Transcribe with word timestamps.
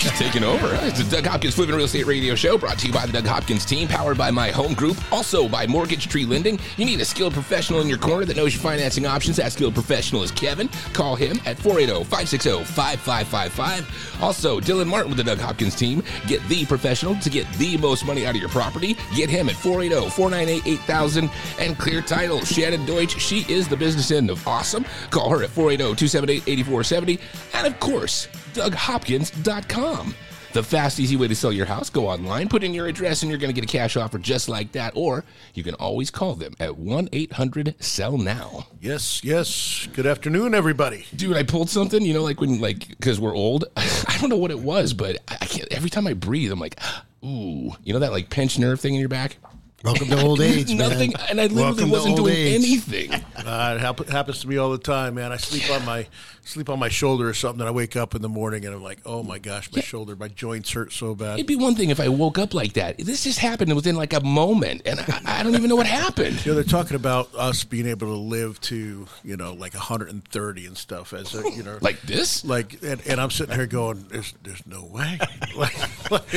Taking 0.16 0.44
over. 0.44 0.78
It's 0.86 1.02
the 1.02 1.10
Doug 1.10 1.26
Hopkins 1.26 1.54
Flipping 1.54 1.74
Real 1.74 1.84
Estate 1.84 2.06
Radio 2.06 2.34
Show 2.34 2.56
brought 2.56 2.78
to 2.78 2.86
you 2.86 2.92
by 2.92 3.04
the 3.04 3.12
Doug 3.12 3.26
Hopkins 3.26 3.66
team, 3.66 3.86
powered 3.86 4.16
by 4.16 4.30
my 4.30 4.50
home 4.50 4.72
group, 4.72 4.96
also 5.12 5.46
by 5.46 5.66
Mortgage 5.66 6.08
Tree 6.08 6.24
Lending. 6.24 6.58
You 6.78 6.86
need 6.86 7.02
a 7.02 7.04
skilled 7.04 7.34
professional 7.34 7.82
in 7.82 7.88
your 7.88 7.98
corner 7.98 8.24
that 8.24 8.34
knows 8.34 8.54
your 8.54 8.62
financing 8.62 9.04
options. 9.04 9.36
That 9.36 9.52
skilled 9.52 9.74
professional 9.74 10.22
is 10.22 10.30
Kevin. 10.30 10.68
Call 10.94 11.16
him 11.16 11.38
at 11.44 11.58
480 11.58 12.04
560 12.04 12.64
5555. 12.64 14.22
Also, 14.22 14.58
Dylan 14.58 14.86
Martin 14.86 15.10
with 15.10 15.18
the 15.18 15.24
Doug 15.24 15.38
Hopkins 15.38 15.74
team. 15.74 16.02
Get 16.26 16.42
the 16.48 16.64
professional 16.64 17.14
to 17.16 17.28
get 17.28 17.46
the 17.54 17.76
most 17.76 18.06
money 18.06 18.24
out 18.26 18.34
of 18.34 18.40
your 18.40 18.50
property. 18.50 18.96
Get 19.14 19.28
him 19.28 19.50
at 19.50 19.54
480 19.56 20.08
498 20.12 20.80
8000 20.80 21.30
and 21.58 21.78
clear 21.78 22.00
title. 22.00 22.40
Shannon 22.40 22.86
Deutsch, 22.86 23.20
she 23.20 23.44
is 23.52 23.68
the 23.68 23.76
business 23.76 24.10
end 24.10 24.30
of 24.30 24.46
awesome. 24.48 24.86
Call 25.10 25.28
her 25.28 25.42
at 25.42 25.50
480 25.50 25.96
278 25.96 26.48
8470. 26.48 27.20
And 27.52 27.66
of 27.66 27.78
course, 27.80 28.28
DougHopkins.com. 28.54 30.14
The 30.52 30.64
fast, 30.64 30.98
easy 30.98 31.14
way 31.14 31.28
to 31.28 31.34
sell 31.36 31.52
your 31.52 31.66
house. 31.66 31.90
Go 31.90 32.08
online, 32.08 32.48
put 32.48 32.64
in 32.64 32.74
your 32.74 32.88
address, 32.88 33.22
and 33.22 33.30
you're 33.30 33.38
going 33.38 33.54
to 33.54 33.60
get 33.60 33.62
a 33.62 33.72
cash 33.72 33.96
offer 33.96 34.18
just 34.18 34.48
like 34.48 34.72
that. 34.72 34.92
Or 34.96 35.24
you 35.54 35.62
can 35.62 35.74
always 35.74 36.10
call 36.10 36.34
them 36.34 36.54
at 36.58 36.76
1 36.76 37.08
800 37.12 37.76
Sell 37.78 38.18
Now. 38.18 38.66
Yes, 38.80 39.22
yes. 39.22 39.88
Good 39.92 40.06
afternoon, 40.06 40.52
everybody. 40.52 41.06
Dude, 41.14 41.36
I 41.36 41.44
pulled 41.44 41.70
something, 41.70 42.02
you 42.02 42.12
know, 42.12 42.24
like 42.24 42.40
when, 42.40 42.60
like, 42.60 42.88
because 42.88 43.20
we're 43.20 43.34
old. 43.34 43.66
I 43.76 44.18
don't 44.20 44.28
know 44.28 44.36
what 44.36 44.50
it 44.50 44.58
was, 44.58 44.92
but 44.92 45.18
I 45.28 45.46
can't, 45.46 45.72
every 45.72 45.88
time 45.88 46.08
I 46.08 46.14
breathe, 46.14 46.50
I'm 46.50 46.58
like, 46.58 46.80
ooh, 47.24 47.72
you 47.84 47.92
know, 47.92 48.00
that 48.00 48.10
like 48.10 48.28
pinched 48.28 48.58
nerve 48.58 48.80
thing 48.80 48.94
in 48.94 49.00
your 49.00 49.08
back? 49.08 49.36
Welcome 49.82 50.08
to 50.08 50.20
old 50.20 50.42
age, 50.42 50.70
Nothing, 50.74 51.12
man. 51.16 51.26
and 51.30 51.40
I 51.40 51.44
literally 51.44 51.62
Welcome 51.64 51.90
wasn't 51.90 52.16
doing 52.16 52.34
age. 52.36 52.54
anything. 52.56 53.14
Uh, 53.14 53.76
it 53.76 53.80
hap- 53.80 54.06
happens 54.08 54.40
to 54.40 54.48
me 54.48 54.58
all 54.58 54.70
the 54.70 54.76
time, 54.78 55.14
man. 55.14 55.32
I 55.32 55.38
sleep 55.38 55.70
on 55.70 55.86
my 55.86 56.06
sleep 56.44 56.68
on 56.68 56.78
my 56.78 56.90
shoulder 56.90 57.26
or 57.28 57.32
something, 57.32 57.60
and 57.60 57.68
I 57.68 57.72
wake 57.72 57.96
up 57.96 58.14
in 58.14 58.20
the 58.20 58.28
morning 58.28 58.66
and 58.66 58.74
I'm 58.74 58.82
like, 58.82 58.98
oh 59.06 59.22
my 59.22 59.38
gosh, 59.38 59.72
my 59.74 59.80
shoulder, 59.80 60.16
my 60.16 60.28
joints 60.28 60.70
hurt 60.72 60.92
so 60.92 61.14
bad. 61.14 61.34
It'd 61.34 61.46
be 61.46 61.56
one 61.56 61.76
thing 61.76 61.88
if 61.90 61.98
I 62.00 62.08
woke 62.08 62.38
up 62.38 62.52
like 62.52 62.74
that. 62.74 62.98
This 62.98 63.24
just 63.24 63.38
happened 63.38 63.74
within 63.74 63.96
like 63.96 64.12
a 64.12 64.20
moment, 64.20 64.82
and 64.84 65.00
I, 65.00 65.38
I 65.40 65.42
don't 65.42 65.54
even 65.54 65.70
know 65.70 65.76
what 65.76 65.86
happened. 65.86 66.44
You 66.44 66.52
know, 66.52 66.56
they're 66.56 66.64
talking 66.64 66.96
about 66.96 67.34
us 67.34 67.64
being 67.64 67.86
able 67.86 68.08
to 68.08 68.14
live 68.20 68.60
to 68.62 69.06
you 69.24 69.36
know 69.38 69.54
like 69.54 69.72
130 69.72 70.66
and 70.66 70.76
stuff 70.76 71.14
as 71.14 71.34
a 71.34 71.38
you 71.52 71.62
know 71.62 71.78
Like 71.80 72.02
this? 72.02 72.44
like 72.44 72.82
and, 72.82 73.00
and 73.06 73.18
I'm 73.18 73.30
sitting 73.30 73.54
here 73.54 73.66
going, 73.66 74.04
there's 74.10 74.34
there's 74.42 74.66
no 74.66 74.84
way, 74.84 75.18
like, 75.56 76.10
like 76.10 76.30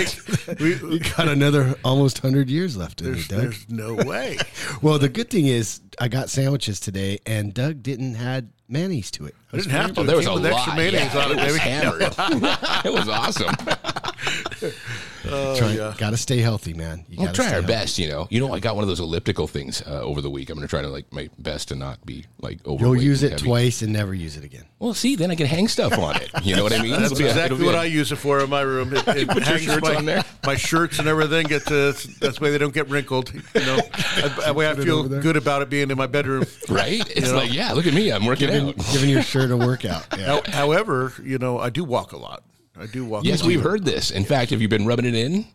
we, 0.61 0.75
You 0.75 0.99
got 1.17 1.27
another 1.27 1.75
almost 1.83 2.23
100 2.23 2.49
years 2.49 2.77
left 2.77 3.01
in 3.01 3.07
you, 3.07 3.13
there's 3.15 3.27
Doug. 3.33 3.41
there's 3.41 3.69
no 3.69 3.93
way. 3.95 4.37
Well, 4.81 4.99
the 4.99 5.09
good 5.09 5.29
thing 5.29 5.47
is 5.47 5.81
I 5.99 6.07
got 6.07 6.29
sandwiches 6.29 6.79
today, 6.79 7.19
and 7.25 7.53
Doug 7.53 7.83
didn't 7.83 8.15
add 8.17 8.49
mayonnaise 8.67 9.11
to 9.11 9.25
it. 9.27 9.35
I 9.51 9.57
didn't 9.57 9.71
have 9.71 9.93
to. 9.93 10.03
There 10.03 10.17
was 10.17 10.25
It 10.25 10.31
a 10.31 10.35
lot. 10.35 10.45
extra 10.45 10.75
mayonnaise 10.75 11.13
yeah, 11.13 11.25
on 11.25 11.31
it, 11.31 11.37
it 11.39 11.51
was 11.51 11.57
baby. 11.57 11.59
hammered. 11.59 12.01
it 12.85 12.93
was 12.93 13.07
awesome. 13.09 13.55
Try, 15.23 15.93
Got 15.97 16.09
to 16.11 16.17
stay 16.17 16.39
healthy, 16.39 16.73
man. 16.73 17.05
You 17.09 17.17
We'll 17.17 17.27
gotta 17.27 17.35
try 17.35 17.45
our 17.45 17.51
healthy. 17.53 17.67
best, 17.67 17.99
you 17.99 18.09
know. 18.09 18.27
You 18.29 18.39
know, 18.39 18.53
I 18.53 18.59
got 18.59 18.75
one 18.75 18.83
of 18.83 18.87
those 18.87 18.99
elliptical 18.99 19.47
things 19.47 19.81
uh, 19.81 20.01
over 20.01 20.21
the 20.21 20.29
week. 20.29 20.49
I'm 20.49 20.55
going 20.57 20.67
to 20.67 20.69
try 20.69 20.81
to 20.81 20.89
like 20.89 21.11
my 21.13 21.29
best 21.39 21.69
to 21.69 21.75
not 21.75 22.05
be 22.05 22.25
like 22.41 22.65
overweight. 22.65 22.81
You'll 22.81 23.03
use 23.03 23.23
it 23.23 23.31
heavy. 23.33 23.45
twice 23.45 23.81
and 23.81 23.93
never 23.93 24.13
use 24.13 24.37
it 24.37 24.43
again. 24.43 24.65
Well, 24.79 24.93
see, 24.93 25.15
then 25.15 25.31
I 25.31 25.35
can 25.35 25.47
hang 25.47 25.67
stuff 25.67 25.97
on 25.97 26.17
it. 26.17 26.29
You 26.43 26.55
know 26.55 26.63
what 26.63 26.73
I 26.73 26.81
mean? 26.81 26.91
That's 26.99 27.05
It'll 27.11 27.17
be 27.19 27.25
exactly 27.25 27.57
be 27.59 27.65
what 27.65 27.75
a- 27.75 27.79
I 27.79 27.85
use 27.85 28.11
it 28.11 28.17
for 28.17 28.39
in 28.43 28.49
my 28.49 28.61
room. 28.61 28.93
It, 28.93 29.07
it 29.07 29.27
put 29.29 29.37
your 29.37 29.45
hangs 29.45 29.61
shirts 29.63 29.81
my, 29.81 29.95
on 29.95 30.05
there? 30.05 30.23
my 30.45 30.55
shirts 30.55 30.99
and 30.99 31.07
everything 31.07 31.47
get 31.47 31.65
to. 31.67 31.93
That's 32.19 32.41
why 32.41 32.49
they 32.49 32.57
don't 32.57 32.73
get 32.73 32.89
wrinkled. 32.89 33.33
You 33.33 33.41
know, 33.55 33.77
that 33.77 34.33
that 34.45 34.55
way 34.55 34.69
I 34.69 34.75
feel 34.75 35.07
good 35.07 35.37
about 35.37 35.61
it 35.61 35.69
being 35.69 35.89
in 35.89 35.97
my 35.97 36.07
bedroom. 36.07 36.45
Right? 36.69 37.01
It's 37.15 37.31
like, 37.31 37.53
yeah, 37.53 37.71
look 37.73 37.87
at 37.87 37.93
me. 37.93 38.11
I'm 38.11 38.25
working 38.25 38.49
Giving, 38.49 38.69
out. 38.69 38.77
giving 38.91 39.09
your 39.09 39.21
shirt 39.23 39.51
a 39.51 39.57
workout. 39.57 40.05
Yeah. 40.17 40.41
However, 40.49 41.13
you 41.23 41.37
know, 41.37 41.59
I 41.59 41.69
do 41.69 41.83
walk 41.83 42.11
a 42.11 42.17
lot. 42.17 42.43
I 42.79 42.85
do 42.87 43.05
walk. 43.05 43.23
Yes, 43.25 43.43
we've 43.43 43.61
heard 43.61 43.85
this. 43.85 44.09
In 44.11 44.23
fact, 44.25 44.51
have 44.51 44.61
you 44.61 44.67
been 44.67 44.85
rubbing 44.85 45.05
it 45.05 45.15
in? 45.15 45.45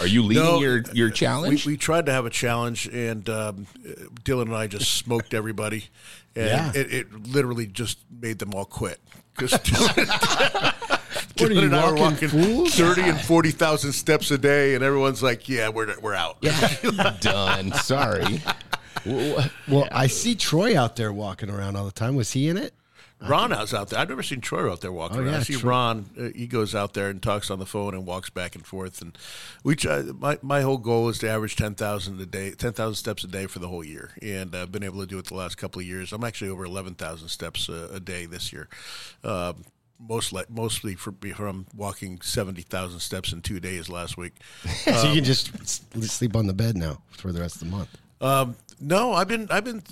Are 0.00 0.06
you 0.06 0.22
leading 0.22 0.42
No, 0.44 0.60
your 0.60 0.82
your 0.92 1.10
challenge? 1.10 1.66
we 1.66 1.76
tried 1.76 2.06
to 2.06 2.12
have 2.12 2.24
a 2.24 2.30
challenge, 2.30 2.86
and 2.86 3.28
um, 3.28 3.66
Dylan 4.24 4.42
and 4.42 4.54
I 4.56 4.66
just 4.68 4.94
smoked 4.94 5.34
everybody, 5.34 5.86
and 6.36 6.46
Yeah. 6.46 6.72
it, 6.74 6.92
it 6.92 7.26
literally 7.28 7.66
just 7.66 7.98
made 8.10 8.38
them 8.38 8.54
all 8.54 8.64
quit. 8.64 9.00
Because 9.36 9.52
Dylan, 11.36 11.54
you, 11.54 11.60
and 11.60 11.74
I 11.76 11.90
were 11.90 11.96
walking 11.96 12.00
walking 12.00 12.28
fools? 12.28 12.74
thirty 12.74 13.02
and 13.02 13.20
forty 13.20 13.50
thousand 13.50 13.92
steps 13.92 14.30
a 14.30 14.38
day, 14.38 14.74
and 14.74 14.84
everyone's 14.84 15.22
like, 15.22 15.48
"Yeah, 15.48 15.68
we're 15.68 15.98
we're 16.00 16.14
out." 16.14 16.38
yeah, 16.40 17.16
done. 17.20 17.72
Sorry. 17.72 18.38
Wh- 19.04 19.46
Well, 19.68 19.88
I 19.90 20.06
see 20.06 20.34
Troy 20.34 20.78
out 20.78 20.96
there 20.96 21.12
walking 21.12 21.50
around 21.50 21.76
all 21.76 21.84
the 21.84 21.90
time. 21.92 22.14
Was 22.16 22.32
he 22.32 22.48
in 22.48 22.56
it? 22.56 22.74
Ron 23.28 23.52
is 23.52 23.74
out 23.74 23.90
there. 23.90 23.98
I've 23.98 24.08
never 24.08 24.22
seen 24.22 24.40
Troy 24.40 24.70
out 24.72 24.80
there 24.80 24.90
walking 24.92 25.18
Oh, 25.18 25.22
around. 25.24 25.34
I 25.34 25.42
see 25.42 25.54
Troy. 25.54 25.70
Ron. 25.70 26.10
Uh, 26.18 26.28
he 26.34 26.46
goes 26.46 26.74
out 26.74 26.94
there 26.94 27.08
and 27.10 27.22
talks 27.22 27.50
on 27.50 27.58
the 27.58 27.66
phone 27.66 27.92
and 27.94 28.06
walks 28.06 28.30
back 28.30 28.54
and 28.54 28.66
forth. 28.66 29.02
And 29.02 29.16
we 29.62 29.76
try. 29.76 30.00
My, 30.02 30.38
my 30.40 30.62
whole 30.62 30.78
goal 30.78 31.08
is 31.10 31.18
to 31.18 31.28
average 31.28 31.56
ten 31.56 31.74
thousand 31.74 32.20
a 32.20 32.26
day, 32.26 32.52
ten 32.52 32.72
thousand 32.72 32.94
steps 32.94 33.22
a 33.24 33.26
day 33.28 33.46
for 33.46 33.58
the 33.58 33.68
whole 33.68 33.84
year. 33.84 34.10
And 34.22 34.54
I've 34.54 34.72
been 34.72 34.82
able 34.82 35.00
to 35.00 35.06
do 35.06 35.18
it 35.18 35.26
the 35.26 35.34
last 35.34 35.56
couple 35.56 35.80
of 35.80 35.86
years. 35.86 36.12
I'm 36.12 36.24
actually 36.24 36.50
over 36.50 36.64
eleven 36.64 36.94
thousand 36.94 37.28
steps 37.28 37.68
a, 37.68 37.90
a 37.92 38.00
day 38.00 38.24
this 38.26 38.52
year. 38.52 38.68
Um, 39.22 39.64
most 40.02 40.32
mostly 40.48 40.94
for, 40.94 41.12
from 41.34 41.66
walking 41.76 42.22
seventy 42.22 42.62
thousand 42.62 43.00
steps 43.00 43.34
in 43.34 43.42
two 43.42 43.60
days 43.60 43.90
last 43.90 44.16
week. 44.16 44.32
so 44.84 44.92
Um, 44.94 45.08
you 45.08 45.14
can 45.16 45.24
just 45.24 45.52
sleep 46.02 46.34
on 46.36 46.46
the 46.46 46.54
bed 46.54 46.74
now 46.76 47.02
for 47.10 47.32
the 47.32 47.40
rest 47.40 47.56
of 47.56 47.60
the 47.68 47.76
month. 47.76 47.98
Um, 48.22 48.56
no, 48.80 49.12
I've 49.12 49.28
been, 49.28 49.46
I've 49.50 49.64
been, 49.64 49.82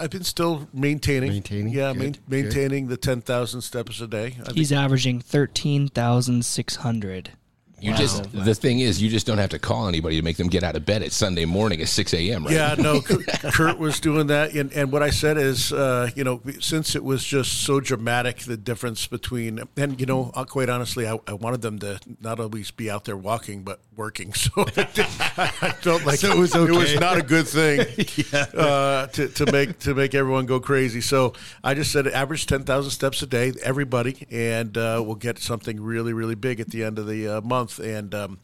I've 0.00 0.10
been 0.10 0.24
still 0.24 0.68
maintaining, 0.72 1.30
Maintaining? 1.30 1.72
yeah, 1.72 1.92
Good, 1.92 1.98
main, 2.00 2.12
good. 2.12 2.20
maintaining 2.28 2.86
the 2.88 2.96
ten 2.96 3.20
thousand 3.20 3.60
steps 3.62 4.00
a 4.00 4.06
day. 4.06 4.36
I 4.46 4.52
He's 4.52 4.72
averaging 4.72 5.20
13,600. 5.20 7.30
You 7.80 7.94
just 7.94 8.30
the 8.32 8.54
thing 8.54 8.80
is, 8.80 9.00
you 9.02 9.08
just 9.08 9.26
don't 9.26 9.38
have 9.38 9.50
to 9.50 9.58
call 9.58 9.88
anybody 9.88 10.16
to 10.16 10.22
make 10.22 10.36
them 10.36 10.48
get 10.48 10.62
out 10.62 10.76
of 10.76 10.84
bed 10.84 11.02
at 11.02 11.12
Sunday 11.12 11.44
morning 11.44 11.80
at 11.80 11.88
six 11.88 12.12
a.m. 12.14 12.44
Right? 12.44 12.54
Yeah, 12.54 12.74
no, 12.78 13.00
Kurt 13.00 13.26
Kurt 13.52 13.78
was 13.78 14.00
doing 14.00 14.26
that, 14.28 14.52
and, 14.52 14.72
and 14.72 14.92
what 14.92 15.02
I 15.02 15.10
said 15.10 15.36
is, 15.36 15.72
uh, 15.72 16.10
you 16.14 16.24
know, 16.24 16.40
since 16.60 16.94
it 16.94 17.04
was 17.04 17.24
just 17.24 17.62
so 17.62 17.80
dramatic, 17.80 18.38
the 18.40 18.56
difference 18.56 19.06
between, 19.06 19.62
and 19.76 19.98
you 20.00 20.06
know, 20.06 20.30
uh, 20.34 20.44
quite 20.44 20.68
honestly, 20.68 21.06
I, 21.06 21.18
I 21.26 21.32
wanted 21.34 21.62
them 21.62 21.78
to 21.80 22.00
not 22.20 22.40
always 22.40 22.70
be 22.70 22.90
out 22.90 23.04
there 23.04 23.16
walking, 23.16 23.62
but 23.62 23.80
working. 23.96 24.32
So 24.40 24.64
I 24.66 25.70
felt 25.82 26.06
like 26.06 26.18
So 26.18 26.32
it 26.32 26.38
was 26.38 26.54
okay. 26.54 26.72
it 26.72 26.76
was 26.76 26.98
not 26.98 27.18
a 27.18 27.22
good 27.22 27.46
thing 27.46 27.80
uh, 28.56 29.06
to, 29.08 29.28
to 29.28 29.52
make 29.52 29.78
to 29.80 29.94
make 29.94 30.14
everyone 30.14 30.46
go 30.46 30.60
crazy. 30.60 31.00
So 31.00 31.34
I 31.62 31.74
just 31.74 31.92
said 31.92 32.06
average 32.08 32.46
ten 32.46 32.64
thousand 32.64 32.90
steps 32.90 33.20
a 33.22 33.26
day, 33.26 33.52
everybody, 33.62 34.26
and 34.30 34.76
uh, 34.78 35.02
we'll 35.04 35.16
get 35.16 35.38
something 35.38 35.80
really, 35.80 36.12
really 36.12 36.34
big 36.34 36.58
at 36.58 36.70
the 36.70 36.82
end 36.84 36.98
of 36.98 37.06
the 37.06 37.28
uh, 37.28 37.40
month. 37.78 37.86
And 37.86 38.14
um, 38.14 38.38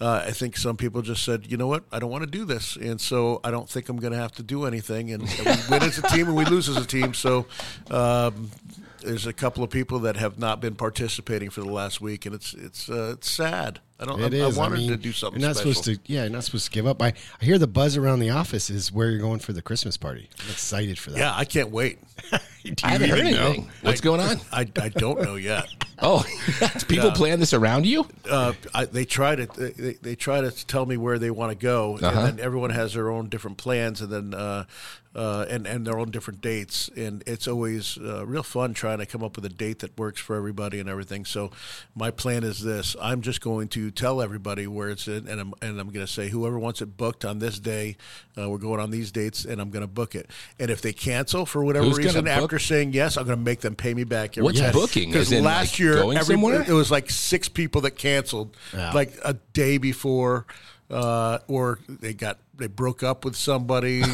uh, 0.00 0.24
I 0.26 0.30
think 0.32 0.56
some 0.56 0.76
people 0.76 1.02
just 1.02 1.24
said, 1.24 1.50
you 1.50 1.56
know 1.56 1.66
what, 1.66 1.84
I 1.92 1.98
don't 1.98 2.10
want 2.10 2.24
to 2.24 2.30
do 2.30 2.44
this, 2.44 2.76
and 2.76 3.00
so 3.00 3.40
I 3.44 3.50
don't 3.50 3.68
think 3.68 3.88
I'm 3.88 3.96
going 3.96 4.12
to 4.12 4.18
have 4.18 4.32
to 4.32 4.42
do 4.42 4.64
anything. 4.64 5.12
And 5.12 5.22
we 5.22 5.44
win 5.70 5.82
as 5.82 5.98
a 5.98 6.02
team, 6.02 6.28
and 6.28 6.36
we 6.36 6.44
lose 6.44 6.68
as 6.68 6.76
a 6.76 6.86
team. 6.86 7.14
So. 7.14 7.46
Um, 7.90 8.50
there's 9.02 9.26
a 9.26 9.32
couple 9.32 9.62
of 9.62 9.70
people 9.70 10.00
that 10.00 10.16
have 10.16 10.36
not 10.36 10.60
been 10.60 10.74
participating 10.74 11.48
for 11.48 11.60
the 11.60 11.70
last 11.70 12.00
week, 12.00 12.26
and 12.26 12.34
it's 12.34 12.54
it's 12.54 12.88
uh, 12.88 13.10
it's 13.12 13.30
sad. 13.30 13.78
I 13.98 14.04
don't. 14.04 14.20
It 14.20 14.34
I, 14.34 14.46
is. 14.48 14.56
I 14.56 14.60
wanted 14.60 14.78
mean, 14.78 14.90
to 14.90 14.96
do 14.96 15.12
something. 15.12 15.40
You're 15.40 15.48
not 15.48 15.56
special. 15.56 15.72
supposed 15.82 16.04
to. 16.04 16.12
Yeah, 16.12 16.22
you're 16.22 16.30
not 16.30 16.44
supposed 16.44 16.66
to 16.66 16.70
give 16.70 16.86
up. 16.86 17.00
I, 17.00 17.14
I 17.40 17.44
hear 17.44 17.58
the 17.58 17.66
buzz 17.66 17.96
around 17.96 18.20
the 18.20 18.30
office 18.30 18.68
is 18.68 18.92
where 18.92 19.08
you're 19.10 19.20
going 19.20 19.38
for 19.38 19.52
the 19.54 19.62
Christmas 19.62 19.96
party. 19.96 20.28
I'm 20.44 20.50
excited 20.50 20.98
for 20.98 21.10
that. 21.12 21.18
Yeah, 21.18 21.34
I 21.34 21.44
can't 21.46 21.70
wait. 21.70 21.98
I 22.32 22.90
haven't 22.90 23.10
heard 23.10 23.20
even 23.20 23.32
know? 23.34 23.46
anything. 23.46 23.70
What's 23.82 24.00
going 24.00 24.20
on? 24.20 24.38
I, 24.52 24.66
I 24.80 24.88
don't 24.90 25.22
know 25.22 25.36
yet. 25.36 25.66
Oh, 25.98 26.26
people 26.88 27.10
plan 27.12 27.40
this 27.40 27.54
around 27.54 27.86
you? 27.86 28.06
uh, 28.30 28.52
I, 28.74 28.84
they 28.84 29.06
try 29.06 29.34
to 29.34 29.46
they, 29.46 29.94
they 29.94 30.14
try 30.14 30.42
to 30.42 30.50
tell 30.66 30.84
me 30.84 30.98
where 30.98 31.18
they 31.18 31.30
want 31.30 31.52
to 31.52 31.56
go, 31.56 31.96
Uh-huh. 31.96 32.08
and 32.08 32.38
then 32.38 32.44
everyone 32.44 32.68
has 32.68 32.92
their 32.92 33.10
own 33.10 33.30
different 33.30 33.56
plans, 33.56 34.02
and 34.02 34.12
then 34.12 34.34
uh, 34.34 34.64
uh, 35.14 35.46
and 35.48 35.66
and 35.66 35.86
their 35.86 35.98
own 35.98 36.10
different 36.10 36.42
dates, 36.42 36.90
and 36.98 37.24
it's 37.26 37.48
always 37.48 37.96
uh, 37.96 38.26
real 38.26 38.42
fun 38.42 38.74
trying 38.74 38.98
to 38.98 39.06
come 39.06 39.24
up 39.24 39.36
with 39.36 39.46
a 39.46 39.48
date 39.48 39.78
that 39.78 39.96
works 39.98 40.20
for 40.20 40.36
everybody 40.36 40.80
and 40.80 40.88
everything. 40.90 41.24
So 41.24 41.50
my 41.94 42.10
plan 42.10 42.44
is 42.44 42.60
this: 42.62 42.94
I'm 43.00 43.22
just 43.22 43.40
going 43.40 43.68
to 43.68 43.85
tell 43.90 44.20
everybody 44.22 44.66
where 44.66 44.88
it's 44.88 45.08
in, 45.08 45.28
and 45.28 45.40
I'm 45.40 45.54
and 45.62 45.80
I'm 45.80 45.90
going 45.90 46.06
to 46.06 46.12
say 46.12 46.28
whoever 46.28 46.58
wants 46.58 46.80
it 46.82 46.96
booked 46.96 47.24
on 47.24 47.38
this 47.38 47.58
day, 47.58 47.96
uh, 48.38 48.48
we're 48.48 48.58
going 48.58 48.80
on 48.80 48.90
these 48.90 49.10
dates, 49.12 49.44
and 49.44 49.60
I'm 49.60 49.70
going 49.70 49.82
to 49.84 49.86
book 49.86 50.14
it. 50.14 50.30
And 50.58 50.70
if 50.70 50.82
they 50.82 50.92
cancel 50.92 51.46
for 51.46 51.64
whatever 51.64 51.86
Who's 51.86 51.98
reason 51.98 52.24
book? 52.24 52.32
after 52.32 52.58
saying 52.58 52.92
yes, 52.92 53.16
I'm 53.16 53.24
going 53.24 53.38
to 53.38 53.44
make 53.44 53.60
them 53.60 53.74
pay 53.76 53.94
me 53.94 54.04
back. 54.04 54.36
Every 54.38 54.44
What's 54.44 54.60
time. 54.60 54.72
booking? 54.72 55.10
Because 55.10 55.32
last 55.32 55.72
like, 55.72 55.78
year, 55.78 55.98
every- 55.98 56.34
somewhere? 56.34 56.62
it 56.66 56.72
was 56.72 56.90
like 56.90 57.10
six 57.10 57.48
people 57.48 57.80
that 57.82 57.92
canceled 57.92 58.56
Yeah. 58.74 58.92
like 58.92 59.16
a 59.24 59.34
day 59.52 59.78
before. 59.78 60.46
uh, 60.88 61.38
or 61.48 61.80
they 61.88 62.14
got 62.14 62.38
they 62.58 62.66
broke 62.66 63.02
up 63.02 63.24
with 63.24 63.36
somebody. 63.36 64.02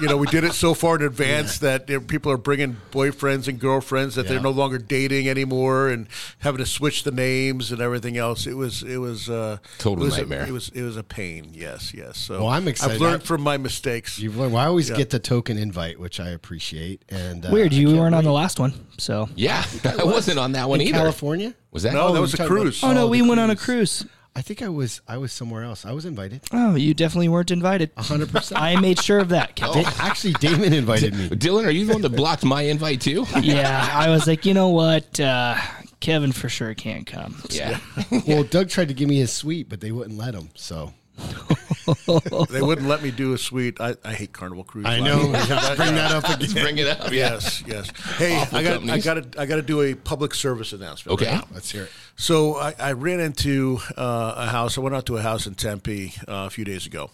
You 0.00 0.06
know, 0.08 0.16
we 0.16 0.28
did 0.28 0.44
it 0.44 0.52
so 0.52 0.72
far 0.72 0.96
in 0.96 1.02
advance 1.02 1.58
that 1.58 1.88
you 1.88 1.98
know, 1.98 2.04
people 2.06 2.30
are 2.30 2.36
bringing 2.38 2.76
boyfriends 2.92 3.48
and 3.48 3.58
girlfriends 3.58 4.14
that 4.14 4.28
they're 4.28 4.40
no 4.40 4.50
longer 4.50 4.78
dating 4.78 5.28
anymore, 5.28 5.88
and 5.88 6.06
having 6.38 6.58
to 6.58 6.66
switch 6.66 7.02
the 7.02 7.10
names 7.10 7.72
and 7.72 7.80
everything 7.80 8.16
else. 8.16 8.46
It 8.46 8.54
was 8.54 8.82
it 8.84 8.98
was 8.98 9.28
uh, 9.28 9.58
Total 9.78 10.04
it 10.04 10.06
was 10.06 10.14
a- 10.16 10.20
nightmare. 10.20 10.46
it 10.46 10.52
was 10.52 10.68
it 10.70 10.82
was 10.82 10.96
a 10.96 11.02
pain. 11.02 11.50
Yes, 11.52 11.92
yes. 11.92 12.18
So 12.18 12.38
Well, 12.38 12.48
I'm 12.48 12.68
excited. 12.68 12.94
I've 12.94 13.00
learned 13.00 13.22
I- 13.22 13.26
from 13.26 13.42
my 13.42 13.56
mistakes. 13.56 14.18
You've 14.18 14.36
learned. 14.36 14.52
Well, 14.52 14.62
I 14.62 14.66
always 14.68 14.90
Yeah. 14.90 14.96
get 14.96 15.10
the 15.10 15.18
token 15.18 15.58
invite, 15.58 15.98
which 15.98 16.20
I 16.20 16.28
appreciate. 16.28 17.02
And 17.08 17.44
uh, 17.44 17.48
Weird, 17.50 17.72
you 17.72 17.88
can't 17.88 17.98
weren't 17.98 18.14
on 18.14 18.24
the 18.24 18.32
last 18.32 18.60
one, 18.60 18.72
so. 18.96 19.28
Yeah, 19.34 19.64
I 19.84 20.04
wasn't 20.04 20.38
on 20.38 20.52
that 20.52 20.68
one 20.68 20.80
in 20.80 20.86
either. 20.88 20.98
California. 20.98 21.52
Was 21.72 21.82
that? 21.82 21.92
No, 21.94 22.12
that 22.12 22.18
Oh, 22.18 22.20
was 22.22 22.32
a 22.34 22.36
talking 22.38 22.52
about- 22.52 22.62
cruise. 22.62 22.84
Oh 22.84 22.92
no, 22.92 23.04
Oh, 23.06 23.08
we 23.08 23.20
the 23.22 23.28
went 23.28 23.40
on 23.40 23.50
a 23.50 23.56
cruise. 23.56 24.06
Cruise. 24.38 24.44
I 24.44 24.46
think 24.46 24.62
I 24.62 24.68
was. 24.68 25.00
I 25.08 25.18
was 25.18 25.32
somewhere 25.32 25.64
else. 25.64 25.84
I 25.84 25.92
was 25.92 26.04
invited. 26.04 26.42
Oh, 26.52 26.74
you 26.74 26.94
definitely 26.94 27.28
weren't 27.28 27.50
invited. 27.50 27.90
hundred 27.96 28.30
percent. 28.30 28.60
I 28.60 28.78
made 28.80 29.00
sure 29.00 29.18
of 29.18 29.30
that, 29.30 29.54
Kevin. 29.56 29.82
Da- 29.82 29.90
Actually, 29.98 30.34
Damon 30.34 30.72
invited 30.72 31.14
me. 31.14 31.28
Dylan, 31.30 31.64
are 31.66 31.70
you 31.70 31.84
the 31.86 31.92
one 31.92 32.02
that 32.02 32.10
blocked 32.10 32.44
my 32.44 32.62
invite 32.62 33.00
too? 33.00 33.26
yeah, 33.40 33.88
I 33.92 34.08
was 34.10 34.26
like, 34.26 34.44
you 34.46 34.54
know 34.54 34.68
what, 34.68 35.18
uh, 35.20 35.56
Kevin 36.00 36.32
for 36.32 36.48
sure 36.48 36.74
can't 36.74 37.06
come. 37.06 37.42
Yeah. 37.50 37.78
Well, 38.26 38.44
Doug 38.44 38.68
tried 38.68 38.88
to 38.88 38.94
give 38.94 39.08
me 39.08 39.16
his 39.16 39.32
suite, 39.32 39.68
but 39.68 39.80
they 39.80 39.92
wouldn't 39.92 40.18
let 40.18 40.34
him. 40.34 40.50
So 40.54 40.92
They 42.50 42.60
wouldn't 42.60 42.86
let 42.86 43.02
me 43.02 43.10
do 43.10 43.32
a 43.32 43.38
suite. 43.38 43.80
I, 43.80 43.94
I 44.04 44.12
hate 44.12 44.32
Carnival 44.32 44.64
Cruise. 44.64 44.84
I 44.84 45.00
know. 45.00 45.20
Bring 45.76 45.94
that 45.94 46.12
up 46.12 46.28
again. 46.28 46.62
Bring 46.62 46.78
it 46.78 46.86
up. 46.86 47.10
Yes, 47.10 47.62
yes. 47.66 47.90
Hey, 48.16 48.36
Awful 48.36 48.58
I 48.58 48.62
got 48.62 48.88
I 48.90 48.98
got 48.98 49.32
to 49.32 49.40
I 49.40 49.46
got 49.46 49.56
to 49.56 49.62
do 49.62 49.80
a 49.80 49.94
public 49.94 50.34
service 50.34 50.72
announcement. 50.74 51.14
Okay. 51.20 51.32
right? 51.32 51.44
Let's 51.52 51.70
hear 51.70 51.84
it. 51.84 51.90
So 52.16 52.56
I, 52.56 52.74
I 52.78 52.92
ran 52.92 53.20
into 53.20 53.78
uh, 53.96 54.34
a 54.36 54.46
house. 54.46 54.76
I 54.76 54.82
went 54.82 54.96
out 54.96 55.06
to 55.06 55.16
a 55.16 55.22
house 55.22 55.46
in 55.46 55.54
Tempe 55.54 56.12
uh, 56.28 56.44
a 56.46 56.50
few 56.50 56.64
days 56.64 56.86
ago. 56.86 57.10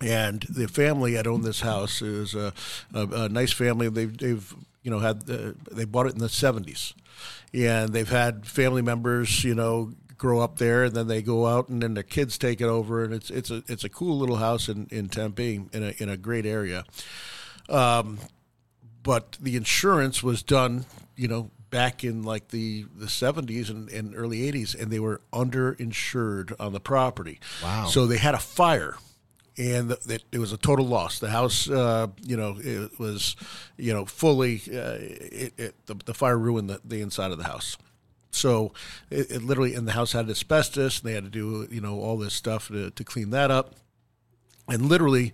And 0.00 0.44
the 0.48 0.66
family 0.66 1.14
that 1.14 1.28
owned 1.28 1.44
this 1.44 1.60
house 1.60 2.02
is 2.02 2.34
a, 2.34 2.52
a, 2.92 3.06
a 3.06 3.28
nice 3.28 3.52
family. 3.52 3.88
They've, 3.88 4.16
they've 4.16 4.54
you 4.82 4.90
know 4.90 4.98
had 4.98 5.30
uh, 5.30 5.52
they 5.70 5.84
bought 5.84 6.06
it 6.06 6.14
in 6.14 6.18
the 6.18 6.28
seventies, 6.28 6.94
and 7.54 7.90
they've 7.90 8.08
had 8.08 8.44
family 8.44 8.82
members 8.82 9.44
you 9.44 9.54
know 9.54 9.92
grow 10.22 10.38
up 10.44 10.54
there, 10.56 10.84
and 10.86 10.94
then 10.94 11.08
they 11.08 11.22
go 11.22 11.38
out, 11.46 11.68
and 11.70 11.82
then 11.82 11.94
their 11.94 12.08
kids 12.16 12.38
take 12.38 12.64
it 12.64 12.68
over, 12.68 13.04
and 13.04 13.12
it's 13.12 13.30
it's 13.30 13.50
a 13.50 13.58
it's 13.66 13.84
a 13.84 13.88
cool 13.88 14.16
little 14.22 14.38
house 14.38 14.72
in, 14.72 14.86
in 14.90 15.08
Tempe 15.08 15.54
in 15.72 15.82
a 15.82 15.92
in 16.02 16.08
a 16.08 16.16
great 16.16 16.46
area 16.46 16.84
Um, 17.68 18.18
but 19.02 19.36
the 19.40 19.56
insurance 19.56 20.22
was 20.22 20.42
done, 20.42 20.84
you 21.16 21.28
know, 21.28 21.50
back 21.70 22.04
in 22.04 22.22
like 22.22 22.48
the 22.48 22.86
the 22.94 23.08
seventies 23.08 23.70
and, 23.70 23.88
and 23.90 24.14
early 24.14 24.46
eighties, 24.46 24.74
and 24.74 24.90
they 24.90 25.00
were 25.00 25.20
underinsured 25.32 26.52
on 26.60 26.72
the 26.72 26.80
property. 26.80 27.40
Wow. 27.62 27.86
So 27.86 28.06
they 28.06 28.18
had 28.18 28.34
a 28.34 28.38
fire. 28.38 28.96
And 29.58 29.90
that 29.90 30.22
it 30.32 30.38
was 30.38 30.52
a 30.52 30.56
total 30.56 30.86
loss. 30.86 31.18
The 31.18 31.28
house, 31.28 31.68
uh, 31.68 32.06
you 32.22 32.38
know, 32.38 32.56
it 32.58 32.98
was, 32.98 33.36
you 33.76 33.92
know, 33.92 34.06
fully. 34.06 34.62
Uh, 34.66 34.96
it, 34.98 35.52
it, 35.58 35.86
the, 35.86 35.94
the 36.06 36.14
fire 36.14 36.38
ruined 36.38 36.70
the, 36.70 36.80
the 36.82 37.02
inside 37.02 37.32
of 37.32 37.38
the 37.38 37.44
house. 37.44 37.76
So 38.32 38.72
it, 39.10 39.30
it 39.30 39.42
literally, 39.42 39.74
and 39.74 39.86
the 39.86 39.92
house 39.92 40.12
had 40.12 40.28
asbestos. 40.28 41.00
And 41.00 41.08
they 41.08 41.14
had 41.14 41.24
to 41.24 41.30
do, 41.30 41.68
you 41.70 41.80
know, 41.80 42.00
all 42.00 42.16
this 42.18 42.34
stuff 42.34 42.68
to, 42.68 42.90
to 42.90 43.04
clean 43.04 43.30
that 43.30 43.50
up 43.50 43.74
and 44.68 44.86
literally 44.88 45.32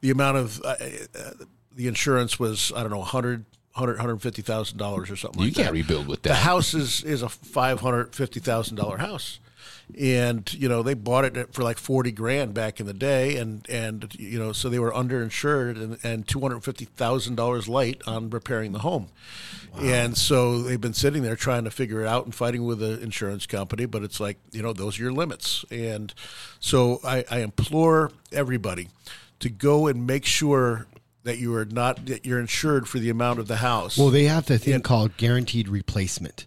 the 0.00 0.10
amount 0.10 0.36
of 0.36 0.60
uh, 0.64 0.76
uh, 1.18 1.30
the 1.74 1.88
insurance 1.88 2.38
was 2.38 2.72
I 2.76 2.82
don't 2.82 2.90
know 2.92 2.98
100 2.98 3.44
100 3.74 3.92
150,000 3.94 4.78
dollars 4.78 5.10
or 5.10 5.16
something 5.16 5.40
You 5.40 5.48
like 5.48 5.54
can't 5.56 5.66
that. 5.68 5.72
rebuild 5.72 6.06
with 6.06 6.22
that. 6.22 6.28
The 6.30 6.34
house 6.36 6.74
is 6.74 7.02
is 7.04 7.22
a 7.22 7.28
550,000 7.28 8.76
dollar 8.76 8.98
house. 8.98 9.40
And 9.98 10.52
you 10.52 10.68
know 10.68 10.82
they 10.82 10.94
bought 10.94 11.24
it 11.24 11.54
for 11.54 11.62
like 11.62 11.78
forty 11.78 12.12
grand 12.12 12.54
back 12.54 12.78
in 12.78 12.86
the 12.86 12.92
day, 12.92 13.36
and 13.36 13.68
and 13.70 14.14
you 14.18 14.38
know 14.38 14.52
so 14.52 14.68
they 14.68 14.78
were 14.78 14.92
underinsured 14.92 15.82
and, 15.82 15.98
and 16.02 16.28
two 16.28 16.40
hundred 16.40 16.62
fifty 16.62 16.84
thousand 16.84 17.36
dollars 17.36 17.68
light 17.68 18.02
on 18.06 18.28
repairing 18.28 18.72
the 18.72 18.80
home, 18.80 19.08
and 19.80 20.16
so 20.16 20.62
they've 20.62 20.80
been 20.80 20.92
sitting 20.92 21.22
there 21.22 21.36
trying 21.36 21.64
to 21.64 21.70
figure 21.70 22.02
it 22.02 22.06
out 22.06 22.26
and 22.26 22.34
fighting 22.34 22.64
with 22.64 22.80
the 22.80 23.00
insurance 23.00 23.46
company, 23.46 23.86
but 23.86 24.02
it's 24.02 24.20
like 24.20 24.38
you 24.52 24.62
know 24.62 24.72
those 24.74 24.98
are 24.98 25.04
your 25.04 25.12
limits, 25.12 25.64
and 25.70 26.12
so 26.60 27.00
I, 27.02 27.24
I 27.30 27.38
implore 27.38 28.12
everybody 28.30 28.88
to 29.40 29.48
go 29.48 29.86
and 29.86 30.06
make 30.06 30.24
sure 30.24 30.86
that 31.24 31.38
you 31.38 31.54
are 31.54 31.64
not 31.64 32.06
that 32.06 32.24
you're 32.24 32.40
insured 32.40 32.88
for 32.88 32.98
the 32.98 33.10
amount 33.10 33.38
of 33.38 33.48
the 33.48 33.56
house. 33.56 33.98
Well, 33.98 34.10
they 34.10 34.24
have 34.24 34.46
the 34.46 34.58
thing 34.58 34.80
called 34.80 35.16
guaranteed 35.16 35.68
replacement, 35.68 36.46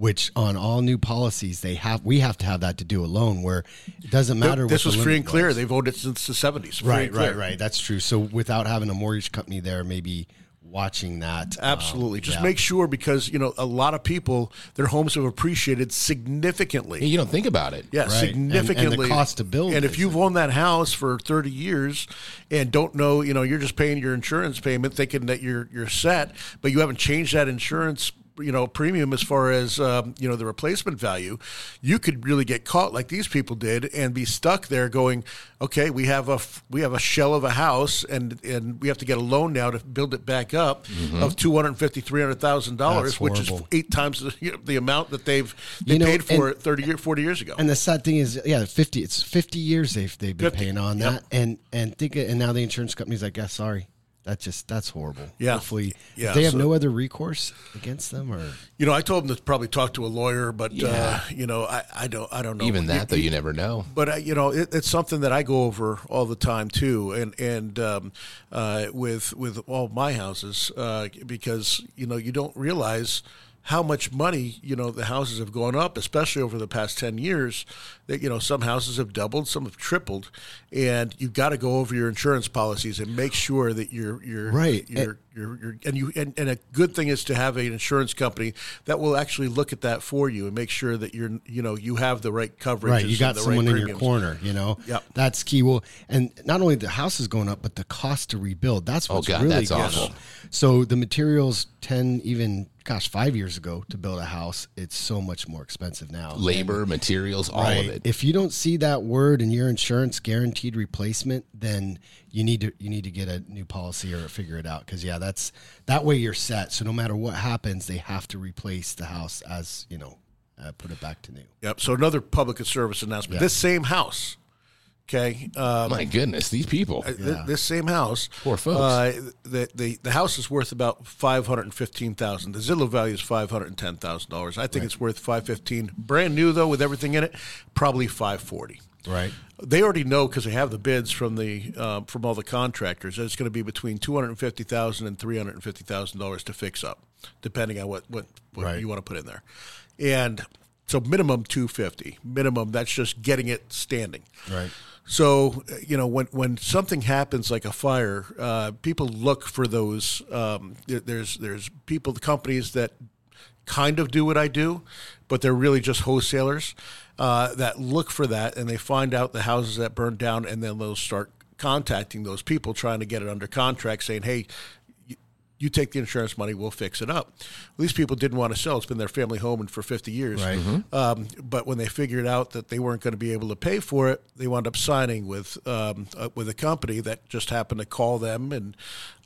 which 0.00 0.32
on 0.34 0.56
all 0.56 0.80
new 0.80 0.96
policies 0.96 1.60
they 1.60 1.74
have. 1.74 2.02
We 2.06 2.20
have 2.20 2.38
to 2.38 2.46
have 2.46 2.60
that 2.60 2.78
to 2.78 2.84
do 2.84 3.04
a 3.04 3.06
loan 3.06 3.42
where 3.42 3.64
it 4.02 4.10
doesn't 4.10 4.38
matter. 4.38 4.66
this 4.66 4.86
what 4.86 4.92
was 4.92 4.96
the 4.96 5.02
free 5.02 5.16
and 5.16 5.26
clear. 5.26 5.48
was. 5.48 5.56
They've 5.56 5.70
owned 5.70 5.88
it 5.88 5.94
since 5.94 6.26
the 6.26 6.32
seventies. 6.32 6.82
Right, 6.82 7.12
right, 7.12 7.36
right. 7.36 7.58
That's 7.58 7.78
true. 7.78 8.00
So 8.00 8.18
without 8.18 8.66
having 8.66 8.88
a 8.88 8.94
mortgage 8.94 9.30
company 9.30 9.60
there, 9.60 9.84
maybe 9.84 10.26
watching 10.62 11.18
that. 11.18 11.58
um, 11.58 11.64
Absolutely. 11.64 12.20
Just 12.20 12.38
yeah. 12.38 12.44
make 12.44 12.56
sure 12.56 12.86
because 12.86 13.28
you 13.28 13.38
know 13.38 13.52
a 13.58 13.66
lot 13.66 13.92
of 13.92 14.02
people 14.02 14.52
their 14.76 14.86
homes 14.86 15.16
have 15.16 15.24
appreciated 15.24 15.92
significantly. 15.92 17.04
You 17.04 17.18
don't 17.18 17.28
think 17.28 17.44
about 17.44 17.74
it. 17.74 17.84
Yeah, 17.92 18.04
Right. 18.04 18.32
And- 18.34 18.36
and 18.36 18.50
the 18.52 18.58
significantly. 18.66 19.08
cost 19.08 19.36
to 19.36 19.44
build 19.44 19.74
And 19.74 19.84
if 19.84 19.98
you've 19.98 20.16
owned 20.16 20.36
that 20.36 20.52
house 20.52 20.92
for 20.94 21.18
thirty 21.18 21.50
years 21.50 22.06
and 22.50 22.70
don't 22.70 22.94
know, 22.94 23.20
you 23.20 23.34
know, 23.34 23.42
you're 23.42 23.58
just 23.58 23.76
paying 23.76 23.98
your 23.98 24.14
insurance 24.14 24.60
payment, 24.60 24.94
thinking 24.94 25.26
that 25.26 25.42
you're 25.42 25.68
you're 25.72 25.88
set, 25.88 26.34
but 26.62 26.70
you 26.72 26.80
haven't 26.80 26.98
changed 26.98 27.34
that 27.34 27.48
insurance. 27.48 28.12
You 28.38 28.52
know, 28.52 28.66
premium 28.66 29.12
as 29.12 29.22
far 29.22 29.50
as 29.50 29.78
um, 29.80 30.14
you 30.18 30.28
know 30.28 30.36
the 30.36 30.46
replacement 30.46 30.98
value, 30.98 31.38
you 31.80 31.98
could 31.98 32.24
really 32.24 32.44
get 32.44 32.64
caught 32.64 32.92
like 32.92 33.08
these 33.08 33.28
people 33.28 33.56
did 33.56 33.92
and 33.94 34.14
be 34.14 34.24
stuck 34.24 34.68
there, 34.68 34.88
going, 34.88 35.24
"Okay, 35.60 35.90
we 35.90 36.06
have 36.06 36.28
a 36.28 36.34
f- 36.34 36.62
we 36.70 36.80
have 36.80 36.92
a 36.94 36.98
shell 36.98 37.34
of 37.34 37.44
a 37.44 37.50
house, 37.50 38.02
and 38.04 38.42
and 38.44 38.80
we 38.80 38.88
have 38.88 38.98
to 38.98 39.04
get 39.04 39.18
a 39.18 39.20
loan 39.20 39.52
now 39.52 39.70
to 39.70 39.78
build 39.84 40.14
it 40.14 40.24
back 40.24 40.54
up 40.54 40.86
of 41.14 41.36
two 41.36 41.54
hundred 41.54 41.76
fifty, 41.78 42.00
three 42.00 42.20
hundred 42.22 42.40
thousand 42.40 42.76
dollars, 42.76 43.20
which 43.20 43.38
is 43.40 43.50
eight 43.72 43.90
times 43.90 44.20
the, 44.20 44.34
you 44.40 44.52
know, 44.52 44.58
the 44.64 44.76
amount 44.76 45.10
that 45.10 45.24
they've 45.24 45.54
they 45.84 45.94
You 45.94 45.98
know, 45.98 46.06
paid 46.06 46.24
for 46.24 46.48
and- 46.48 46.56
it 46.56 46.62
thirty 46.62 46.84
year, 46.84 46.96
forty 46.96 47.22
years 47.22 47.40
ago." 47.42 47.54
And 47.58 47.68
the 47.68 47.76
sad 47.76 48.04
thing 48.04 48.16
is, 48.16 48.40
yeah, 48.46 48.64
fifty. 48.64 49.02
It's 49.02 49.22
fifty 49.22 49.58
years 49.58 49.92
they've 49.94 50.16
they've 50.18 50.36
been 50.36 50.50
50, 50.50 50.58
paying 50.64 50.78
on 50.78 50.98
yep. 50.98 51.12
that, 51.12 51.24
and 51.30 51.58
and 51.72 51.96
think, 51.98 52.16
and 52.16 52.38
now 52.38 52.52
the 52.52 52.62
insurance 52.62 52.94
company's 52.94 53.22
like, 53.22 53.36
yeah, 53.36 53.46
sorry, 53.48 53.86
that's 54.24 54.44
just 54.44 54.68
that's 54.68 54.90
horrible. 54.90 55.24
Yeah. 55.38 55.54
hopefully, 55.54 55.94
Yeah, 56.14 56.32
they 56.34 56.42
have 56.44 56.52
so- 56.52 56.58
no 56.58 56.72
other 56.72 56.90
recourse 56.90 57.52
against 57.74 58.10
them, 58.10 58.30
or 58.32 58.52
You 58.76 58.86
know, 58.86 58.92
I 58.92 59.00
told 59.00 59.26
them 59.26 59.34
to 59.34 59.42
probably 59.42 59.68
talk 59.68 59.94
to 59.94 60.04
a 60.04 60.08
lawyer, 60.08 60.52
but 60.52 60.72
Yeah. 60.72 60.88
uh, 60.88 61.20
you 61.34 61.46
know, 61.46 61.64
I, 61.64 61.82
I 61.94 62.06
don't, 62.06 62.28
I 62.32 62.42
don't 62.42 62.58
know. 62.58 62.64
Even 62.66 62.86
that, 62.86 63.08
though, 63.08 63.16
you 63.16 63.30
never 63.30 63.52
know. 63.52 63.84
But 63.94 64.08
uh, 64.08 64.14
you 64.16 64.34
know, 64.34 64.50
it, 64.50 64.74
it's 64.74 64.88
something 64.88 65.20
that 65.22 65.32
I 65.32 65.42
go 65.42 65.64
over 65.64 65.98
all 66.08 66.26
the 66.26 66.36
time 66.36 66.68
too, 66.68 67.12
and 67.12 67.38
and 67.40 67.78
um, 67.78 68.12
uh, 68.52 68.86
with 68.92 69.32
with 69.34 69.58
all 69.66 69.88
my 69.88 70.12
houses 70.12 70.70
uh, 70.76 71.08
because 71.26 71.80
you 71.96 72.06
know 72.06 72.16
you 72.16 72.32
don't 72.32 72.54
realize 72.56 73.22
how 73.64 73.82
much 73.82 74.10
money 74.10 74.56
you 74.62 74.74
know 74.74 74.90
the 74.90 75.04
houses 75.04 75.38
have 75.38 75.52
gone 75.52 75.76
up, 75.76 75.96
especially 75.98 76.42
over 76.42 76.58
the 76.58 76.66
past 76.68 76.98
ten 76.98 77.18
years. 77.18 77.66
That 78.06 78.22
you 78.22 78.28
know 78.28 78.38
some 78.40 78.62
houses 78.62 78.96
have 78.96 79.12
doubled, 79.12 79.46
some 79.46 79.64
have 79.64 79.76
tripled, 79.76 80.30
and 80.72 81.14
you've 81.18 81.32
got 81.34 81.50
to 81.50 81.56
go 81.58 81.78
over 81.78 81.94
your 81.94 82.08
insurance 82.08 82.48
policies 82.48 82.98
and 82.98 83.14
make 83.14 83.32
sure 83.32 83.72
that 83.72 83.92
you're 83.92 84.22
you're 84.24 84.50
Right. 84.50 84.84
You're, 84.88 85.18
you're, 85.36 85.58
you're, 85.62 85.76
and 85.86 85.96
you 85.96 86.10
and, 86.16 86.34
and 86.36 86.48
a 86.50 86.56
good 86.72 86.94
thing 86.96 87.06
is 87.06 87.22
to 87.24 87.36
have 87.36 87.56
an 87.56 87.66
insurance 87.66 88.14
company 88.14 88.52
that 88.86 88.98
will 88.98 89.16
actually 89.16 89.46
look 89.46 89.72
at 89.72 89.82
that 89.82 90.02
for 90.02 90.28
you 90.28 90.46
and 90.46 90.54
make 90.56 90.70
sure 90.70 90.96
that 90.96 91.14
you're 91.14 91.38
you 91.46 91.62
know 91.62 91.76
you 91.76 91.96
have 91.96 92.22
the 92.22 92.32
right 92.32 92.58
coverage. 92.58 92.90
right, 92.90 93.06
you 93.06 93.16
got 93.16 93.36
the 93.36 93.42
someone 93.42 93.66
right 93.66 93.76
in 93.76 93.86
your 93.86 93.96
corner. 93.96 94.38
You 94.42 94.54
know, 94.54 94.78
Yep. 94.88 95.04
that's 95.14 95.42
key. 95.44 95.62
Well, 95.62 95.84
and 96.08 96.32
not 96.44 96.60
only 96.62 96.74
the 96.74 96.88
house 96.88 97.20
is 97.20 97.28
going 97.28 97.48
up, 97.48 97.62
but 97.62 97.76
the 97.76 97.84
cost 97.84 98.30
to 98.30 98.38
rebuild. 98.38 98.86
That's 98.86 99.08
Oh, 99.08 99.16
what's 99.16 99.28
God, 99.28 99.42
really 99.42 99.54
that's 99.54 99.68
good. 99.70 99.78
awful. 99.78 100.14
So 100.50 100.84
the 100.84 100.96
materials 100.96 101.66
ten 101.80 102.20
even 102.24 102.68
gosh 102.84 103.08
five 103.08 103.36
years 103.36 103.56
ago 103.56 103.84
to 103.90 103.98
build 103.98 104.18
a 104.18 104.24
house, 104.24 104.68
it's 104.76 104.96
so 104.96 105.20
much 105.20 105.46
more 105.48 105.62
expensive 105.62 106.10
now. 106.10 106.34
Labor, 106.34 106.86
materials, 106.86 107.48
all 107.48 107.62
Right. 107.62 107.88
of 107.88 107.94
it. 107.96 108.02
If 108.04 108.24
you 108.24 108.32
don't 108.32 108.52
see 108.52 108.76
that 108.78 109.02
word 109.02 109.42
in 109.42 109.50
your 109.50 109.68
insurance 109.68 110.18
guaranteed 110.20 110.76
replacement, 110.76 111.44
then 111.54 111.98
you 112.30 112.44
need 112.44 112.60
to 112.62 112.72
you 112.78 112.88
need 112.90 113.04
to 113.04 113.10
get 113.10 113.28
a 113.28 113.40
new 113.52 113.64
policy 113.64 114.14
or 114.14 114.28
figure 114.28 114.56
it 114.56 114.66
out 114.66 114.86
because 114.86 115.04
yeah, 115.04 115.18
that's 115.18 115.52
that 115.86 116.04
way 116.04 116.16
you're 116.16 116.34
set. 116.34 116.72
So 116.72 116.84
no 116.84 116.92
matter 116.92 117.14
what 117.16 117.34
happens, 117.34 117.86
they 117.86 117.98
have 117.98 118.26
to 118.28 118.38
replace 118.38 118.94
the 118.94 119.06
house 119.06 119.42
as 119.42 119.86
you 119.90 119.98
know, 119.98 120.18
uh, 120.62 120.72
put 120.78 120.90
it 120.90 121.00
back 121.00 121.22
to 121.22 121.32
new. 121.32 121.42
Yep. 121.62 121.80
So 121.80 121.94
another 121.94 122.20
public 122.20 122.58
service 122.64 123.02
announcement. 123.02 123.34
Yeah. 123.40 123.44
This 123.46 123.52
same 123.54 123.84
house, 123.84 124.36
okay, 125.08 125.50
um, 125.56 125.90
My 125.90 126.04
goodness, 126.04 126.48
these 126.48 126.66
people. 126.66 127.02
th- 127.02 127.16
this 127.46 127.60
same 127.62 127.86
house, 127.86 128.28
Poor 128.42 128.56
folks. 128.56 128.80
Uh, 128.80 129.30
the, 129.42 129.68
the 129.74 129.98
the 130.02 130.10
house 130.12 130.38
is 130.38 130.50
worth 130.50 130.72
about 130.72 131.06
five 131.06 131.46
hundred 131.46 131.62
and 131.62 131.74
fifteen 131.74 132.14
thousand. 132.14 132.52
The 132.52 132.58
Zillow 132.60 132.88
value 132.88 133.14
is 133.14 133.20
five 133.20 133.50
hundred 133.50 133.68
and 133.68 133.78
ten 133.78 133.96
thousand 133.96 134.30
dollars. 134.30 134.58
I 134.58 134.66
think 134.66 134.84
it's 134.84 135.00
worth 135.00 135.18
five 135.18 135.44
fifteen. 135.46 135.90
Brand 135.96 136.34
new 136.34 136.52
though, 136.52 136.68
with 136.68 136.82
everything 136.82 137.14
in 137.14 137.24
it, 137.24 137.34
probably 137.74 138.06
five 138.06 138.40
forty. 138.40 138.80
Right. 139.06 139.32
They 139.62 139.82
already 139.82 140.04
know 140.04 140.28
because 140.28 140.44
they 140.44 140.50
have 140.50 140.70
the 140.70 140.78
bids 140.78 141.10
from 141.10 141.36
the 141.36 141.72
uh, 141.76 142.00
from 142.06 142.24
all 142.24 142.34
the 142.34 142.42
contractors 142.44 143.16
that 143.16 143.24
it's 143.24 143.36
going 143.36 143.46
to 143.46 143.50
be 143.50 143.62
between 143.62 143.98
two 143.98 144.14
hundred 144.14 144.28
and 144.28 144.38
fifty 144.38 144.62
thousand 144.64 145.06
and 145.06 145.18
three 145.18 145.36
hundred 145.38 145.54
and 145.54 145.62
fifty 145.62 145.84
thousand 145.84 146.20
dollars 146.20 146.42
to 146.44 146.52
fix 146.52 146.84
up, 146.84 147.02
depending 147.42 147.78
on 147.80 147.88
what 147.88 148.04
what, 148.10 148.26
what 148.54 148.64
Right. 148.66 148.80
you 148.80 148.88
want 148.88 148.98
to 148.98 149.02
put 149.02 149.16
in 149.16 149.24
there. 149.26 149.42
And 149.98 150.44
so 150.90 151.00
minimum 151.00 151.44
250 151.44 152.18
minimum 152.24 152.70
that's 152.72 152.92
just 152.92 153.22
getting 153.22 153.48
it 153.48 153.72
standing 153.72 154.22
Right. 154.50 154.70
so 155.06 155.62
you 155.86 155.96
know 155.96 156.06
when 156.06 156.26
when 156.32 156.56
something 156.56 157.02
happens 157.02 157.50
like 157.50 157.64
a 157.64 157.72
fire 157.72 158.24
uh, 158.38 158.72
people 158.82 159.06
look 159.08 159.46
for 159.46 159.66
those 159.66 160.22
um, 160.32 160.74
there- 160.86 161.00
there's 161.00 161.36
there's 161.38 161.70
people 161.86 162.12
the 162.12 162.20
companies 162.20 162.72
that 162.72 162.92
kind 163.66 164.00
of 164.00 164.10
do 164.10 164.24
what 164.24 164.36
I 164.36 164.48
do, 164.48 164.82
but 165.28 165.42
they're 165.42 165.54
really 165.54 165.78
just 165.80 166.00
wholesalers 166.00 166.74
uh, 167.20 167.54
that 167.54 167.78
look 167.78 168.10
for 168.10 168.26
that 168.26 168.56
and 168.56 168.68
they 168.68 168.76
find 168.76 169.14
out 169.14 169.32
the 169.32 169.42
houses 169.42 169.76
that 169.76 169.94
burned 169.94 170.18
down 170.18 170.44
and 170.44 170.60
then 170.60 170.78
they'll 170.78 170.96
start 170.96 171.30
contacting 171.56 172.24
those 172.24 172.42
people 172.42 172.74
trying 172.74 172.98
to 172.98 173.06
get 173.06 173.22
it 173.22 173.28
under 173.28 173.46
contract 173.46 174.02
saying, 174.02 174.22
hey, 174.22 174.46
you, 175.60 175.66
you 175.66 175.68
take 175.70 175.92
the 175.92 175.98
insurance 175.98 176.36
money, 176.36 176.54
we'll 176.54 176.70
fix 176.70 177.00
it 177.00 177.10
up. 177.10 177.32
These 177.78 177.92
people 177.92 178.16
didn't 178.16 178.38
want 178.38 178.54
to 178.54 178.58
sell. 178.58 178.76
It's 178.76 178.86
been 178.86 178.98
their 178.98 179.08
family 179.08 179.38
home 179.38 179.60
and 179.60 179.70
for 179.70 179.82
50 179.82 180.10
years. 180.10 180.42
Right. 180.42 180.58
Um, 180.92 181.28
but 181.38 181.66
when 181.66 181.78
they 181.78 181.86
figured 181.86 182.26
out 182.26 182.50
that 182.50 182.68
they 182.68 182.78
weren't 182.78 183.02
going 183.02 183.12
to 183.12 183.18
be 183.18 183.32
able 183.32 183.48
to 183.48 183.56
pay 183.56 183.80
for 183.80 184.08
it, 184.08 184.22
they 184.36 184.46
wound 184.46 184.66
up 184.66 184.76
signing 184.76 185.26
with 185.26 185.58
um, 185.66 186.06
uh, 186.16 186.30
with 186.34 186.48
a 186.48 186.54
company 186.54 187.00
that 187.00 187.28
just 187.28 187.50
happened 187.50 187.80
to 187.80 187.86
call 187.86 188.18
them 188.18 188.52
and 188.52 188.76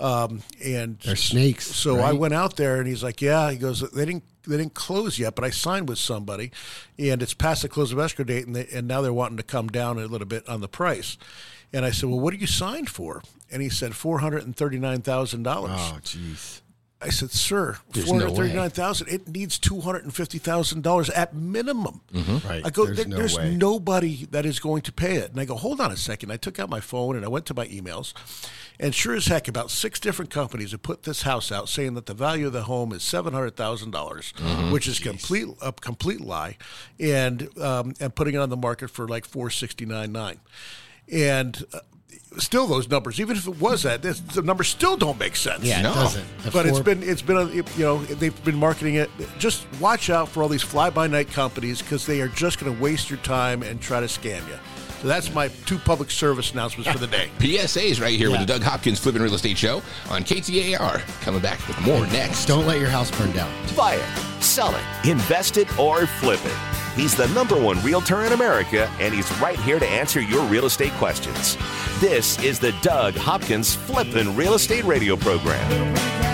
um, 0.01 0.43
and 0.63 0.99
They're 1.01 1.17
snakes, 1.17 1.67
So 1.67 2.01
I 2.01 2.13
went 2.13 2.35
out 2.35 2.57
there 2.57 2.79
and 2.79 2.89
he's 2.89 3.03
like, 3.03 3.23
"Yeah." 3.23 3.51
He 3.51 3.57
goes, 3.57 3.81
"They 3.93 4.05
didn't 4.05 4.25
they 4.47 4.57
didn't 4.57 4.75
close 4.75 5.19
yet, 5.19 5.35
but 5.35 5.45
I 5.45 5.51
signed 5.51 5.89
with 5.89 5.99
somebody, 5.99 6.51
and 6.99 7.23
it's 7.23 7.33
past 7.35 7.63
the 7.63 7.69
close 7.69 7.93
of 7.93 7.99
escrow 7.99 8.25
date, 8.25 8.47
and 8.47 8.55
they, 8.55 8.67
and 8.73 8.87
now 8.87 9.01
they're 9.01 9.13
wanting 9.13 9.39
to 9.39 9.43
come 9.43 9.69
down 9.69 9.99
a 9.99 10.07
little 10.07 10.27
bit 10.27 10.49
on 10.49 10.61
the 10.61 10.69
price." 10.69 11.17
And 11.73 11.85
I 11.85 11.91
said, 11.91 12.09
"Well, 12.09 12.21
what 12.21 12.35
are 12.35 12.39
you 12.39 12.47
signed 12.47 12.91
for?" 12.91 13.23
And 13.51 13.63
he 13.63 13.69
said, 13.69 13.95
four 13.95 14.19
hundred 14.19 14.45
and 14.45 14.57
thirty 14.57 14.79
nine 14.79 15.03
thousand 15.03 15.43
dollars. 15.45 15.73
Oh, 15.75 15.99
jeez. 16.03 16.61
I 17.03 17.11
said, 17.11 17.31
"Sir, 17.33 17.77
There's 17.93 18.07
four 18.07 18.19
no 18.19 18.25
hundred 18.27 18.37
thirty-nine 18.37 18.71
thousand. 18.71 19.09
It 19.09 19.29
needs 19.29 19.59
two 19.59 19.81
hundred 19.83 20.05
and 20.05 20.15
fifty 20.15 20.39
thousand 20.39 20.83
dollars 20.83 21.11
at 21.11 21.35
minimum." 21.35 22.01
Mm-hmm. 22.13 22.49
Right. 22.49 22.63
I 22.65 22.71
go, 22.71 22.87
There's 22.87 22.97
"There- 22.97 23.07
no 23.09 23.17
"There's 23.17 23.37
way." 23.37 23.55
nobody 23.55 24.25
that 24.31 24.47
is 24.47 24.59
going 24.59 24.81
to 24.83 24.93
pay 24.93 25.17
it." 25.17 25.31
And 25.31 25.39
I 25.39 25.45
go, 25.45 25.55
"Hold 25.55 25.83
on 25.83 25.93
a 25.93 25.99
second. 25.99 26.31
I 26.31 26.39
took 26.39 26.59
out 26.59 26.71
my 26.71 26.81
phone 26.81 27.15
and 27.15 27.23
I 27.23 27.29
went 27.29 27.45
to 27.47 27.55
my 27.55 27.67
emails, 27.67 28.15
and 28.81 28.95
sure 28.95 29.15
as 29.15 29.27
heck, 29.27 29.49
about 29.49 29.71
six 29.71 30.01
different 30.01 30.31
companies 30.31 30.71
have 30.71 30.83
put 30.83 31.03
this 31.03 31.23
house 31.23 31.53
out 31.53 31.69
saying 31.69 31.93
that 31.95 32.07
the 32.07 32.15
value 32.15 32.47
of 32.47 32.55
the 32.55 32.63
home 32.63 32.91
is 32.93 33.03
seven 33.03 33.35
hundred 33.35 33.55
thousand 33.57 33.91
dollars, 33.91 34.33
mm-hmm. 34.39 34.71
which 34.73 34.89
is 34.89 34.99
complete 34.99 35.49
a 35.61 35.73
complete 35.73 36.23
lie, 36.23 36.57
and 36.99 37.51
um, 37.61 37.93
and 38.01 38.15
putting 38.15 38.35
it 38.35 38.39
on 38.39 38.49
the 38.49 38.57
market 38.57 38.89
for 38.89 39.07
like 39.07 39.27
four 39.27 39.51
sixty-nine 39.51 40.11
nine, 40.11 40.41
and. 41.13 41.67
Uh, 41.75 41.81
Still, 42.39 42.67
those 42.67 42.89
numbers, 42.89 43.21
even 43.21 43.37
if 43.37 43.47
it 43.47 43.61
was 43.61 43.85
that, 43.85 44.03
this, 44.03 44.19
the 44.21 44.43
numbers 44.43 44.67
still 44.69 44.97
don't 44.97 45.19
make 45.21 45.37
sense 45.37 45.63
Yeah, 45.63 45.83
No. 45.83 45.93
it 45.93 45.95
doesn't. 45.95 46.25
The 46.43 46.51
but 46.51 46.67
it's 46.67 46.79
four- 46.79 46.85
been 46.85 47.03
it's 47.03 47.23
been 47.23 47.37
a, 47.37 47.47
you 47.51 47.65
know 47.79 48.03
they've 48.05 48.45
been 48.45 48.57
marketing 48.57 48.97
it. 48.97 49.09
Just 49.39 49.67
watch 49.81 50.11
out 50.11 50.29
for 50.29 50.43
all 50.43 50.49
these 50.49 50.63
fly 50.63 50.91
by 50.91 51.07
night 51.07 51.31
companies 51.31 51.81
because 51.81 52.07
they 52.07 52.21
are 52.21 52.29
just 52.29 52.59
going 52.59 52.75
to 52.75 52.83
waste 52.83 53.09
your 53.11 53.21
time 53.21 53.63
and 53.63 53.81
try 53.81 54.01
to 54.01 54.07
scam 54.07 54.47
you. 54.49 54.59
So 55.05 55.09
that's 55.09 55.35
my 55.35 55.49
two 55.67 55.77
public 55.77 56.11
service 56.11 56.53
announcements 56.53 56.91
for 56.91 56.97
the 56.97 57.07
day. 57.07 57.29
PSAs 57.39 58.01
right 58.01 58.19
here 58.19 58.31
with 58.31 58.41
the 58.41 58.47
Doug 58.47 58.63
Hopkins 58.63 58.99
Flipping 58.99 59.21
Real 59.21 59.35
Estate 59.35 59.59
Show 59.59 59.83
on 60.09 60.25
KTAR. 60.25 61.01
Coming 61.21 61.43
back 61.43 61.59
with 61.69 61.79
more 61.83 62.07
next. 62.07 62.47
Don't 62.47 62.67
let 62.67 62.81
your 62.81 62.89
house 62.89 63.11
burn 63.19 63.31
down. 63.33 63.53
Buy 63.77 63.97
it, 63.97 64.43
sell 64.43 64.75
it, 64.75 65.07
invest 65.07 65.59
it, 65.59 65.79
or 65.79 66.07
flip 66.07 66.41
it. 66.47 66.57
He's 66.99 67.15
the 67.15 67.29
number 67.35 67.61
one 67.61 67.83
realtor 67.83 68.23
in 68.25 68.33
America, 68.33 68.89
and 68.99 69.13
he's 69.13 69.31
right 69.41 69.61
here 69.61 69.79
to 69.79 69.87
answer 69.87 70.23
your 70.23 70.43
real 70.45 70.65
estate 70.65 70.93
questions. 70.93 71.59
This 72.01 72.43
is 72.43 72.59
the 72.59 72.73
Doug 72.81 73.15
Hopkins 73.15 73.75
Flippin' 73.75 74.35
Real 74.35 74.55
Estate 74.55 74.85
Radio 74.85 75.17
Program. 75.17 76.34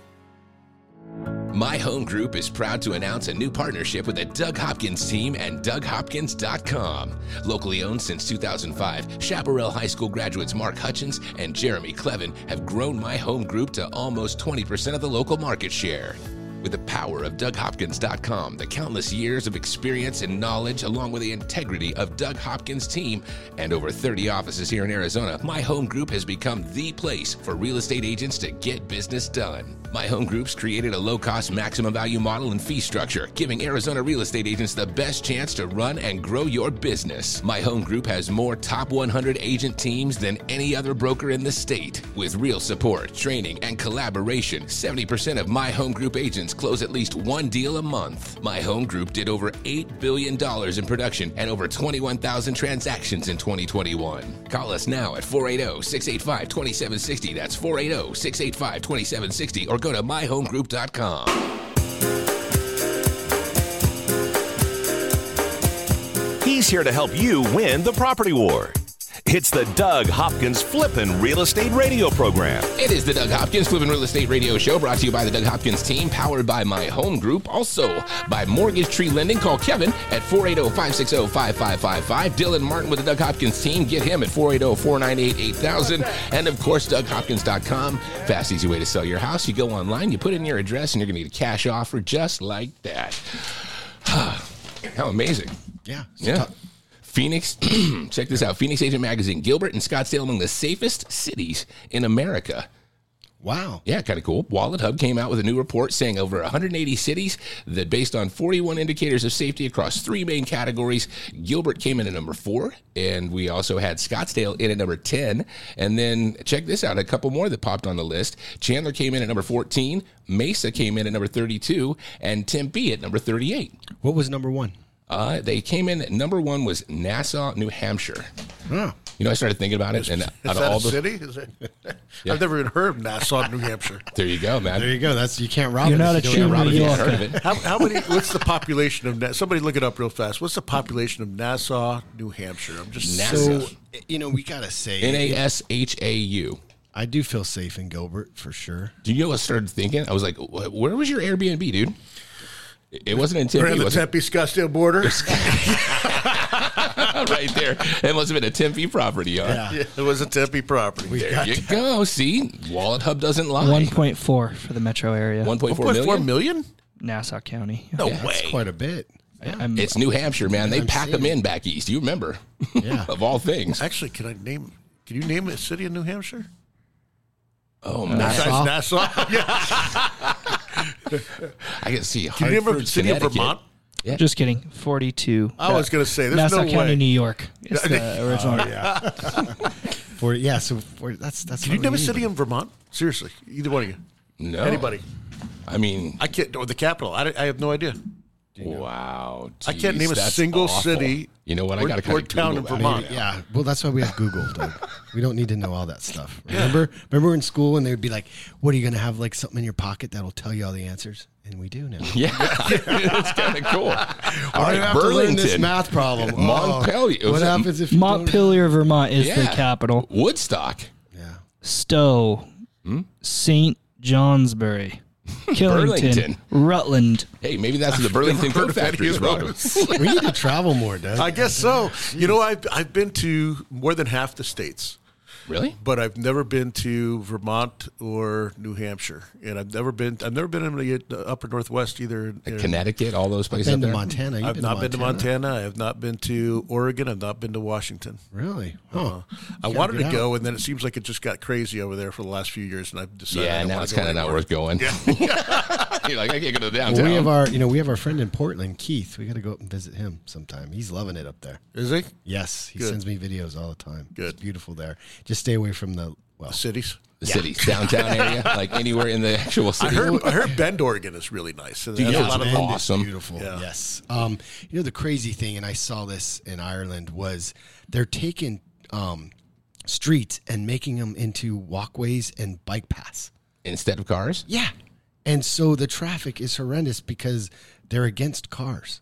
My 1.53 1.77
Home 1.77 2.05
Group 2.05 2.35
is 2.35 2.49
proud 2.49 2.81
to 2.83 2.93
announce 2.93 3.27
a 3.27 3.33
new 3.33 3.51
partnership 3.51 4.07
with 4.07 4.15
the 4.15 4.25
Doug 4.25 4.57
Hopkins 4.57 5.09
team 5.09 5.35
and 5.35 5.59
DougHopkins.com. 5.59 7.19
Locally 7.45 7.83
owned 7.83 8.01
since 8.01 8.27
2005, 8.27 9.21
Chaparral 9.21 9.69
High 9.69 9.87
School 9.87 10.07
graduates 10.07 10.55
Mark 10.55 10.77
Hutchins 10.77 11.19
and 11.37 11.53
Jeremy 11.53 11.91
Clevin 11.91 12.33
have 12.47 12.65
grown 12.65 12.99
My 12.99 13.17
Home 13.17 13.43
Group 13.43 13.71
to 13.71 13.87
almost 13.89 14.39
20% 14.39 14.95
of 14.95 15.01
the 15.01 15.09
local 15.09 15.37
market 15.37 15.71
share. 15.71 16.15
With 16.63 16.71
the 16.71 16.79
power 16.79 17.23
of 17.23 17.33
DougHopkins.com, 17.33 18.57
the 18.57 18.67
countless 18.67 19.11
years 19.11 19.45
of 19.45 19.55
experience 19.55 20.21
and 20.21 20.39
knowledge, 20.39 20.83
along 20.83 21.11
with 21.11 21.21
the 21.21 21.31
integrity 21.31 21.93
of 21.95 22.15
Doug 22.15 22.37
Hopkins' 22.37 22.87
team, 22.87 23.23
and 23.57 23.73
over 23.73 23.91
30 23.91 24.29
offices 24.29 24.69
here 24.69 24.85
in 24.85 24.91
Arizona, 24.91 25.39
My 25.43 25.59
Home 25.61 25.85
Group 25.85 26.11
has 26.11 26.23
become 26.23 26.63
the 26.73 26.91
place 26.93 27.33
for 27.33 27.55
real 27.55 27.77
estate 27.77 28.05
agents 28.05 28.37
to 28.37 28.51
get 28.51 28.87
business 28.87 29.27
done. 29.27 29.80
My 29.93 30.07
Home 30.07 30.23
Group's 30.23 30.55
created 30.55 30.93
a 30.93 30.97
low 30.97 31.17
cost 31.17 31.51
maximum 31.51 31.91
value 31.91 32.19
model 32.21 32.51
and 32.51 32.61
fee 32.61 32.79
structure, 32.79 33.27
giving 33.35 33.65
Arizona 33.65 34.01
real 34.01 34.21
estate 34.21 34.47
agents 34.47 34.73
the 34.73 34.87
best 34.87 35.21
chance 35.25 35.53
to 35.55 35.67
run 35.67 35.99
and 35.99 36.23
grow 36.23 36.43
your 36.43 36.71
business. 36.71 37.43
My 37.43 37.59
Home 37.59 37.83
Group 37.83 38.05
has 38.05 38.31
more 38.31 38.55
top 38.55 38.91
100 38.91 39.37
agent 39.41 39.77
teams 39.77 40.17
than 40.17 40.37
any 40.47 40.73
other 40.77 40.93
broker 40.93 41.31
in 41.31 41.43
the 41.43 41.51
state. 41.51 42.01
With 42.15 42.35
real 42.35 42.61
support, 42.61 43.13
training, 43.13 43.59
and 43.63 43.77
collaboration, 43.77 44.63
70% 44.63 45.37
of 45.37 45.49
My 45.49 45.71
Home 45.71 45.91
Group 45.91 46.15
agents 46.15 46.53
close 46.53 46.81
at 46.81 46.91
least 46.91 47.15
one 47.15 47.49
deal 47.49 47.75
a 47.75 47.81
month. 47.81 48.41
My 48.41 48.61
Home 48.61 48.85
Group 48.85 49.11
did 49.11 49.27
over 49.27 49.51
$8 49.51 49.99
billion 49.99 50.35
in 50.79 50.85
production 50.85 51.33
and 51.35 51.49
over 51.49 51.67
21,000 51.67 52.53
transactions 52.53 53.27
in 53.27 53.35
2021. 53.35 54.45
Call 54.45 54.71
us 54.71 54.87
now 54.87 55.15
at 55.15 55.23
480 55.25 55.81
685 55.81 56.47
2760. 56.47 57.33
That's 57.33 57.55
480 57.55 58.13
685 58.13 58.81
2760 58.81 59.67
or 59.67 59.80
go 59.81 59.91
to 59.91 60.01
myhomegroup.com. 60.01 61.27
He's 66.45 66.69
here 66.69 66.83
to 66.83 66.91
help 66.91 67.15
you 67.15 67.41
win 67.53 67.83
the 67.83 67.91
property 67.91 68.33
war. 68.33 68.71
It's 69.33 69.49
the 69.49 69.63
Doug 69.75 70.07
Hopkins 70.07 70.61
Flippin' 70.61 71.21
Real 71.21 71.39
Estate 71.39 71.71
Radio 71.71 72.09
Program. 72.09 72.61
It 72.77 72.91
is 72.91 73.05
the 73.05 73.13
Doug 73.13 73.29
Hopkins 73.29 73.69
Flippin' 73.69 73.87
Real 73.87 74.03
Estate 74.03 74.27
Radio 74.27 74.57
Show 74.57 74.77
brought 74.77 74.97
to 74.97 75.05
you 75.05 75.11
by 75.11 75.23
the 75.23 75.31
Doug 75.31 75.45
Hopkins 75.45 75.81
team, 75.81 76.09
powered 76.09 76.45
by 76.45 76.65
My 76.65 76.87
Home 76.87 77.17
Group, 77.17 77.47
also 77.47 78.03
by 78.27 78.43
Mortgage 78.43 78.89
Tree 78.89 79.09
Lending. 79.09 79.37
Call 79.37 79.57
Kevin 79.57 79.93
at 80.09 80.21
480-560-5555. 80.23 82.31
Dylan 82.31 82.59
Martin 82.59 82.89
with 82.89 82.99
the 82.99 83.05
Doug 83.05 83.19
Hopkins 83.19 83.63
team. 83.63 83.85
Get 83.85 84.03
him 84.03 84.21
at 84.21 84.27
480-498-8000. 84.27 86.33
And 86.33 86.49
of 86.49 86.59
course, 86.59 86.89
DougHopkins.com. 86.89 87.99
Fast, 87.99 88.51
easy 88.51 88.67
way 88.67 88.79
to 88.79 88.85
sell 88.85 89.05
your 89.05 89.19
house. 89.19 89.47
You 89.47 89.53
go 89.53 89.69
online, 89.69 90.11
you 90.11 90.17
put 90.17 90.33
in 90.33 90.43
your 90.43 90.57
address, 90.57 90.93
and 90.93 90.99
you're 90.99 91.07
going 91.07 91.15
to 91.15 91.23
get 91.23 91.33
a 91.33 91.39
cash 91.39 91.65
offer 91.67 92.01
just 92.01 92.41
like 92.41 92.81
that. 92.81 93.17
How 94.03 95.07
amazing. 95.07 95.49
Yeah. 95.85 96.03
Yeah. 96.17 96.47
Phoenix, 97.11 97.55
check 98.09 98.29
this 98.29 98.41
out. 98.41 98.55
Phoenix 98.55 98.81
Agent 98.81 99.01
Magazine, 99.01 99.41
Gilbert 99.41 99.73
and 99.73 99.81
Scottsdale 99.81 100.23
among 100.23 100.39
the 100.39 100.47
safest 100.47 101.11
cities 101.11 101.65
in 101.89 102.05
America. 102.05 102.69
Wow. 103.43 103.81
Yeah, 103.85 104.01
kind 104.01 104.19
of 104.19 104.23
cool. 104.23 104.43
WalletHub 104.45 104.99
came 104.99 105.17
out 105.17 105.29
with 105.29 105.39
a 105.39 105.43
new 105.43 105.57
report 105.57 105.91
saying 105.93 106.19
over 106.19 106.41
180 106.41 106.95
cities 106.95 107.37
that, 107.65 107.89
based 107.89 108.15
on 108.15 108.29
41 108.29 108.77
indicators 108.77 109.23
of 109.23 109.33
safety 109.33 109.65
across 109.65 110.01
three 110.01 110.23
main 110.23 110.45
categories, 110.45 111.07
Gilbert 111.43 111.79
came 111.79 111.99
in 111.99 112.07
at 112.07 112.13
number 112.13 112.33
four, 112.33 112.73
and 112.95 113.31
we 113.31 113.49
also 113.49 113.79
had 113.79 113.97
Scottsdale 113.97 114.61
in 114.61 114.69
at 114.69 114.77
number 114.77 114.95
10. 114.95 115.43
And 115.75 115.97
then 115.97 116.37
check 116.45 116.65
this 116.65 116.83
out: 116.83 116.99
a 116.99 117.03
couple 117.03 117.31
more 117.31 117.49
that 117.49 117.61
popped 117.61 117.87
on 117.87 117.97
the 117.97 118.05
list. 118.05 118.37
Chandler 118.59 118.91
came 118.91 119.15
in 119.15 119.23
at 119.23 119.27
number 119.27 119.41
14, 119.41 120.03
Mesa 120.27 120.71
came 120.71 120.97
in 120.97 121.07
at 121.07 121.13
number 121.13 121.27
32, 121.27 121.97
and 122.21 122.47
Tempe 122.47 122.93
at 122.93 123.01
number 123.01 123.17
38. 123.17 123.73
What 124.01 124.13
was 124.13 124.29
number 124.29 124.51
one? 124.51 124.73
Uh, 125.11 125.41
they 125.41 125.61
came 125.61 125.89
in 125.89 126.01
at 126.01 126.09
number 126.09 126.39
one 126.41 126.63
was 126.65 126.87
Nassau, 126.89 127.53
New 127.55 127.67
Hampshire. 127.69 128.25
Oh. 128.71 128.93
You 129.17 129.25
know, 129.25 129.31
I 129.31 129.33
started 129.35 129.59
thinking 129.59 129.75
about 129.75 129.93
it, 129.95 130.09
and 130.09 130.21
Is 130.23 130.27
out 130.27 130.33
of 130.45 130.55
that 130.55 130.71
all 130.71 130.77
a 130.77 130.81
the 130.81 130.89
city? 130.89 131.09
Is 131.11 131.37
it? 131.37 131.49
I've 132.29 132.39
never 132.39 132.57
even 132.59 132.71
heard 132.71 132.87
of 132.89 133.01
Nassau, 133.03 133.45
New 133.49 133.57
Hampshire. 133.59 134.01
there 134.15 134.25
you 134.25 134.39
go, 134.39 134.59
man. 134.59 134.79
There 134.79 134.89
you 134.89 134.97
go. 134.99 135.13
That's 135.13 135.39
you 135.39 135.47
can't 135.49 135.73
rob 135.73 135.89
You're 135.89 135.95
it 135.97 135.99
not 135.99 136.15
if 136.15 136.23
a 136.23 136.27
you 136.29 136.33
true 136.33 136.43
don't 136.43 136.51
rob 136.51 136.65
New 136.67 136.71
it. 136.71 136.75
Yorker. 136.77 137.03
heard 137.03 137.13
of 137.13 137.35
it. 137.35 137.43
How, 137.43 137.53
how 137.55 137.77
many? 137.77 137.99
What's 138.01 138.33
the 138.33 138.39
population 138.39 139.09
of? 139.09 139.19
Na- 139.19 139.33
Somebody 139.33 139.61
look 139.61 139.75
it 139.75 139.83
up 139.83 139.99
real 139.99 140.09
fast. 140.09 140.41
What's 140.41 140.55
the 140.55 140.61
population 140.63 141.21
of 141.21 141.29
Nassau, 141.29 142.01
New 142.17 142.29
Hampshire? 142.29 142.77
I'm 142.79 142.89
just 142.89 143.15
Nassau. 143.17 143.59
So 143.59 143.75
you 144.07 144.17
know, 144.17 144.29
we 144.29 144.41
gotta 144.43 144.71
say 144.71 145.01
N 145.01 145.13
A 145.13 145.33
S 145.35 145.61
H 145.69 145.97
A 146.01 146.13
U. 146.13 146.59
I 146.95 147.05
do 147.05 147.21
feel 147.23 147.43
safe 147.43 147.77
in 147.77 147.89
Gilbert 147.89 148.31
for 148.33 148.51
sure. 148.51 148.91
Do 149.03 149.13
you 149.13 149.21
know 149.23 149.27
what 149.29 149.35
I 149.35 149.37
started 149.37 149.69
thinking? 149.69 150.07
I 150.09 150.13
was 150.13 150.23
like, 150.23 150.35
where 150.37 150.95
was 150.95 151.09
your 151.09 151.21
Airbnb, 151.21 151.71
dude? 151.71 151.93
It 152.91 153.17
wasn't 153.17 153.41
in 153.41 153.47
We're 153.61 153.67
Tempe, 153.67 153.71
in 153.73 153.77
the 153.79 153.85
was? 153.85 153.93
Tempe 153.93 154.19
Scottsdale 154.19 154.71
border. 154.71 154.99
right 157.31 157.53
there. 157.55 157.77
It 158.03 158.13
must 158.13 158.29
have 158.29 158.41
been 158.41 158.43
a 158.43 158.51
Tempe 158.51 158.87
property, 158.87 159.37
huh? 159.37 159.69
Yeah, 159.73 159.83
it 159.95 160.01
was 160.01 160.19
a 160.19 160.25
Tempe 160.25 160.61
property. 160.61 161.19
There 161.19 161.47
you 161.47 161.61
go. 161.61 162.03
See, 162.03 162.49
WalletHub 162.67 163.19
doesn't 163.21 163.47
lie. 163.47 163.65
1.4 163.65 164.17
for 164.17 164.73
the 164.73 164.79
metro 164.79 165.13
area. 165.13 165.45
1.4 165.45 165.69
1.4 165.69 165.93
million. 165.93 166.25
million? 166.25 166.65
Nassau 166.99 167.39
County. 167.39 167.87
No 167.97 168.07
Yeah, 168.07 168.25
way. 168.25 168.33
That's 168.33 168.49
quite 168.49 168.67
a 168.67 168.73
bit. 168.73 169.09
I'm, 169.41 169.79
It's 169.79 169.97
New 169.97 170.11
Hampshire, 170.11 170.49
man. 170.49 170.69
They 170.69 170.81
I'm 170.81 170.87
pack 170.87 171.09
them 171.09 171.25
in 171.25 171.41
back 171.41 171.65
east. 171.65 171.89
You 171.89 171.99
remember? 171.99 172.37
Yeah. 172.75 173.05
of 173.07 173.23
all 173.23 173.39
things. 173.39 173.81
Actually, 173.81 174.09
can 174.11 174.25
I 174.27 174.33
name? 174.33 174.73
Can 175.05 175.15
you 175.19 175.27
name 175.27 175.47
a 175.47 175.57
city 175.57 175.85
in 175.85 175.93
New 175.93 176.03
Hampshire? 176.03 176.45
Oh 177.83 178.05
man, 178.05 178.19
Nassau. 178.19 178.63
Nassau. 178.63 178.97
yeah. 179.31 179.43
I 181.83 181.91
can 181.91 182.03
see. 182.03 182.29
Can 182.29 182.47
you 182.47 182.53
name 182.53 182.61
a 182.61 182.65
Hartford, 182.65 182.87
city 182.87 183.09
of 183.09 183.17
Connecticut. 183.17 183.41
Vermont? 183.41 183.59
just 184.17 184.35
kidding. 184.35 184.61
42. 184.61 185.51
I 185.57 185.73
was 185.73 185.89
going 185.89 186.03
to 186.03 186.09
say, 186.09 186.23
there's 186.23 186.37
Nassau 186.37 186.63
no 186.63 186.71
County, 186.71 186.91
way. 186.91 186.95
New 186.95 187.05
York. 187.05 187.47
It's 187.63 187.81
the 187.87 187.99
oh, 188.19 188.27
original. 188.27 189.71
For 190.21 190.33
yeah, 190.35 190.59
so 190.59 190.77
for, 190.77 191.15
that's 191.15 191.43
that's. 191.43 191.63
Can 191.63 191.71
you 191.71 191.79
what 191.79 191.83
name 191.83 191.93
a 191.95 191.97
need. 191.97 192.05
city 192.05 192.23
in 192.23 192.35
Vermont? 192.35 192.69
Seriously, 192.91 193.31
either 193.47 193.71
one 193.71 193.83
of 193.83 193.89
you. 193.89 193.95
No, 194.37 194.63
Anybody? 194.63 194.99
I 195.67 195.77
mean, 195.77 196.17
I 196.19 196.27
can't. 196.27 196.55
Or 196.55 196.67
the 196.67 196.75
capital. 196.75 197.11
I, 197.13 197.33
I 197.35 197.45
have 197.45 197.59
no 197.59 197.71
idea. 197.71 197.95
Wow. 198.65 199.49
I 199.67 199.73
can't 199.73 199.97
name 199.97 200.11
a 200.11 200.15
single 200.15 200.63
awful. 200.63 200.81
city 200.81 201.29
You 201.45 201.55
know 201.55 201.65
what? 201.65 201.79
I 201.79 201.85
got 201.85 202.03
to 202.03 202.11
or 202.11 202.21
kind 202.21 202.21
of 202.21 202.27
town 202.29 202.57
in 202.57 202.63
Vermont. 202.63 203.07
Yeah, 203.11 203.41
well, 203.53 203.63
that's 203.63 203.83
why 203.83 203.89
we 203.89 204.01
have 204.01 204.15
Google, 204.15 204.45
Doug. 204.53 204.71
we 205.13 205.21
don't 205.21 205.35
need 205.35 205.47
to 205.49 205.55
know 205.57 205.73
all 205.73 205.85
that 205.87 206.01
stuff. 206.01 206.41
Remember, 206.45 206.89
remember 207.11 207.33
in 207.33 207.41
school 207.41 207.77
and 207.77 207.85
they 207.85 207.89
would 207.91 208.01
be 208.01 208.09
like, 208.09 208.25
"What 208.59 208.73
are 208.73 208.77
you 208.77 208.83
going 208.83 208.93
to 208.93 208.99
have 208.99 209.19
like 209.19 209.33
something 209.35 209.57
in 209.57 209.63
your 209.63 209.73
pocket 209.73 210.11
that'll 210.11 210.31
tell 210.31 210.53
you 210.53 210.65
all 210.65 210.71
the 210.73 210.85
answers?" 210.85 211.27
And 211.45 211.59
we 211.59 211.69
do 211.69 211.89
now. 211.89 211.97
Yeah, 212.13 212.29
it's 212.39 213.31
kind 213.33 213.57
of 213.57 213.63
cool. 213.65 213.87
All 213.87 213.93
I 213.93 214.73
right, 214.73 214.75
have 214.75 214.93
to 214.93 215.07
learn 215.09 215.35
this 215.35 215.57
math 215.57 215.91
problem. 215.91 216.29
Oh, 216.37 216.41
Montpelier. 216.41 217.31
what 217.31 217.41
happens 217.41 217.81
if 217.81 217.91
you 217.91 217.99
don't- 217.99 218.09
Montpelier, 218.19 218.67
Vermont 218.69 219.11
is 219.11 219.27
the 219.35 219.45
capital. 219.51 220.07
Woodstock. 220.11 220.81
Yeah, 221.13 221.33
Stowe, 221.61 222.47
Hmm? 222.85 223.01
St. 223.21 223.77
Johnsbury, 223.99 225.01
Killington, 225.47 225.85
Burlington. 225.85 226.37
Rutland. 226.49 227.25
Hey, 227.41 227.57
maybe 227.57 227.77
that's 227.77 227.97
the 227.97 228.09
Burlington 228.09 228.51
heard 228.51 228.53
Coat 228.53 228.69
of 228.69 228.75
Factory 228.75 229.07
is 229.07 229.17
of 229.17 229.21
we 229.89 230.07
need 230.07 230.21
to 230.21 230.31
travel 230.31 230.73
more, 230.73 230.97
Doug. 230.97 231.19
I 231.19 231.31
guess 231.31 231.53
so. 231.53 231.91
You 232.13 232.27
know, 232.27 232.39
I've 232.39 232.65
I've 232.71 232.93
been 232.93 233.11
to 233.11 233.65
more 233.69 233.95
than 233.95 234.07
half 234.07 234.35
the 234.35 234.43
states, 234.43 234.97
Really? 235.47 235.75
but 235.83 235.99
I've 235.99 236.17
never 236.17 236.43
been 236.43 236.71
to 236.73 237.21
Vermont 237.23 237.87
or 237.99 238.53
New 238.57 238.73
Hampshire, 238.75 239.23
and 239.43 239.57
I've 239.59 239.73
never 239.73 239.91
been 239.91 240.17
I've 240.23 240.33
never 240.33 240.47
been 240.47 240.63
in 240.63 240.75
the 240.75 241.01
uh, 241.11 241.15
upper 241.21 241.47
northwest 241.47 241.99
either. 241.99 242.33
Like 242.45 242.59
Connecticut, 242.59 243.13
all 243.13 243.29
those 243.29 243.47
places. 243.47 243.67
been 243.67 243.75
up 243.75 243.79
to 243.81 243.85
there? 243.87 243.93
Montana. 243.93 244.37
You've 244.39 244.47
I've 244.47 244.61
not 244.61 244.79
been 244.79 244.91
to 244.91 244.97
Montana. 244.97 245.55
I 245.55 245.59
have 245.61 245.77
not 245.77 245.99
been 245.99 246.17
to 246.17 246.65
Oregon. 246.67 247.07
I've 247.07 247.21
not 247.21 247.39
been 247.39 247.53
to 247.53 247.59
Washington. 247.59 248.19
Really? 248.31 248.75
Oh, 248.93 249.23
I 249.63 249.67
wanted 249.67 249.93
get 249.93 249.99
to 250.03 250.05
out. 250.07 250.11
go, 250.11 250.35
and 250.35 250.45
then 250.45 250.53
it 250.55 250.61
seems 250.61 250.83
like 250.83 250.97
it 250.97 251.03
just 251.03 251.21
got 251.21 251.41
crazy 251.41 251.81
over 251.81 251.95
there 251.95 252.11
for 252.11 252.23
the 252.23 252.29
last 252.29 252.51
few 252.51 252.63
years, 252.63 252.91
and 252.91 253.01
I've 253.01 253.17
decided. 253.17 253.49
I 253.49 253.53
Yeah, 253.53 253.59
don't 253.59 253.67
now 253.69 253.81
it's 253.83 253.93
kind 253.93 254.07
of 254.09 254.15
not 254.15 254.27
worth 254.29 254.47
going. 254.49 254.79
Yeah. 254.79 254.91
You're 256.07 256.17
like, 256.17 256.31
I 256.31 256.39
can't 256.39 256.53
go 256.53 256.59
to 256.65 256.69
the 256.71 256.77
downtown. 256.77 257.03
Well, 257.03 257.11
we 257.11 257.15
have 257.15 257.27
our, 257.27 257.47
you 257.47 257.59
know, 257.59 257.67
we 257.67 257.77
have 257.77 257.87
our 257.87 257.95
friend 257.95 258.19
in 258.19 258.31
Portland, 258.31 258.79
Keith. 258.79 259.17
We 259.19 259.25
got 259.27 259.35
to 259.35 259.41
go 259.41 259.51
up 259.53 259.59
and 259.59 259.69
visit 259.69 259.93
him 259.93 260.19
sometime. 260.25 260.71
He's 260.71 260.91
loving 260.91 261.15
it 261.15 261.27
up 261.27 261.39
there. 261.41 261.59
Is 261.75 261.91
he 261.91 262.03
Yes, 262.23 262.67
he 262.67 262.79
Good. 262.79 262.89
sends 262.89 263.05
me 263.05 263.17
videos 263.17 263.55
all 263.59 263.69
the 263.69 263.75
time. 263.75 264.07
Good. 264.13 264.33
it's 264.33 264.41
beautiful 264.41 264.73
there. 264.73 264.97
Just 265.25 265.30
stay 265.35 265.53
away 265.53 265.71
from 265.71 265.93
the 265.95 266.13
well. 266.37 266.51
cities? 266.51 266.97
the 267.19 267.27
cities, 267.27 267.63
downtown 267.67 268.17
area, 268.17 268.41
like 268.45 268.73
anywhere 268.73 269.07
in 269.07 269.21
the 269.21 269.37
actual 269.39 269.67
I 269.67 269.71
city. 269.73 269.95
heard 269.95 270.23
I 270.23 270.31
heard 270.31 270.55
Bend, 270.57 270.81
Oregon 270.81 271.13
is 271.13 271.31
really 271.31 271.53
nice. 271.53 271.85
And 271.85 271.99
Yeah, 271.99 272.05
there's 272.09 272.17
a 272.25 272.29
lot 272.29 272.39
Bend. 272.39 272.55
them- 272.55 272.61
awesome. 272.63 273.03
beautiful. 273.03 273.37
Yeah. 273.39 273.59
Yes. 273.59 274.01
Um, 274.09 274.39
you 274.71 274.77
know 274.79 274.81
the 274.81 274.91
crazy 274.91 275.31
thing, 275.31 275.55
and 275.55 275.63
I 275.63 275.73
saw 275.73 276.05
this 276.05 276.39
in 276.47 276.59
Ireland 276.59 277.11
was 277.11 277.53
they're 277.87 278.05
taking 278.05 278.59
um, 278.91 279.29
streets 279.85 280.39
and 280.47 280.65
making 280.65 280.97
them 280.97 281.15
into 281.15 281.55
walkways 281.55 282.31
and 282.39 282.63
bike 282.65 282.89
paths. 282.89 283.31
Instead 283.63 283.99
of 283.99 284.07
cars? 284.07 284.43
Yeah, 284.47 284.69
and 285.23 285.45
so 285.45 285.75
the 285.75 285.85
traffic 285.85 286.41
is 286.41 286.57
horrendous 286.57 287.01
because 287.01 287.51
they're 287.87 288.05
against 288.05 288.49
cars. 288.49 289.01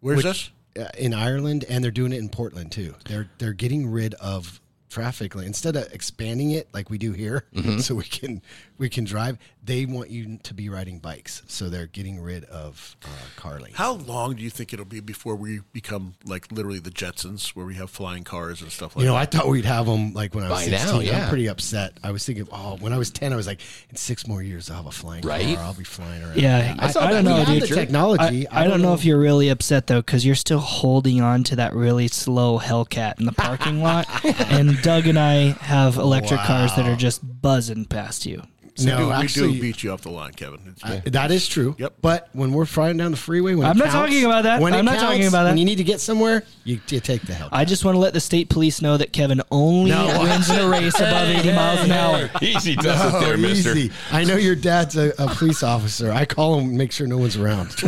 Where's 0.00 0.24
this? 0.24 0.50
uh, 0.76 0.86
in 0.98 1.14
Ireland, 1.14 1.64
and 1.68 1.84
they're 1.84 1.92
doing 1.92 2.12
it 2.12 2.18
in 2.18 2.30
Portland 2.30 2.72
too. 2.72 2.96
They're 3.04 3.30
they're 3.38 3.52
getting 3.52 3.86
rid 3.86 4.14
of 4.14 4.60
traffic 4.94 5.34
lane 5.34 5.46
instead 5.48 5.76
of 5.76 5.92
expanding 5.92 6.52
it 6.52 6.68
like 6.72 6.88
we 6.90 6.98
do 6.98 7.12
here, 7.12 7.44
Mm-hmm. 7.54 7.78
so 7.86 7.94
we 7.94 8.04
can 8.04 8.40
we 8.78 8.88
can 8.88 9.04
drive. 9.04 9.38
They 9.64 9.86
want 9.86 10.10
you 10.10 10.38
to 10.42 10.52
be 10.54 10.68
riding 10.68 10.98
bikes, 10.98 11.42
so 11.46 11.68
they're 11.70 11.86
getting 11.86 12.20
rid 12.20 12.44
of 12.44 12.96
uh, 13.04 13.08
car 13.36 13.58
lanes. 13.60 13.76
How 13.76 13.92
long 13.94 14.34
do 14.36 14.42
you 14.42 14.50
think 14.50 14.72
it'll 14.74 14.84
be 14.84 15.00
before 15.00 15.36
we 15.36 15.60
become 15.72 16.14
like 16.26 16.52
literally 16.52 16.80
the 16.80 16.90
Jetsons, 16.90 17.48
where 17.56 17.64
we 17.64 17.74
have 17.76 17.88
flying 17.90 18.24
cars 18.24 18.60
and 18.62 18.70
stuff 18.70 18.94
like 18.94 19.02
You 19.02 19.08
know, 19.08 19.14
that? 19.14 19.34
I 19.34 19.38
thought 19.38 19.48
we'd 19.48 19.64
have 19.64 19.86
them 19.86 20.12
like 20.12 20.34
when 20.34 20.44
I 20.44 20.50
was 20.50 20.64
By 20.66 20.70
now, 20.70 21.00
yeah. 21.00 21.22
I'm 21.22 21.28
pretty 21.28 21.46
upset. 21.48 21.98
I 22.02 22.10
was 22.10 22.24
thinking, 22.26 22.46
oh, 22.52 22.76
when 22.80 22.92
I 22.92 22.98
was 22.98 23.10
10, 23.10 23.32
I 23.32 23.36
was 23.36 23.46
like, 23.46 23.60
in 23.90 23.96
six 23.96 24.26
more 24.26 24.42
years, 24.42 24.68
I'll 24.70 24.76
have 24.78 24.86
a 24.86 24.90
flying 24.90 25.22
Right? 25.22 25.56
car. 25.56 25.64
I'll 25.64 25.74
be 25.74 25.84
flying 25.84 26.22
around. 26.22 26.36
Yeah, 26.36 26.74
I, 26.78 26.90
saw 26.90 27.04
I 27.06 27.10
don't 27.12 27.24
know, 27.24 27.38
the 27.44 27.52
dude. 27.60 27.62
the 27.62 27.74
technology. 27.74 28.46
I, 28.48 28.64
I 28.64 28.66
don't 28.68 28.82
know 28.82 28.92
if 28.92 29.04
you're 29.04 29.18
really 29.20 29.48
upset 29.48 29.86
though, 29.86 30.00
because 30.02 30.26
you're 30.26 30.34
still 30.34 30.58
holding 30.58 31.22
on 31.22 31.42
to 31.44 31.56
that 31.56 31.72
really 31.74 32.08
slow 32.08 32.58
Hellcat 32.58 33.18
in 33.18 33.24
the 33.24 33.32
parking 33.32 33.80
lot, 33.82 34.06
and 34.24 34.70
Doug 34.84 35.06
and 35.06 35.18
I 35.18 35.50
have 35.62 35.96
electric 35.96 36.40
cars 36.40 36.74
that 36.76 36.86
are 36.86 36.96
just 36.96 37.20
buzzing 37.42 37.86
past 37.86 38.26
you. 38.26 38.42
we, 38.78 38.84
No, 38.86 38.98
do, 38.98 39.12
actually, 39.12 39.46
we 39.48 39.54
do 39.54 39.60
beat 39.62 39.82
you 39.82 39.92
off 39.92 40.02
the 40.02 40.10
line, 40.10 40.32
Kevin. 40.32 40.60
It's- 40.76 41.02
I- 41.06 41.08
that 41.10 41.30
is 41.30 41.46
true. 41.48 41.74
Yep. 41.78 41.94
But 42.02 42.28
when 42.32 42.52
we're 42.52 42.66
flying 42.66 42.96
down 42.96 43.12
the 43.12 43.16
freeway, 43.16 43.54
when 43.54 43.66
I'm 43.66 43.78
not 43.78 43.84
counts- 43.88 43.94
talking 44.10 44.24
about 44.24 44.42
that. 44.44 44.60
When 44.60 44.74
it 44.74 44.78
I'm 44.78 44.84
not 44.84 44.98
talking 44.98 45.20
counts, 45.20 45.28
about 45.28 45.44
that. 45.44 45.50
When 45.50 45.58
you 45.58 45.64
need 45.64 45.76
to 45.78 45.84
get 45.84 46.00
somewhere, 46.00 46.42
you, 46.64 46.80
you 46.88 47.00
take 47.00 47.22
the 47.22 47.32
help. 47.34 47.50
I 47.52 47.64
just 47.64 47.84
want 47.84 47.94
to 47.94 47.98
let 48.00 48.12
the 48.14 48.20
state 48.20 48.48
police 48.50 48.82
know 48.82 48.96
that 48.96 49.12
Kevin 49.12 49.40
only 49.50 49.90
No. 49.90 50.20
wins 50.20 50.50
in 50.50 50.58
a 50.60 50.68
race 50.68 50.98
above 50.98 51.28
80 51.30 51.52
miles 51.54 51.80
an 51.80 51.92
hour. 51.92 52.28
Easy 52.42 52.76
does 52.76 53.14
it 53.14 53.20
there, 53.20 53.36
mister. 53.38 53.70
easy. 53.76 53.92
I 54.12 54.24
know 54.24 54.36
your 54.36 54.56
dad's 54.56 54.96
a, 54.96 55.12
a 55.18 55.28
police 55.28 55.62
officer. 55.62 56.10
I 56.12 56.24
call 56.26 56.58
him, 56.58 56.76
make 56.76 56.92
sure 56.92 57.06
no 57.06 57.16
one's 57.18 57.36
around. 57.36 57.74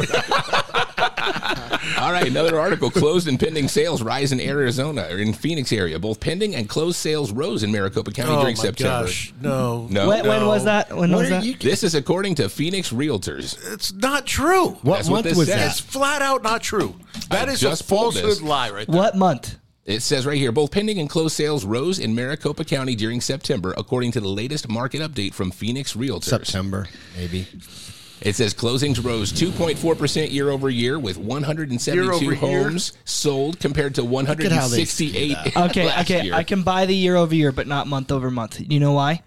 All 0.98 2.12
right, 2.12 2.26
another 2.26 2.58
article. 2.58 2.90
Closed 2.90 3.28
and 3.28 3.38
pending 3.38 3.68
sales 3.68 4.02
rise 4.02 4.32
in 4.32 4.40
Arizona 4.40 5.06
or 5.10 5.18
in 5.18 5.32
Phoenix 5.32 5.72
area. 5.72 5.98
Both 5.98 6.20
pending 6.20 6.54
and 6.54 6.68
closed 6.68 6.96
sales 6.96 7.32
rose 7.32 7.62
in 7.62 7.72
Maricopa 7.72 8.10
County 8.12 8.32
oh 8.32 8.36
my 8.36 8.40
during 8.42 8.56
September. 8.56 9.04
gosh, 9.06 9.32
no, 9.40 9.86
No. 9.90 10.08
When, 10.08 10.26
when 10.26 10.46
was 10.46 10.64
that? 10.64 10.90
When 10.96 11.10
What 11.12 11.18
was 11.18 11.26
are 11.28 11.30
that? 11.30 11.44
you- 11.44 11.56
This 11.56 11.82
is 11.84 11.94
according 11.94 12.36
to 12.36 12.48
Phoenix 12.48 12.90
Realtors. 12.92 13.58
it's 13.72 13.92
not 13.92 14.26
true. 14.26 14.70
What 14.82 14.96
That's 14.96 15.08
what 15.08 15.14
month 15.16 15.24
this 15.24 15.38
was 15.38 15.48
says. 15.48 15.56
that? 15.58 15.70
It's 15.70 15.80
flat 15.80 16.22
out 16.22 16.42
not 16.42 16.62
true. 16.62 16.94
That 17.30 17.48
I 17.48 17.52
is 17.52 17.60
just 17.60 17.82
a 17.82 17.84
pulled 17.84 18.14
falsehood 18.14 18.30
this. 18.32 18.42
lie, 18.42 18.70
right 18.70 18.86
there. 18.86 18.96
What 18.96 19.16
month? 19.16 19.56
It 19.84 20.02
says 20.02 20.26
right 20.26 20.36
here, 20.36 20.50
both 20.50 20.72
pending 20.72 20.98
and 20.98 21.08
closed 21.08 21.36
sales 21.36 21.64
rose 21.64 22.00
in 22.00 22.12
Maricopa 22.14 22.64
County 22.64 22.96
during 22.96 23.20
September, 23.20 23.72
according 23.78 24.10
to 24.12 24.20
the 24.20 24.28
latest 24.28 24.68
market 24.68 25.00
update 25.00 25.32
from 25.32 25.52
Phoenix 25.52 25.94
Realtors. 25.94 26.24
September, 26.24 26.88
maybe. 27.16 27.46
It 28.20 28.34
says 28.34 28.54
closings 28.54 29.04
rose 29.04 29.32
2.4% 29.32 30.32
year 30.32 30.50
over 30.50 30.70
year, 30.70 30.98
with 30.98 31.18
172 31.18 32.02
Year 32.02 32.12
over 32.12 32.24
year? 32.24 32.34
homes 32.34 32.92
sold 33.04 33.60
compared 33.60 33.94
to 33.96 34.02
at 34.02 34.06
how 34.06 34.68
they 34.68 34.84
168 34.84 35.56
Okay, 35.56 35.86
last 35.86 36.10
okay, 36.10 36.24
year. 36.24 36.34
I 36.34 36.42
can 36.42 36.62
buy 36.62 36.86
the 36.86 36.96
year 36.96 37.16
over 37.16 37.34
year, 37.34 37.52
but 37.52 37.66
not 37.66 37.86
month 37.86 38.10
over 38.10 38.30
month. 38.30 38.60
You 38.60 38.80
know 38.80 38.92
why? 38.92 39.22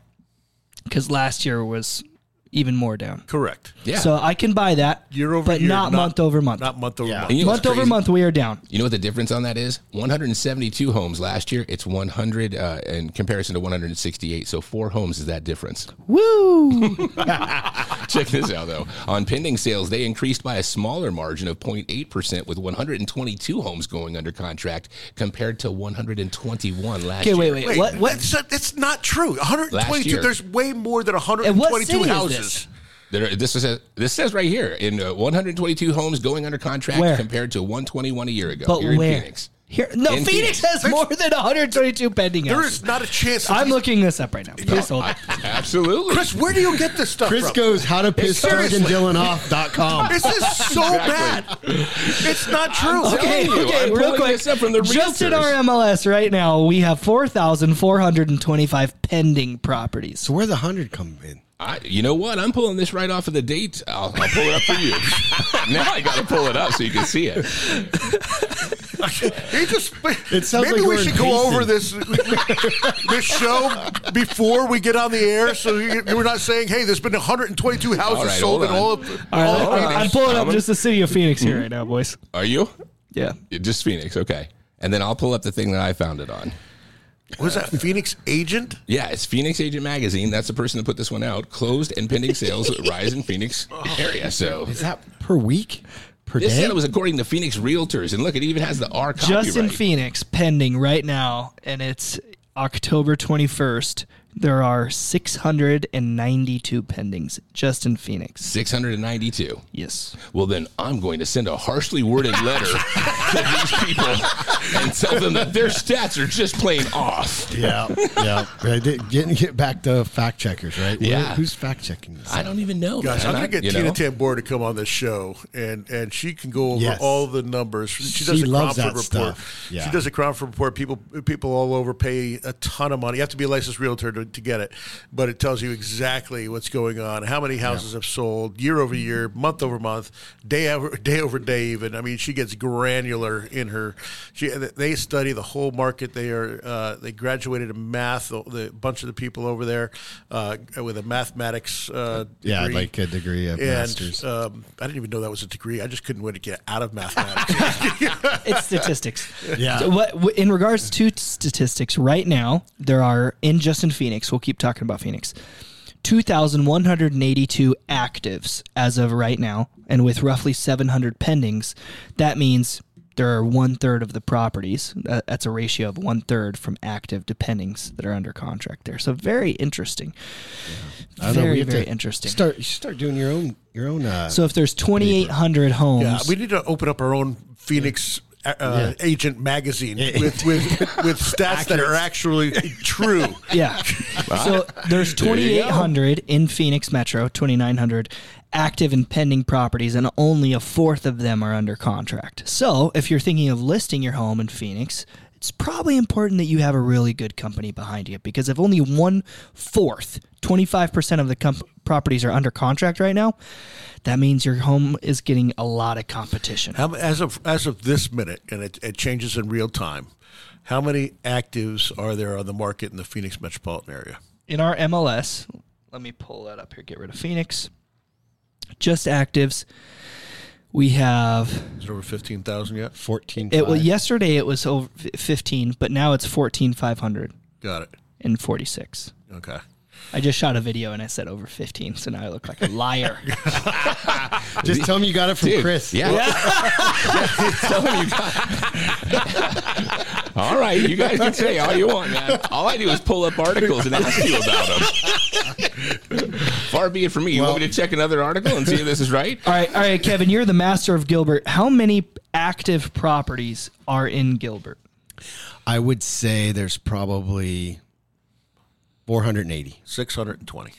Because 0.83 1.11
last 1.11 1.45
year 1.45 1.63
was 1.63 2.03
even 2.51 2.75
more 2.75 2.97
down. 2.97 3.23
Correct. 3.27 3.73
Yeah. 3.83 3.99
So 3.99 4.15
I 4.15 4.33
can 4.33 4.53
buy 4.53 4.75
that 4.75 5.05
Year 5.11 5.33
over 5.33 5.45
but 5.45 5.61
year, 5.61 5.69
not, 5.69 5.91
month 5.91 6.19
over 6.19 6.41
month. 6.41 6.61
Not 6.61 6.79
month 6.79 6.99
over 6.99 7.09
Yeah. 7.09 7.21
month. 7.21 7.31
You 7.31 7.45
know 7.45 7.51
month 7.51 7.65
over 7.65 7.85
month, 7.85 8.09
we 8.09 8.23
are 8.23 8.31
down. 8.31 8.59
You 8.69 8.79
know 8.79 8.85
what 8.85 8.91
the 8.91 8.97
difference 8.97 9.31
on 9.31 9.43
that 9.43 9.57
is? 9.57 9.79
172 9.91 10.91
homes 10.91 11.19
last 11.19 11.51
year. 11.51 11.65
It's 11.67 11.85
100 11.85 12.55
uh, 12.55 12.81
in 12.87 13.09
comparison 13.09 13.53
to 13.53 13.59
168. 13.59 14.47
So 14.47 14.61
four 14.61 14.89
homes 14.89 15.19
is 15.19 15.25
that 15.27 15.43
difference. 15.43 15.87
Woo! 16.07 16.97
Check 18.07 18.27
this 18.27 18.51
out 18.51 18.67
though. 18.67 18.87
On 19.07 19.25
pending 19.25 19.57
sales, 19.57 19.89
they 19.89 20.05
increased 20.05 20.43
by 20.43 20.55
a 20.55 20.63
smaller 20.63 21.11
margin 21.11 21.47
of 21.47 21.59
0.8% 21.59 22.47
with 22.47 22.57
122 22.57 23.61
homes 23.61 23.87
going 23.87 24.17
under 24.17 24.31
contract 24.31 24.89
compared 25.15 25.59
to 25.59 25.71
121 25.71 27.05
last 27.05 27.21
Okay, 27.21 27.29
year. 27.29 27.37
wait, 27.37 27.51
wait. 27.51 27.67
Wait, 27.67 27.77
what? 27.77 27.95
What? 27.95 28.11
That's, 28.13 28.31
that's 28.49 28.75
not 28.75 29.03
true. 29.03 29.35
122. 29.37 30.21
There's 30.21 30.41
way 30.43 30.73
more 30.73 31.03
than 31.03 31.15
And 31.15 31.23
122 31.23 31.69
what 31.69 31.85
city 31.85 32.09
is 32.39 32.53
this? 32.53 32.67
There, 33.11 33.35
this 33.35 33.53
says 33.53 33.79
this 33.95 34.13
says 34.13 34.33
right 34.35 34.45
here 34.47 34.73
in 34.73 35.01
uh, 35.01 35.13
122 35.15 35.93
homes 35.93 36.19
going 36.19 36.45
under 36.45 36.59
contract 36.59 36.99
Where? 36.99 37.17
compared 37.17 37.51
to 37.53 37.63
121 37.63 38.27
a 38.27 38.31
year 38.31 38.49
ago. 38.51 38.65
But 38.67 38.81
here 38.81 38.95
where? 38.97 39.11
in 39.13 39.21
Phoenix. 39.21 39.49
Here, 39.71 39.87
no. 39.95 40.11
In 40.13 40.25
Phoenix, 40.25 40.59
Phoenix. 40.61 40.81
has 40.83 40.91
more 40.91 41.05
than 41.05 41.29
122 41.31 42.09
pending 42.09 42.45
There 42.45 42.55
houses. 42.55 42.73
is 42.73 42.83
not 42.83 43.03
a 43.03 43.07
chance. 43.07 43.47
I'm 43.51 43.65
these- 43.65 43.73
looking 43.75 44.01
this 44.01 44.19
up 44.19 44.33
right 44.33 44.45
now. 44.47 44.55
Please 44.57 44.89
hold 44.89 45.05
it. 45.05 45.15
Absolutely. 45.43 46.15
Chris, 46.15 46.33
where 46.33 46.53
do 46.53 46.61
you 46.61 46.75
get 46.77 46.97
this 46.97 47.09
stuff 47.11 47.27
Chris 47.29 47.43
from? 47.45 47.53
goes 47.53 47.83
how 47.83 48.01
to 48.03 48.11
piss 48.11 48.41
Doug 48.41 48.51
and 48.51 48.69
Seriously. 48.71 48.93
Dylan 48.95 49.13
off.com. 49.15 50.07
This 50.09 50.25
is 50.25 50.57
so 50.57 50.81
bad. 50.81 51.45
It's 51.63 52.47
not 52.47 52.73
true. 52.73 53.03
I'm 53.05 53.13
Okay, 53.19 53.45
you, 53.45 53.61
okay, 53.67 53.83
I'm 53.85 53.89
real 53.93 53.99
pulling 54.05 54.15
quick. 54.21 54.31
this 54.33 54.47
up 54.47 54.57
from 54.59 54.71
the 54.71 54.81
Just 54.81 55.21
in 55.21 55.33
our 55.35 55.51
MLS 55.63 56.09
right 56.09 56.31
now, 56.31 56.63
we 56.63 56.79
have 56.79 56.99
4,425 56.99 59.01
pending 59.03 59.57
properties. 59.59 60.19
So 60.19 60.33
where 60.33 60.47
the 60.47 60.55
hundred 60.57 60.89
come 60.91 61.17
in? 61.23 61.41
I, 61.59 61.79
you 61.83 62.01
know 62.01 62.13
what? 62.13 62.39
I'm 62.39 62.53
pulling 62.53 62.77
this 62.77 62.93
right 62.93 63.09
off 63.09 63.27
of 63.27 63.33
the 63.33 63.41
date. 63.41 63.83
I'll, 63.87 64.13
I'll 64.15 64.29
pull 64.29 64.43
it 64.43 64.53
up 64.53 64.61
for 64.61 64.73
you. 64.73 64.91
now 65.73 65.91
I 65.91 65.99
got 65.99 66.15
to 66.15 66.23
pull 66.23 66.47
it 66.47 66.55
up 66.55 66.71
so 66.71 66.83
you 66.83 66.91
can 66.91 67.05
see 67.05 67.27
it. 67.27 67.45
He 68.99 69.65
just. 69.65 69.93
It 70.31 70.45
sounds 70.45 70.65
maybe 70.67 70.81
like 70.81 70.81
we 70.81 70.87
we're 70.87 70.97
should 70.97 71.13
in 71.13 71.17
go 71.17 71.47
over 71.47 71.63
this 71.63 71.91
this 73.09 73.23
show 73.23 73.89
before 74.13 74.67
we 74.67 74.81
get 74.81 74.97
on 74.97 75.11
the 75.11 75.19
air, 75.19 75.55
so 75.55 75.77
you, 75.77 76.03
you're 76.05 76.23
not 76.23 76.41
saying, 76.41 76.67
"Hey, 76.67 76.83
there's 76.83 76.99
been 76.99 77.13
122 77.13 77.93
houses 77.93 78.17
All 78.17 78.25
right, 78.25 78.39
sold 78.39 78.63
in 78.63 78.69
hold 78.69 79.05
all 79.05 79.05
on. 79.05 79.13
of 79.13 79.27
All 79.31 79.39
right, 79.39 79.47
all 79.47 79.71
I'm- 79.71 79.87
I'm, 79.87 79.93
Phoenix." 79.93 80.13
pulling 80.13 80.37
up 80.37 80.49
just 80.49 80.67
the 80.67 80.75
city 80.75 81.01
of 81.01 81.09
Phoenix 81.09 81.41
here 81.41 81.55
hmm. 81.55 81.61
right 81.61 81.71
now, 81.71 81.85
boys. 81.85 82.17
Are 82.33 82.43
you? 82.43 82.69
Yeah. 83.13 83.33
Yeah, 83.49 83.59
Just 83.59 83.83
Phoenix. 83.83 84.17
Okay. 84.17 84.49
And 84.79 84.93
then 84.93 85.01
I'll 85.01 85.15
pull 85.15 85.33
up 85.33 85.41
the 85.41 85.51
thing 85.51 85.71
that 85.71 85.81
I 85.81 85.93
found 85.93 86.19
it 86.19 86.29
on. 86.29 86.51
Was 87.39 87.55
that 87.55 87.69
Phoenix 87.69 88.15
agent? 88.27 88.75
Yeah, 88.87 89.07
it's 89.09 89.25
Phoenix 89.25 89.59
Agent 89.61 89.83
Magazine. 89.83 90.31
That's 90.31 90.47
the 90.47 90.53
person 90.53 90.77
that 90.79 90.85
put 90.85 90.97
this 90.97 91.11
one 91.11 91.21
out. 91.23 91.49
Closed 91.49 91.93
and 91.97 92.09
pending 92.09 92.33
sales 92.33 92.71
rise 92.89 93.13
in 93.13 93.21
Phoenix 93.23 93.67
area. 93.99 94.31
So 94.31 94.63
Is 94.65 94.79
that 94.81 94.99
per 95.19 95.35
week? 95.37 95.83
Per 96.25 96.39
this 96.39 96.53
day? 96.53 96.61
said 96.61 96.69
it 96.69 96.75
was 96.75 96.83
according 96.85 97.17
to 97.17 97.23
Phoenix 97.23 97.57
Realtors, 97.57 98.13
and 98.13 98.23
look, 98.23 98.35
it 98.35 98.43
even 98.43 98.61
has 98.63 98.79
the 98.79 98.89
R 98.89 99.13
copyright. 99.13 99.45
Just 99.45 99.57
in 99.57 99.69
Phoenix, 99.69 100.23
pending 100.23 100.77
right 100.77 101.03
now, 101.05 101.53
and 101.63 101.81
it's 101.81 102.19
October 102.57 103.15
21st. 103.15 104.05
There 104.35 104.63
are 104.63 104.89
692 104.89 106.83
pendings 106.83 107.39
just 107.53 107.85
in 107.85 107.97
Phoenix. 107.97 108.45
692. 108.45 109.59
Yes. 109.71 110.15
Well, 110.33 110.45
then 110.45 110.67
I'm 110.77 110.99
going 110.99 111.19
to 111.19 111.25
send 111.25 111.47
a 111.47 111.57
harshly 111.57 112.03
worded 112.03 112.39
letter 112.41 112.65
to 112.65 113.37
these 113.37 113.83
people 113.85 114.05
and 114.77 114.93
tell 114.93 115.19
them 115.19 115.33
that 115.33 115.51
their 115.53 115.67
stats 115.67 116.17
are 116.21 116.27
just 116.27 116.55
plain 116.55 116.83
off. 116.93 117.53
Yeah, 117.55 117.87
yeah. 118.17 118.45
Right, 118.63 118.81
Getting 119.09 119.33
get 119.33 119.57
back 119.57 119.83
to 119.83 120.05
fact 120.05 120.37
checkers, 120.39 120.77
right? 120.79 120.99
Where- 120.99 121.09
Yeah. 121.09 121.35
who's 121.35 121.53
fact 121.53 121.83
checking 121.83 122.13
this? 122.15 122.31
I 122.33 122.43
don't 122.43 122.59
even 122.59 122.79
know. 122.79 123.01
Guys, 123.01 123.23
man. 123.23 123.27
I'm 123.35 123.41
gonna 123.41 123.47
get 123.49 123.63
you 123.63 123.71
Tina 123.71 123.85
know? 123.85 123.93
Tamboer 123.93 124.35
to 124.35 124.41
come 124.41 124.61
on 124.61 124.75
this 124.75 124.87
show, 124.87 125.35
and 125.53 125.89
and 125.89 126.13
she 126.13 126.33
can 126.33 126.49
go 126.51 126.73
over 126.73 126.81
Yes. 126.81 126.99
all 127.01 127.27
the 127.27 127.41
numbers. 127.43 127.89
She, 127.89 128.03
She 128.03 128.25
does 128.25 128.41
a 128.41 128.45
loves 128.45 128.75
Cromford 128.75 128.83
that 128.83 128.87
report. 129.17 129.35
stuff. 129.37 129.67
Yeah. 129.71 129.85
She 129.85 129.91
does 129.91 130.05
a 130.05 130.11
Cromford 130.11 130.49
report. 130.49 130.75
People 130.75 130.97
people 131.25 131.51
all 131.51 131.73
over 131.73 131.93
pay 131.93 132.35
a 132.43 132.53
ton 132.53 132.91
of 132.91 132.99
money. 132.99 133.17
You 133.17 133.21
have 133.21 133.29
to 133.29 133.37
be 133.37 133.43
a 133.45 133.47
licensed 133.47 133.79
realtor 133.79 134.11
to, 134.11 134.18
to 134.25 134.41
get 134.41 134.59
it, 134.61 134.71
but 135.11 135.29
it 135.29 135.39
tells 135.39 135.61
you 135.61 135.71
exactly 135.71 136.47
what's 136.49 136.69
going 136.69 136.99
on, 136.99 137.23
how 137.23 137.39
many 137.41 137.57
houses 137.57 137.93
have 137.93 138.05
sold 138.05 138.59
year 138.61 138.79
over 138.79 138.95
year, 138.95 139.29
month 139.29 139.61
over 139.63 139.79
month, 139.79 140.11
day 140.47 140.69
over 140.69 140.89
day 140.97 141.19
over 141.21 141.39
day. 141.39 141.65
Even 141.67 141.95
I 141.95 142.01
mean, 142.01 142.17
she 142.17 142.33
gets 142.33 142.55
granular 142.55 143.45
in 143.51 143.69
her. 143.69 143.95
She 144.33 144.49
they 144.49 144.95
study 144.95 145.31
the 145.33 145.41
whole 145.41 145.71
market. 145.71 146.13
They 146.13 146.29
are 146.31 146.59
uh, 146.63 146.95
they 146.95 147.11
graduated 147.11 147.69
in 147.69 147.91
math. 147.91 148.29
The, 148.29 148.43
the 148.43 148.71
bunch 148.71 149.03
of 149.03 149.07
the 149.07 149.13
people 149.13 149.45
over 149.47 149.65
there 149.65 149.91
uh, 150.31 150.57
with 150.77 150.97
a 150.97 151.03
mathematics. 151.03 151.89
Uh, 151.89 152.25
Yeah, 152.41 152.61
degree. 152.61 152.75
like 152.75 152.97
a 152.97 153.05
degree 153.07 153.47
of 153.47 153.59
And 153.59 153.67
masters. 153.69 154.23
um, 154.23 154.63
I 154.79 154.85
didn't 154.85 154.97
even 154.97 155.09
know 155.09 155.21
that 155.21 155.29
was 155.29 155.43
a 155.43 155.47
degree. 155.47 155.81
I 155.81 155.87
just 155.87 156.03
couldn't 156.03 156.21
wait 156.21 156.33
to 156.35 156.39
get 156.39 156.61
out 156.67 156.81
of 156.81 156.93
mathematics. 156.99 157.53
It's 158.45 158.65
statistics. 158.65 159.31
Yeah. 159.57 159.79
So 159.79 159.89
what, 159.89 160.13
in 160.37 160.51
regards 160.51 160.89
to 160.91 161.09
statistics, 161.15 161.97
right 161.97 162.25
now, 162.27 162.63
there 162.79 163.01
are, 163.03 163.35
in 163.41 163.59
just 163.59 163.83
in 163.83 163.89
Phoenix, 164.09 164.31
we'll 164.31 164.39
keep 164.39 164.57
talking 164.57 164.81
about 164.81 165.01
Phoenix, 165.01 165.35
2,182 166.01 167.75
actives 167.87 168.63
as 168.75 168.97
of 168.97 169.11
right 169.11 169.37
now. 169.37 169.69
And 169.87 170.03
with 170.03 170.23
roughly 170.23 170.51
700 170.51 171.19
pendings, 171.19 171.75
that 172.17 172.35
means 172.35 172.81
there 173.17 173.29
are 173.35 173.43
one 173.45 173.75
third 173.75 174.01
of 174.01 174.13
the 174.13 174.21
properties. 174.21 174.93
That- 174.95 175.27
That's 175.27 175.45
a 175.45 175.51
ratio 175.51 175.89
of 175.89 175.99
one 175.99 176.21
third 176.21 176.57
from 176.57 176.75
active 176.81 177.27
to 177.27 177.35
pendings 177.35 177.95
that 177.97 178.05
are 178.05 178.13
under 178.13 178.33
contract 178.33 178.85
there. 178.85 178.97
So 178.97 179.13
very 179.13 179.51
interesting. 179.51 180.15
I 181.21 181.25
don't 181.27 181.35
know, 181.35 181.41
we 181.43 181.47
Very, 181.49 181.63
very 181.63 181.83
interesting. 181.85 182.31
Start 182.31 182.57
you 182.57 182.63
start 182.63 182.97
doing 182.97 183.15
your 183.15 183.31
own 183.31 183.57
your 183.73 183.87
own. 183.89 184.05
Uh, 184.07 184.29
So 184.29 184.43
if 184.45 184.53
there's 184.53 184.73
2,800 184.73 185.73
homes. 185.73 186.03
yeah, 186.03 186.19
we 186.27 186.35
need 186.35 186.49
to 186.49 186.63
open 186.63 186.89
up 186.89 186.99
our 187.01 187.13
own 187.13 187.35
Phoenix. 187.57 188.21
Uh, 188.59 188.93
Yeah. 188.99 189.05
agent 189.05 189.39
magazine 189.39 189.97
with 189.97 190.43
with 190.45 190.79
with 191.03 191.19
stats 191.19 191.65
that 191.67 191.79
are 191.79 191.93
actually 191.95 192.51
true. 192.83 193.25
Yeah. 193.53 193.81
so 193.81 194.65
there's 194.89 195.15
There 195.15 195.35
2,800 195.35 196.23
in 196.27 196.47
Phoenix 196.47 196.91
Metro, 196.91 197.27
2,900 197.27 198.09
active 198.53 198.93
and 198.93 199.07
pending 199.09 199.43
properties, 199.43 199.95
and 199.95 200.09
only 200.17 200.53
a 200.53 200.59
fourth 200.59 201.05
of 201.05 201.19
them 201.19 201.43
are 201.43 201.53
under 201.53 201.75
contract. 201.75 202.47
So 202.47 202.91
if 202.95 203.09
you're 203.11 203.19
thinking 203.19 203.49
of 203.49 203.61
listing 203.61 204.01
your 204.01 204.13
home 204.13 204.39
in 204.39 204.47
Phoenix, 204.47 205.05
it's 205.39 205.51
probably 205.51 205.97
important 205.97 206.37
that 206.39 206.45
you 206.45 206.59
have 206.59 206.75
a 206.75 206.79
really 206.79 207.13
good 207.13 207.37
company 207.37 207.71
behind 207.71 208.09
you 208.09 208.19
because 208.19 208.49
if 208.49 208.59
only 208.59 208.79
one 208.79 209.23
fourth, 209.53 210.19
25% 210.41 211.19
of 211.19 211.27
the 211.29 211.35
comp- 211.35 211.63
properties 211.85 212.25
are 212.25 212.31
under 212.31 212.51
contract 212.51 212.99
right 212.99 213.15
now, 213.15 213.37
that 214.03 214.19
means 214.19 214.45
your 214.45 214.55
home 214.55 214.97
is 215.01 215.21
getting 215.21 215.53
a 215.57 215.65
lot 215.65 215.97
of 215.97 216.07
competition. 216.07 216.75
How, 216.75 216.93
as 216.93 217.21
of 217.21 217.39
as 217.45 217.65
of 217.65 217.83
this 217.83 218.11
minute, 218.11 218.41
and 218.51 218.61
it, 218.61 218.79
it 218.83 218.97
changes 218.97 219.37
in 219.37 219.49
real 219.49 219.69
time. 219.69 220.07
How 220.63 220.81
many 220.81 221.13
actives 221.23 221.97
are 221.97 222.15
there 222.15 222.37
on 222.37 222.45
the 222.45 222.53
market 222.53 222.91
in 222.91 222.97
the 222.97 223.03
Phoenix 223.03 223.41
metropolitan 223.41 223.93
area? 223.93 224.19
in 224.49 224.59
our 224.59 224.75
MLS, 224.75 225.47
let 225.91 226.01
me 226.01 226.11
pull 226.11 226.45
that 226.45 226.59
up 226.59 226.73
here. 226.73 226.83
Get 226.83 226.99
rid 226.99 227.11
of 227.11 227.15
Phoenix. 227.15 227.69
Just 228.79 229.05
actives. 229.07 229.63
We 230.71 230.89
have 230.89 231.49
Is 231.79 231.85
it 231.85 231.89
over 231.89 232.01
fifteen 232.03 232.43
thousand 232.43 232.77
yet? 232.77 232.95
fourteen. 232.95 233.49
it. 233.51 233.65
Well, 233.65 233.75
yesterday 233.75 234.37
it 234.37 234.45
was 234.45 234.65
over 234.65 234.87
fifteen, 235.15 235.73
but 235.79 235.91
now 235.91 236.13
it's 236.13 236.25
fourteen 236.25 236.73
five 236.73 236.99
hundred 236.99 237.33
Got 237.59 237.81
it. 237.83 237.89
and 238.21 238.39
forty 238.39 238.65
six. 238.65 239.11
Okay. 239.33 239.57
I 240.13 240.21
just 240.21 240.39
shot 240.39 240.55
a 240.55 240.61
video 240.61 240.91
and 240.93 241.01
I 241.03 241.07
said 241.07 241.27
over 241.27 241.45
fifteen, 241.45 241.95
so 241.95 242.09
now 242.11 242.23
I 242.23 242.29
look 242.29 242.47
like 242.47 242.61
a 242.61 242.67
liar. 242.67 243.19
Just 244.63 244.83
tell 244.85 244.97
me 244.97 245.07
you 245.07 245.13
got 245.13 245.29
it 245.29 245.35
from 245.35 245.49
Dude, 245.49 245.61
Chris. 245.61 245.93
Yeah. 245.93 246.09
Tell 247.61 247.81
him 247.81 248.03
you 248.05 248.09
got. 248.09 248.35
all 250.35 250.57
right, 250.59 250.79
you 250.81 250.95
guys 250.95 251.19
can 251.19 251.33
say 251.33 251.59
all 251.59 251.75
you 251.75 251.87
want, 251.87 252.11
man. 252.11 252.39
All 252.49 252.67
I 252.67 252.77
do 252.77 252.89
is 252.89 252.99
pull 253.01 253.23
up 253.23 253.37
articles 253.37 253.85
and 253.85 253.93
ask 253.95 254.23
you 254.27 254.37
about 254.37 254.67
them. 256.09 256.28
Far 256.69 256.89
be 256.89 257.05
it 257.05 257.11
from 257.11 257.25
me. 257.25 257.31
You 257.31 257.41
want 257.41 257.59
me 257.59 257.67
to 257.67 257.73
check 257.73 257.91
another 257.91 258.21
article 258.21 258.55
and 258.55 258.67
see 258.67 258.75
if 258.75 258.85
this 258.85 258.99
is 258.99 259.11
right? 259.11 259.39
all 259.45 259.53
right, 259.53 259.75
all 259.75 259.81
right, 259.81 260.01
Kevin, 260.01 260.29
you're 260.29 260.45
the 260.45 260.53
master 260.53 260.95
of 260.95 261.07
Gilbert. 261.07 261.47
How 261.47 261.69
many 261.69 262.07
active 262.33 262.93
properties 262.93 263.71
are 263.87 264.07
in 264.07 264.35
Gilbert? 264.35 264.77
I 265.65 265.79
would 265.79 266.01
say 266.03 266.51
there's 266.51 266.77
probably 266.77 267.79
four 269.05 269.23
hundred 269.23 269.41
and 269.41 269.51
eighty. 269.51 269.81
Six 269.83 270.15
hundred 270.15 270.39
and 270.39 270.47
twenty. 270.47 270.73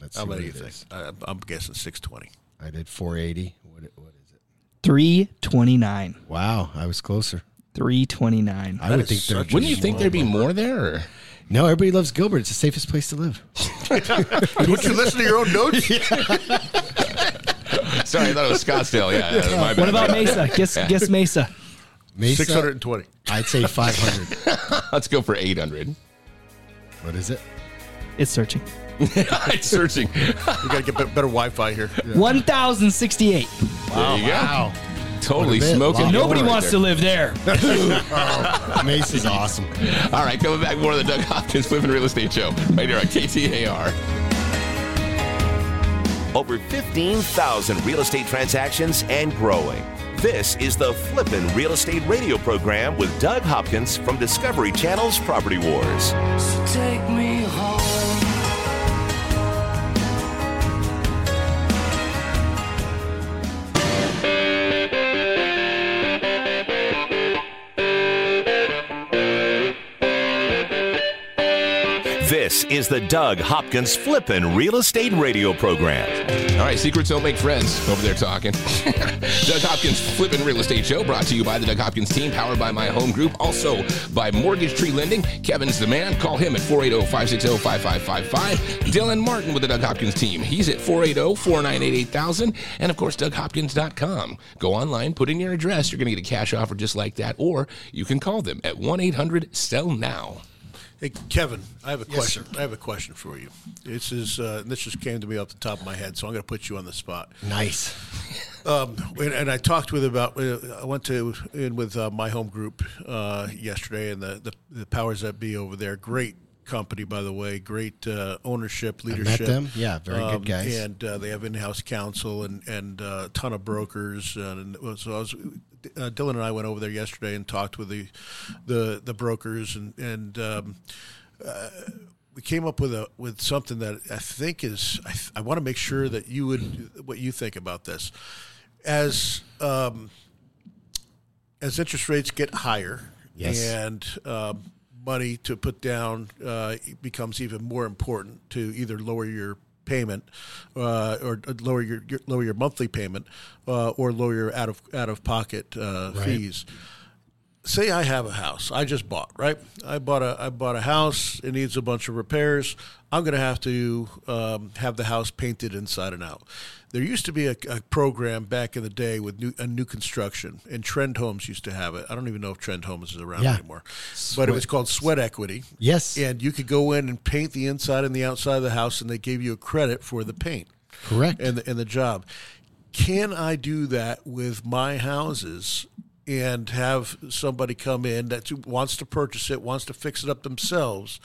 Let's 0.00 0.16
How 0.16 0.24
many 0.24 0.40
do 0.40 0.46
you 0.46 0.52
think? 0.52 0.74
I, 0.90 1.10
I'm 1.24 1.38
guessing 1.38 1.74
six 1.74 2.00
twenty. 2.00 2.30
I 2.60 2.70
did 2.70 2.88
four 2.88 3.16
eighty. 3.16 3.56
What, 3.62 3.82
what 3.96 4.14
is 4.24 4.32
it? 4.34 4.40
Three 4.82 5.28
twenty 5.40 5.76
nine. 5.76 6.16
Wow, 6.28 6.70
I 6.74 6.86
was 6.86 7.00
closer. 7.00 7.42
Three 7.74 8.06
twenty 8.06 8.42
nine. 8.42 8.78
I 8.82 8.90
would 8.90 9.00
is 9.00 9.08
think 9.08 9.22
there. 9.22 9.44
such 9.44 9.52
Wouldn't 9.52 9.70
you 9.70 9.76
think 9.76 9.98
there'd 9.98 10.12
be 10.12 10.22
more 10.22 10.52
there? 10.52 10.84
Or? 10.84 11.02
No, 11.52 11.64
everybody 11.64 11.90
loves 11.90 12.12
Gilbert. 12.12 12.38
It's 12.38 12.48
the 12.48 12.54
safest 12.54 12.88
place 12.88 13.08
to 13.08 13.16
live. 13.16 13.42
Would 13.90 14.84
you 14.84 14.94
listen 14.94 15.18
to 15.18 15.24
your 15.24 15.38
own 15.38 15.52
notes? 15.52 15.84
Sorry, 18.08 18.28
I 18.28 18.32
thought 18.32 18.46
it 18.46 18.50
was 18.50 18.62
Scottsdale. 18.62 19.12
Yeah, 19.12 19.34
yeah, 19.34 19.60
my 19.60 19.74
bad. 19.74 19.78
What 19.78 19.88
about 19.88 20.10
Mesa? 20.12 20.48
Guess 20.54 20.76
guess 20.88 21.08
Mesa. 21.08 21.48
Mesa, 22.16 22.36
Six 22.36 22.52
hundred 22.52 22.70
and 22.72 22.82
twenty. 22.82 23.04
I'd 23.28 23.46
say 23.46 23.64
five 23.64 23.96
hundred. 23.96 24.28
Let's 24.92 25.08
go 25.08 25.22
for 25.22 25.34
800. 25.34 25.92
what 27.02 27.16
is 27.16 27.30
it? 27.30 27.40
It's 28.16 28.30
searching. 28.30 28.62
it's 29.00 29.66
searching. 29.66 30.08
We 30.14 30.68
got 30.68 30.84
to 30.84 30.92
get 30.92 30.96
better 30.96 31.22
Wi-Fi 31.22 31.72
here. 31.72 31.88
1,068. 32.14 33.48
there 33.48 34.18
you 34.18 34.28
wow. 34.28 34.72
go. 34.72 34.89
Totally 35.20 35.58
What 35.58 35.66
a 35.68 35.70
bit. 35.70 35.76
smoking. 35.76 36.04
Wow. 36.06 36.10
Nobody 36.10 36.40
right 36.42 36.48
wants 36.50 36.70
there. 36.70 36.78
to 36.78 36.78
live 36.78 37.00
there. 37.00 37.34
Oh, 38.12 38.82
Mace 38.84 39.12
is 39.14 39.26
awesome. 39.26 39.66
All 40.12 40.24
right, 40.24 40.38
coming 40.40 40.60
back 40.60 40.78
more 40.78 40.92
of 40.92 40.98
the 40.98 41.04
Doug 41.04 41.20
Hopkins 41.20 41.66
Flipping 41.66 41.90
Real 41.90 42.04
Estate 42.04 42.32
Show 42.32 42.50
right 42.74 42.88
here 42.88 42.96
on 42.98 43.04
KTAR. 43.04 43.92
Over 46.34 46.58
15,000 46.58 47.84
real 47.84 48.00
estate 48.00 48.26
transactions 48.26 49.04
and 49.08 49.34
growing. 49.36 49.82
This 50.18 50.54
is 50.56 50.76
the 50.76 50.92
Flippin' 50.94 51.46
Real 51.56 51.72
Estate 51.72 52.06
Radio 52.06 52.36
program 52.38 52.96
with 52.98 53.18
Doug 53.20 53.42
Hopkins 53.42 53.96
from 53.96 54.16
Discovery 54.18 54.70
Channel's 54.70 55.18
Property 55.18 55.58
Wars. 55.58 56.12
Take 56.72 57.00
This 72.60 72.70
is 72.72 72.88
the 72.88 73.00
Doug 73.00 73.38
Hopkins 73.38 73.96
Flippin' 73.96 74.54
Real 74.54 74.76
Estate 74.76 75.14
Radio 75.14 75.54
program. 75.54 76.06
All 76.58 76.66
right, 76.66 76.78
secrets 76.78 77.08
don't 77.08 77.22
make 77.22 77.38
friends 77.38 77.88
over 77.88 78.02
there 78.02 78.12
talking. 78.12 78.52
Doug 78.82 79.62
Hopkins 79.62 79.98
Flippin' 79.98 80.44
Real 80.44 80.58
Estate 80.58 80.84
Show 80.84 81.02
brought 81.02 81.26
to 81.28 81.34
you 81.34 81.42
by 81.42 81.58
the 81.58 81.64
Doug 81.64 81.78
Hopkins 81.78 82.10
team, 82.10 82.30
powered 82.30 82.58
by 82.58 82.70
my 82.70 82.88
home 82.88 83.12
group, 83.12 83.34
also 83.40 83.82
by 84.12 84.30
Mortgage 84.30 84.76
Tree 84.76 84.90
Lending. 84.90 85.22
Kevin's 85.42 85.78
the 85.78 85.86
man. 85.86 86.20
Call 86.20 86.36
him 86.36 86.54
at 86.54 86.60
480 86.60 87.06
560 87.10 87.56
5555. 87.56 88.58
Dylan 88.92 89.24
Martin 89.24 89.54
with 89.54 89.62
the 89.62 89.68
Doug 89.68 89.80
Hopkins 89.80 90.12
team. 90.12 90.42
He's 90.42 90.68
at 90.68 90.82
480 90.82 91.36
498 91.36 91.98
8000. 92.08 92.54
And 92.78 92.90
of 92.90 92.98
course, 92.98 93.16
DougHopkins.com. 93.16 94.36
Go 94.58 94.74
online, 94.74 95.14
put 95.14 95.30
in 95.30 95.40
your 95.40 95.54
address. 95.54 95.90
You're 95.90 95.98
going 95.98 96.14
to 96.14 96.20
get 96.20 96.26
a 96.26 96.28
cash 96.28 96.52
offer 96.52 96.74
just 96.74 96.94
like 96.94 97.14
that. 97.14 97.36
Or 97.38 97.68
you 97.90 98.04
can 98.04 98.20
call 98.20 98.42
them 98.42 98.60
at 98.64 98.76
1 98.76 99.00
800 99.00 99.56
Sell 99.56 99.90
Now. 99.90 100.42
Hey, 101.00 101.08
Kevin, 101.30 101.62
I 101.82 101.92
have 101.92 102.02
a 102.02 102.06
Yes, 102.08 102.14
question. 102.14 102.44
sir. 102.44 102.58
I 102.58 102.60
have 102.60 102.74
a 102.74 102.76
question 102.76 103.14
for 103.14 103.38
you. 103.38 103.48
This 103.84 104.12
is 104.12 104.38
uh, 104.38 104.62
this 104.66 104.80
just 104.80 105.00
came 105.00 105.18
to 105.20 105.26
me 105.26 105.38
off 105.38 105.48
the 105.48 105.54
top 105.58 105.80
of 105.80 105.86
my 105.86 105.94
head, 105.96 106.18
so 106.18 106.26
I'm 106.26 106.34
going 106.34 106.42
to 106.42 106.46
put 106.46 106.68
you 106.68 106.76
on 106.76 106.84
the 106.84 106.92
spot. 106.92 107.32
Nice. 107.48 107.94
Um, 108.66 108.96
and, 109.18 109.32
and 109.32 109.50
I 109.50 109.56
talked 109.56 109.92
with 109.92 110.04
about. 110.04 110.38
Uh, 110.38 110.58
I 110.82 110.84
went 110.84 111.04
to 111.04 111.32
in 111.54 111.74
with 111.74 111.96
uh, 111.96 112.10
my 112.10 112.28
home 112.28 112.48
group 112.48 112.82
uh, 113.06 113.48
yesterday, 113.50 114.10
and 114.10 114.22
the, 114.22 114.40
the 114.44 114.52
the 114.70 114.84
powers 114.84 115.22
that 115.22 115.40
be 115.40 115.56
over 115.56 115.74
there. 115.74 115.96
Great 115.96 116.36
company, 116.66 117.04
by 117.04 117.22
the 117.22 117.32
way. 117.32 117.58
Great 117.58 118.06
uh, 118.06 118.36
ownership, 118.44 119.02
leadership. 119.02 119.46
them. 119.46 119.70
Yeah, 119.74 120.00
very 120.00 120.20
good 120.32 120.44
guys. 120.44 120.78
And 120.78 121.02
uh, 121.02 121.16
they 121.16 121.30
have 121.30 121.44
in-house 121.44 121.80
counsel 121.80 122.44
and 122.44 122.62
and 122.68 123.00
uh, 123.00 123.22
a 123.24 123.28
ton 123.30 123.54
of 123.54 123.64
brokers. 123.64 124.36
And 124.36 124.76
so 124.98 125.14
I 125.16 125.18
was. 125.20 125.34
Uh, 125.96 126.10
Dylan 126.10 126.30
and 126.30 126.42
I 126.42 126.50
went 126.50 126.66
over 126.66 126.80
there 126.80 126.90
yesterday 126.90 127.34
and 127.34 127.46
talked 127.46 127.78
with 127.78 127.88
the 127.88 128.08
the, 128.66 129.00
the 129.04 129.14
brokers 129.14 129.76
and 129.76 129.96
and. 129.98 130.38
Um, 130.38 130.76
we 132.34 132.42
came 132.42 132.66
up 132.66 132.80
with 132.80 132.94
a 132.94 133.08
with 133.18 133.40
something 133.40 133.80
that 133.80 133.98
I 134.10 134.16
think 134.18 134.62
is 134.62 135.00
I, 135.04 135.40
I 135.40 135.40
want 135.42 135.58
to 135.58 135.64
make 135.64 135.76
sure 135.76 136.08
that 136.08 136.28
you 136.28 136.46
would 136.46 137.06
what 137.06 137.18
you 137.18 137.32
think 137.32 137.56
about 137.56 137.84
this 137.84 138.12
as 138.84 139.40
um, 139.60 140.10
as 141.60 141.78
interest 141.78 142.08
rates 142.08 142.30
get 142.30 142.54
higher 142.54 143.12
Yes. 143.34 143.64
and 143.64 144.06
um, 144.26 144.64
money 145.04 145.38
to 145.38 145.56
put 145.56 145.80
down 145.80 146.28
uh, 146.44 146.76
becomes 147.00 147.40
even 147.40 147.64
more 147.64 147.86
important 147.86 148.48
to 148.50 148.72
either 148.76 148.98
lower 148.98 149.24
your 149.24 149.56
payment 149.84 150.24
uh, 150.76 151.16
or 151.22 151.40
lower 151.60 151.82
your, 151.82 152.02
your 152.08 152.20
lower 152.26 152.44
your 152.44 152.54
monthly 152.54 152.88
payment 152.88 153.26
uh, 153.66 153.90
or 153.90 154.12
lower 154.12 154.34
your 154.34 154.54
out 154.54 154.68
of 154.68 154.80
out 154.94 155.08
of 155.08 155.22
pocket 155.24 155.76
uh, 155.76 156.12
fees 156.12 156.64
say 157.70 157.90
I 157.90 158.02
have 158.02 158.26
a 158.26 158.32
house 158.32 158.70
I 158.72 158.84
just 158.84 159.08
bought, 159.08 159.30
right? 159.38 159.58
I 159.86 159.98
bought 159.98 160.22
a 160.22 160.36
I 160.38 160.50
bought 160.50 160.76
a 160.76 160.80
house. 160.82 161.40
It 161.42 161.52
needs 161.52 161.76
a 161.76 161.82
bunch 161.82 162.08
of 162.08 162.16
repairs. 162.16 162.76
I'm 163.12 163.24
going 163.24 163.34
to 163.34 163.40
have 163.40 163.58
to 163.62 164.08
um, 164.28 164.70
have 164.76 164.96
the 164.96 165.04
house 165.04 165.30
painted 165.32 165.74
inside 165.74 166.12
and 166.12 166.22
out. 166.22 166.42
There 166.92 167.02
used 167.02 167.24
to 167.26 167.32
be 167.32 167.46
a, 167.46 167.56
a 167.68 167.80
program 167.82 168.44
back 168.44 168.76
in 168.76 168.82
the 168.84 168.88
day 168.90 169.18
with 169.18 169.40
new, 169.40 169.52
a 169.58 169.66
new 169.66 169.84
construction, 169.84 170.60
and 170.70 170.82
Trend 170.84 171.16
Homes 171.18 171.48
used 171.48 171.64
to 171.64 171.72
have 171.72 171.94
it. 171.96 172.06
I 172.08 172.14
don't 172.14 172.28
even 172.28 172.40
know 172.40 172.50
if 172.52 172.58
Trend 172.58 172.84
Homes 172.84 173.14
is 173.14 173.20
around 173.20 173.42
Yeah. 173.44 173.54
anymore, 173.54 173.82
but 174.36 174.48
it 174.48 174.52
was 174.52 174.64
called 174.66 174.88
Sweat 174.88 175.18
Equity. 175.18 175.64
Yes. 175.78 176.16
and 176.16 176.40
you 176.42 176.52
could 176.52 176.66
go 176.68 176.92
in 176.92 177.08
and 177.08 177.22
paint 177.22 177.52
the 177.52 177.66
inside 177.66 178.04
and 178.04 178.14
the 178.14 178.24
outside 178.24 178.56
of 178.56 178.62
the 178.62 178.70
house, 178.70 179.00
and 179.00 179.08
they 179.10 179.18
gave 179.18 179.42
you 179.42 179.52
a 179.52 179.56
credit 179.56 180.02
for 180.04 180.22
the 180.24 180.34
paint 180.34 180.68
Correct. 181.04 181.40
and 181.40 181.58
the, 181.58 181.68
and 181.70 181.78
the 181.78 181.84
job. 181.84 182.24
Can 182.92 183.32
I 183.32 183.54
do 183.56 183.86
that 183.86 184.26
with 184.26 184.66
my 184.66 184.98
houses 184.98 185.86
and 186.30 186.70
have 186.70 187.18
somebody 187.28 187.74
come 187.74 188.06
in 188.06 188.28
that 188.28 188.52
wants 188.64 188.96
to 188.96 189.04
purchase 189.04 189.50
it, 189.50 189.60
wants 189.60 189.84
to 189.86 189.92
fix 189.92 190.22
it 190.22 190.30
up 190.30 190.44
themselves, 190.44 191.18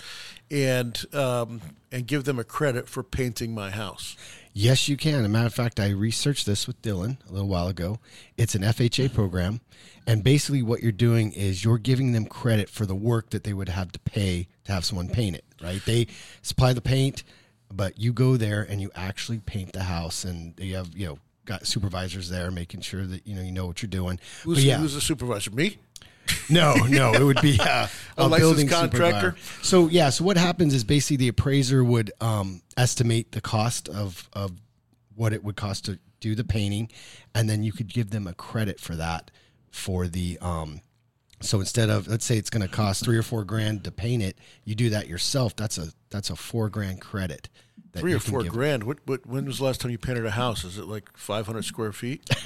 and 0.50 1.06
um, 1.14 1.62
and 1.92 2.08
give 2.08 2.24
them 2.24 2.40
a 2.40 2.44
credit 2.44 2.90
for 2.90 3.04
painting 3.04 3.54
my 3.54 3.70
house? 3.70 4.18
Yes, 4.52 4.90
you 4.90 4.98
can. 4.98 5.20
As 5.20 5.26
a 5.26 5.30
matter 5.30 5.46
of 5.46 5.54
fact, 5.54 5.80
I 5.80 5.90
researched 5.90 6.48
this 6.48 6.66
with 6.66 6.82
Dylan 6.82 7.18
a 7.30 7.32
little 7.32 7.48
while 7.48 7.68
ago. 7.68 8.00
It's 8.36 8.56
an 8.56 8.64
FHA 8.64 9.14
program. 9.14 9.62
And 10.08 10.24
basically, 10.24 10.64
what 10.64 10.82
you're 10.82 10.92
doing 10.92 11.34
is 11.34 11.64
you're 11.64 11.78
giving 11.78 12.14
them 12.14 12.26
credit 12.26 12.70
for 12.70 12.88
the 12.88 12.96
work 12.96 13.30
that 13.30 13.44
they 13.44 13.54
would 13.54 13.70
have 13.70 13.92
to 13.92 14.00
pay 14.00 14.48
to 14.64 14.72
have 14.72 14.86
someone 14.86 15.10
paint 15.10 15.36
it, 15.36 15.46
right? 15.62 15.82
They 15.86 16.08
supply 16.42 16.74
the 16.74 16.82
paint, 16.82 17.24
but 17.72 18.00
you 18.00 18.12
go 18.12 18.38
there 18.38 18.64
and 18.68 18.82
you 18.82 18.92
actually 18.96 19.40
paint 19.40 19.74
the 19.74 19.84
house, 19.84 20.24
and 20.24 20.54
you 20.60 20.76
have, 20.76 20.96
you 20.96 21.08
know, 21.08 21.20
got 21.46 21.68
supervisors 21.68 22.30
there 22.30 22.52
making 22.52 22.82
sure 22.82 23.06
that, 23.06 23.26
you 23.26 23.36
know, 23.36 23.42
you 23.42 23.52
know 23.52 23.68
what 23.68 23.82
you're 23.82 23.90
doing. 23.90 24.20
Who's, 24.44 24.66
yeah, 24.66 24.78
who's 24.78 24.94
the 24.94 25.02
supervisor? 25.02 25.52
Me? 25.52 25.78
no, 26.50 26.74
no, 26.90 27.14
it 27.14 27.24
would 27.24 27.42
be 27.42 27.58
uh, 27.62 27.88
A 28.18 28.26
a, 28.26 28.38
building 28.38 28.68
contractor? 28.68 29.36
supervisor. 29.38 29.64
So 29.64 29.88
yeah, 29.88 30.10
so 30.10 30.24
what 30.24 30.38
happens 30.38 30.74
is 30.74 30.84
basically 30.84 31.18
the 31.18 31.28
appraiser 31.28 31.84
would 31.84 32.12
um, 32.22 32.62
estimate 32.78 33.32
the 33.32 33.42
cost 33.42 33.90
of 33.90 34.30
of 34.34 34.52
what 35.16 35.34
it 35.34 35.44
would 35.44 35.56
cost 35.56 35.86
to 35.86 36.00
do 36.20 36.36
the 36.36 36.44
painting, 36.44 36.90
and 37.34 37.50
then 37.50 37.64
you 37.64 37.72
could 37.72 37.94
give 37.94 38.10
them 38.10 38.28
a 38.28 38.34
credit 38.34 38.80
for 38.80 38.96
that 38.96 39.32
for 39.72 40.08
the. 40.08 40.38
Um, 40.42 40.82
so 41.42 41.60
instead 41.60 41.90
of 41.90 42.08
let's 42.08 42.26
say 42.26 42.38
it's 42.38 42.50
going 42.50 42.68
to 42.68 42.74
cost 42.74 43.04
three 43.04 43.18
or 43.18 43.24
four 43.24 43.44
grand 43.44 43.84
to 43.84 43.92
paint 43.92 44.24
it, 44.24 44.38
you 44.64 44.74
do 44.74 44.90
that 44.90 45.08
yourself. 45.08 45.56
That's 45.56 45.78
a 45.78 45.90
that's 46.10 46.30
a 46.30 46.36
four 46.36 46.70
grand 46.70 47.02
credit. 47.02 47.50
Three 47.96 48.14
or 48.14 48.20
four 48.20 48.44
grand. 48.44 48.84
What, 48.84 48.98
what? 49.06 49.26
When 49.26 49.46
was 49.46 49.60
the 49.60 49.64
last 49.66 49.82
time 49.82 49.92
you 49.92 49.98
painted 49.98 50.26
a 50.26 50.32
house? 50.32 50.64
Is 50.64 50.78
it 50.78 50.86
like 50.86 51.10
500 51.18 51.64
square 51.64 51.92
feet? 51.94 52.28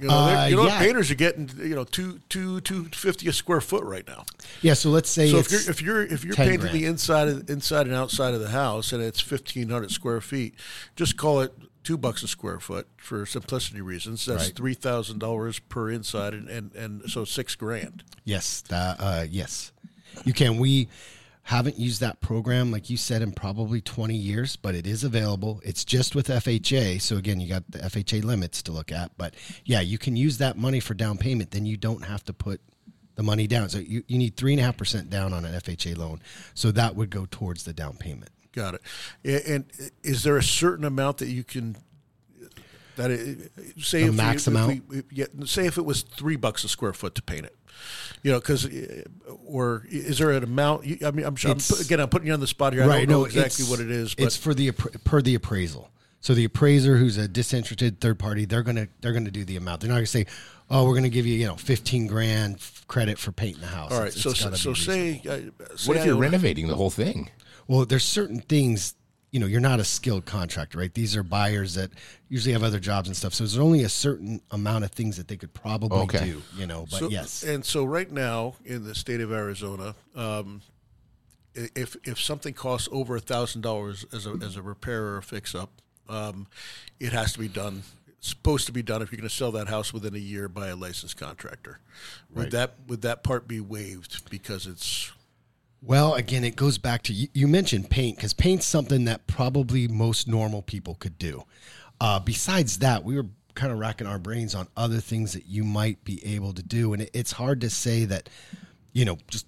you 0.00 0.08
know, 0.08 0.14
Uh, 0.14 0.46
you 0.50 0.56
know 0.56 0.66
yeah. 0.66 0.78
painters 0.78 1.10
are 1.10 1.14
getting 1.14 1.48
you 1.58 1.74
know 1.74 1.84
two 1.84 2.20
two 2.28 2.60
two 2.62 2.84
fifty 2.86 3.28
a 3.28 3.32
square 3.32 3.60
foot 3.60 3.84
right 3.84 4.06
now. 4.06 4.24
Yeah. 4.62 4.74
So 4.74 4.90
let's 4.90 5.10
say 5.10 5.30
So 5.30 5.38
if 5.38 5.50
you're 5.50 5.60
if 5.70 5.82
you're 5.82 6.02
if 6.02 6.24
you're 6.24 6.34
painting 6.34 6.60
grand. 6.60 6.74
the 6.74 6.84
inside 6.86 7.28
of, 7.28 7.50
inside 7.50 7.86
and 7.86 7.94
outside 7.94 8.34
of 8.34 8.40
the 8.40 8.50
house 8.50 8.92
and 8.92 9.02
it's 9.02 9.20
fifteen 9.20 9.68
hundred 9.68 9.90
square 9.90 10.20
feet, 10.20 10.54
just 10.96 11.16
call 11.16 11.40
it 11.40 11.52
two 11.82 11.96
bucks 11.96 12.22
a 12.22 12.28
square 12.28 12.60
foot 12.60 12.86
for 12.96 13.24
simplicity 13.26 13.80
reasons. 13.80 14.26
That's 14.26 14.46
Right. 14.46 14.56
three 14.56 14.74
thousand 14.74 15.18
dollars 15.18 15.58
per 15.58 15.90
inside 15.90 16.34
and, 16.34 16.48
and, 16.48 16.74
and 16.74 17.10
so 17.10 17.24
six 17.24 17.54
grand. 17.54 18.02
Yes, 18.24 18.62
that 18.68 18.96
uh, 19.00 19.24
yes, 19.28 19.72
you 20.24 20.32
can. 20.32 20.58
We 20.58 20.88
haven't 21.42 21.78
used 21.78 22.00
that 22.00 22.20
program 22.20 22.70
like 22.70 22.90
you 22.90 22.96
said 22.96 23.22
in 23.22 23.32
probably 23.32 23.80
20 23.80 24.14
years, 24.14 24.56
but 24.56 24.74
it 24.74 24.86
is 24.86 25.02
available. 25.04 25.60
It's 25.64 25.84
just 25.84 26.14
with 26.14 26.28
FHA, 26.28 27.00
so 27.00 27.16
again, 27.16 27.40
you 27.40 27.48
got 27.48 27.68
the 27.70 27.78
FHA 27.78 28.22
limits 28.24 28.62
to 28.64 28.72
look 28.72 28.92
at. 28.92 29.10
But 29.16 29.34
yeah, 29.64 29.80
you 29.80 29.98
can 29.98 30.16
use 30.16 30.38
that 30.38 30.56
money 30.56 30.80
for 30.80 30.94
down 30.94 31.18
payment. 31.18 31.50
Then 31.50 31.66
you 31.66 31.76
don't 31.76 32.04
have 32.04 32.24
to 32.26 32.32
put 32.32 32.60
the 33.16 33.22
money 33.22 33.46
down. 33.46 33.68
So 33.68 33.78
you, 33.78 34.04
you 34.06 34.16
need 34.18 34.36
three 34.36 34.52
and 34.52 34.60
a 34.60 34.64
half 34.64 34.76
percent 34.76 35.10
down 35.10 35.32
on 35.32 35.44
an 35.44 35.52
FHA 35.60 35.96
loan. 35.98 36.20
So 36.54 36.70
that 36.72 36.94
would 36.94 37.10
go 37.10 37.26
towards 37.30 37.64
the 37.64 37.72
down 37.72 37.96
payment. 37.96 38.30
Got 38.52 38.74
it. 39.24 39.46
And 39.46 39.64
is 40.02 40.22
there 40.22 40.36
a 40.36 40.42
certain 40.42 40.84
amount 40.84 41.18
that 41.18 41.28
you 41.28 41.42
can 41.44 41.76
that 42.96 43.10
it, 43.10 43.52
say 43.78 44.02
The 44.02 44.08
if 44.08 44.14
max 44.14 44.46
we, 44.46 44.52
if 44.52 44.58
amount? 44.60 44.88
we- 44.88 45.02
yeah, 45.10 45.26
say 45.46 45.66
if 45.66 45.78
it 45.78 45.84
was 45.84 46.02
three 46.02 46.36
bucks 46.36 46.64
a 46.64 46.68
square 46.68 46.92
foot 46.92 47.14
to 47.14 47.22
paint 47.22 47.46
it, 47.46 47.56
you 48.22 48.32
know, 48.32 48.38
because 48.38 48.68
or 49.46 49.86
is 49.90 50.18
there 50.18 50.30
an 50.32 50.44
amount? 50.44 50.84
I 51.04 51.10
mean, 51.10 51.24
I'm, 51.26 51.36
sure, 51.36 51.50
I'm 51.52 51.58
again, 51.80 52.00
I'm 52.00 52.08
putting 52.08 52.26
you 52.28 52.34
on 52.34 52.40
the 52.40 52.46
spot 52.46 52.72
here. 52.72 52.82
I 52.82 52.86
don't 53.04 53.08
know 53.08 53.24
exactly 53.24 53.64
what 53.66 53.80
it 53.80 53.90
is, 53.90 54.14
but 54.14 54.24
it's 54.26 54.36
for 54.36 54.54
the 54.54 54.72
per 54.72 55.22
the 55.22 55.34
appraisal. 55.34 55.90
So 56.22 56.34
the 56.34 56.44
appraiser, 56.44 56.98
who's 56.98 57.16
a 57.16 57.26
disinterested 57.26 57.98
third 58.00 58.18
party, 58.18 58.44
they're 58.44 58.62
gonna 58.62 58.88
they're 59.00 59.14
gonna 59.14 59.30
do 59.30 59.44
the 59.44 59.56
amount. 59.56 59.80
They're 59.80 59.88
not 59.88 59.96
gonna 59.96 60.06
say, 60.06 60.26
"Oh, 60.68 60.86
we're 60.86 60.94
gonna 60.94 61.08
give 61.08 61.26
you 61.26 61.34
you 61.34 61.46
know 61.46 61.56
fifteen 61.56 62.06
grand 62.06 62.58
credit 62.88 63.18
for 63.18 63.32
painting 63.32 63.62
the 63.62 63.68
house." 63.68 63.90
all 63.90 64.00
right. 64.00 64.08
It's- 64.08 64.22
so 64.22 64.30
it's 64.30 64.40
so, 64.40 64.50
so 64.54 64.74
say, 64.74 65.22
uh, 65.26 65.76
say 65.76 65.88
What 65.88 65.96
if 65.96 66.02
I 66.02 66.06
you're 66.06 66.16
renovating 66.16 66.68
the 66.68 66.76
whole 66.76 66.90
thing? 66.90 67.30
well, 67.68 67.86
there's 67.86 68.04
certain 68.04 68.40
things. 68.42 68.94
You 69.30 69.38
know, 69.38 69.46
you're 69.46 69.60
not 69.60 69.78
a 69.78 69.84
skilled 69.84 70.26
contractor, 70.26 70.78
right? 70.78 70.92
These 70.92 71.14
are 71.16 71.22
buyers 71.22 71.74
that 71.74 71.90
usually 72.28 72.52
have 72.52 72.64
other 72.64 72.80
jobs 72.80 73.06
and 73.08 73.16
stuff. 73.16 73.32
So 73.32 73.44
there's 73.44 73.58
only 73.58 73.84
a 73.84 73.88
certain 73.88 74.40
amount 74.50 74.84
of 74.84 74.90
things 74.90 75.16
that 75.18 75.28
they 75.28 75.36
could 75.36 75.54
probably 75.54 75.98
Okay. 76.00 76.24
do. 76.24 76.42
You 76.56 76.66
know, 76.66 76.86
but 76.90 76.98
So- 76.98 77.08
yes, 77.10 77.42
And 77.44 77.64
so 77.64 77.84
right 77.84 78.10
now 78.10 78.56
in 78.64 78.82
the 78.84 78.94
state 78.94 79.20
of 79.20 79.30
Arizona, 79.30 79.94
um, 80.16 80.62
if 81.54 81.96
if 82.04 82.20
something 82.20 82.54
costs 82.54 82.88
over 82.92 83.16
a 83.16 83.20
thousand 83.20 83.60
dollars 83.62 84.04
as 84.12 84.26
a 84.26 84.30
as 84.42 84.56
a 84.56 84.62
repair 84.62 85.04
or 85.04 85.16
a 85.18 85.22
fix 85.22 85.54
up, 85.54 85.70
um, 86.08 86.46
it 86.98 87.12
has 87.12 87.32
to 87.34 87.38
be 87.38 87.48
done. 87.48 87.82
It's 88.18 88.28
supposed 88.28 88.66
to 88.66 88.72
be 88.72 88.82
done 88.82 89.00
if 89.02 89.10
you're 89.10 89.16
going 89.18 89.28
to 89.28 89.34
sell 89.34 89.50
that 89.52 89.68
house 89.68 89.92
within 89.92 90.14
a 90.14 90.18
year 90.18 90.48
by 90.48 90.68
a 90.68 90.76
licensed 90.76 91.16
contractor. 91.16 91.78
Would 92.34 92.50
that 92.52 92.74
would 92.86 93.02
that 93.02 93.22
part 93.22 93.46
be 93.48 93.60
waived 93.60 94.28
because 94.30 94.66
it's 94.66 95.12
Well, 95.82 96.14
again, 96.14 96.44
it 96.44 96.56
goes 96.56 96.76
back 96.76 97.02
to 97.04 97.12
you, 97.12 97.48
mentioned 97.48 97.88
paint 97.88 98.16
because 98.16 98.34
paint's 98.34 98.66
something 98.66 99.06
that 99.06 99.26
probably 99.26 99.88
most 99.88 100.28
normal 100.28 100.60
people 100.60 100.94
could 100.94 101.18
do. 101.18 101.44
Uh, 102.00 102.18
besides 102.20 102.78
that, 102.78 103.02
we 103.02 103.16
were 103.16 103.26
kind 103.54 103.72
of 103.72 103.78
racking 103.78 104.06
our 104.06 104.18
brains 104.18 104.54
on 104.54 104.68
other 104.76 105.00
things 105.00 105.32
that 105.32 105.46
you 105.46 105.64
might 105.64 106.04
be 106.04 106.24
able 106.34 106.52
to 106.52 106.62
do, 106.62 106.92
and 106.92 107.02
it, 107.02 107.10
it's 107.14 107.32
hard 107.32 107.62
to 107.62 107.70
say 107.70 108.04
that 108.04 108.28
you 108.92 109.04
know 109.04 109.18
just 109.28 109.46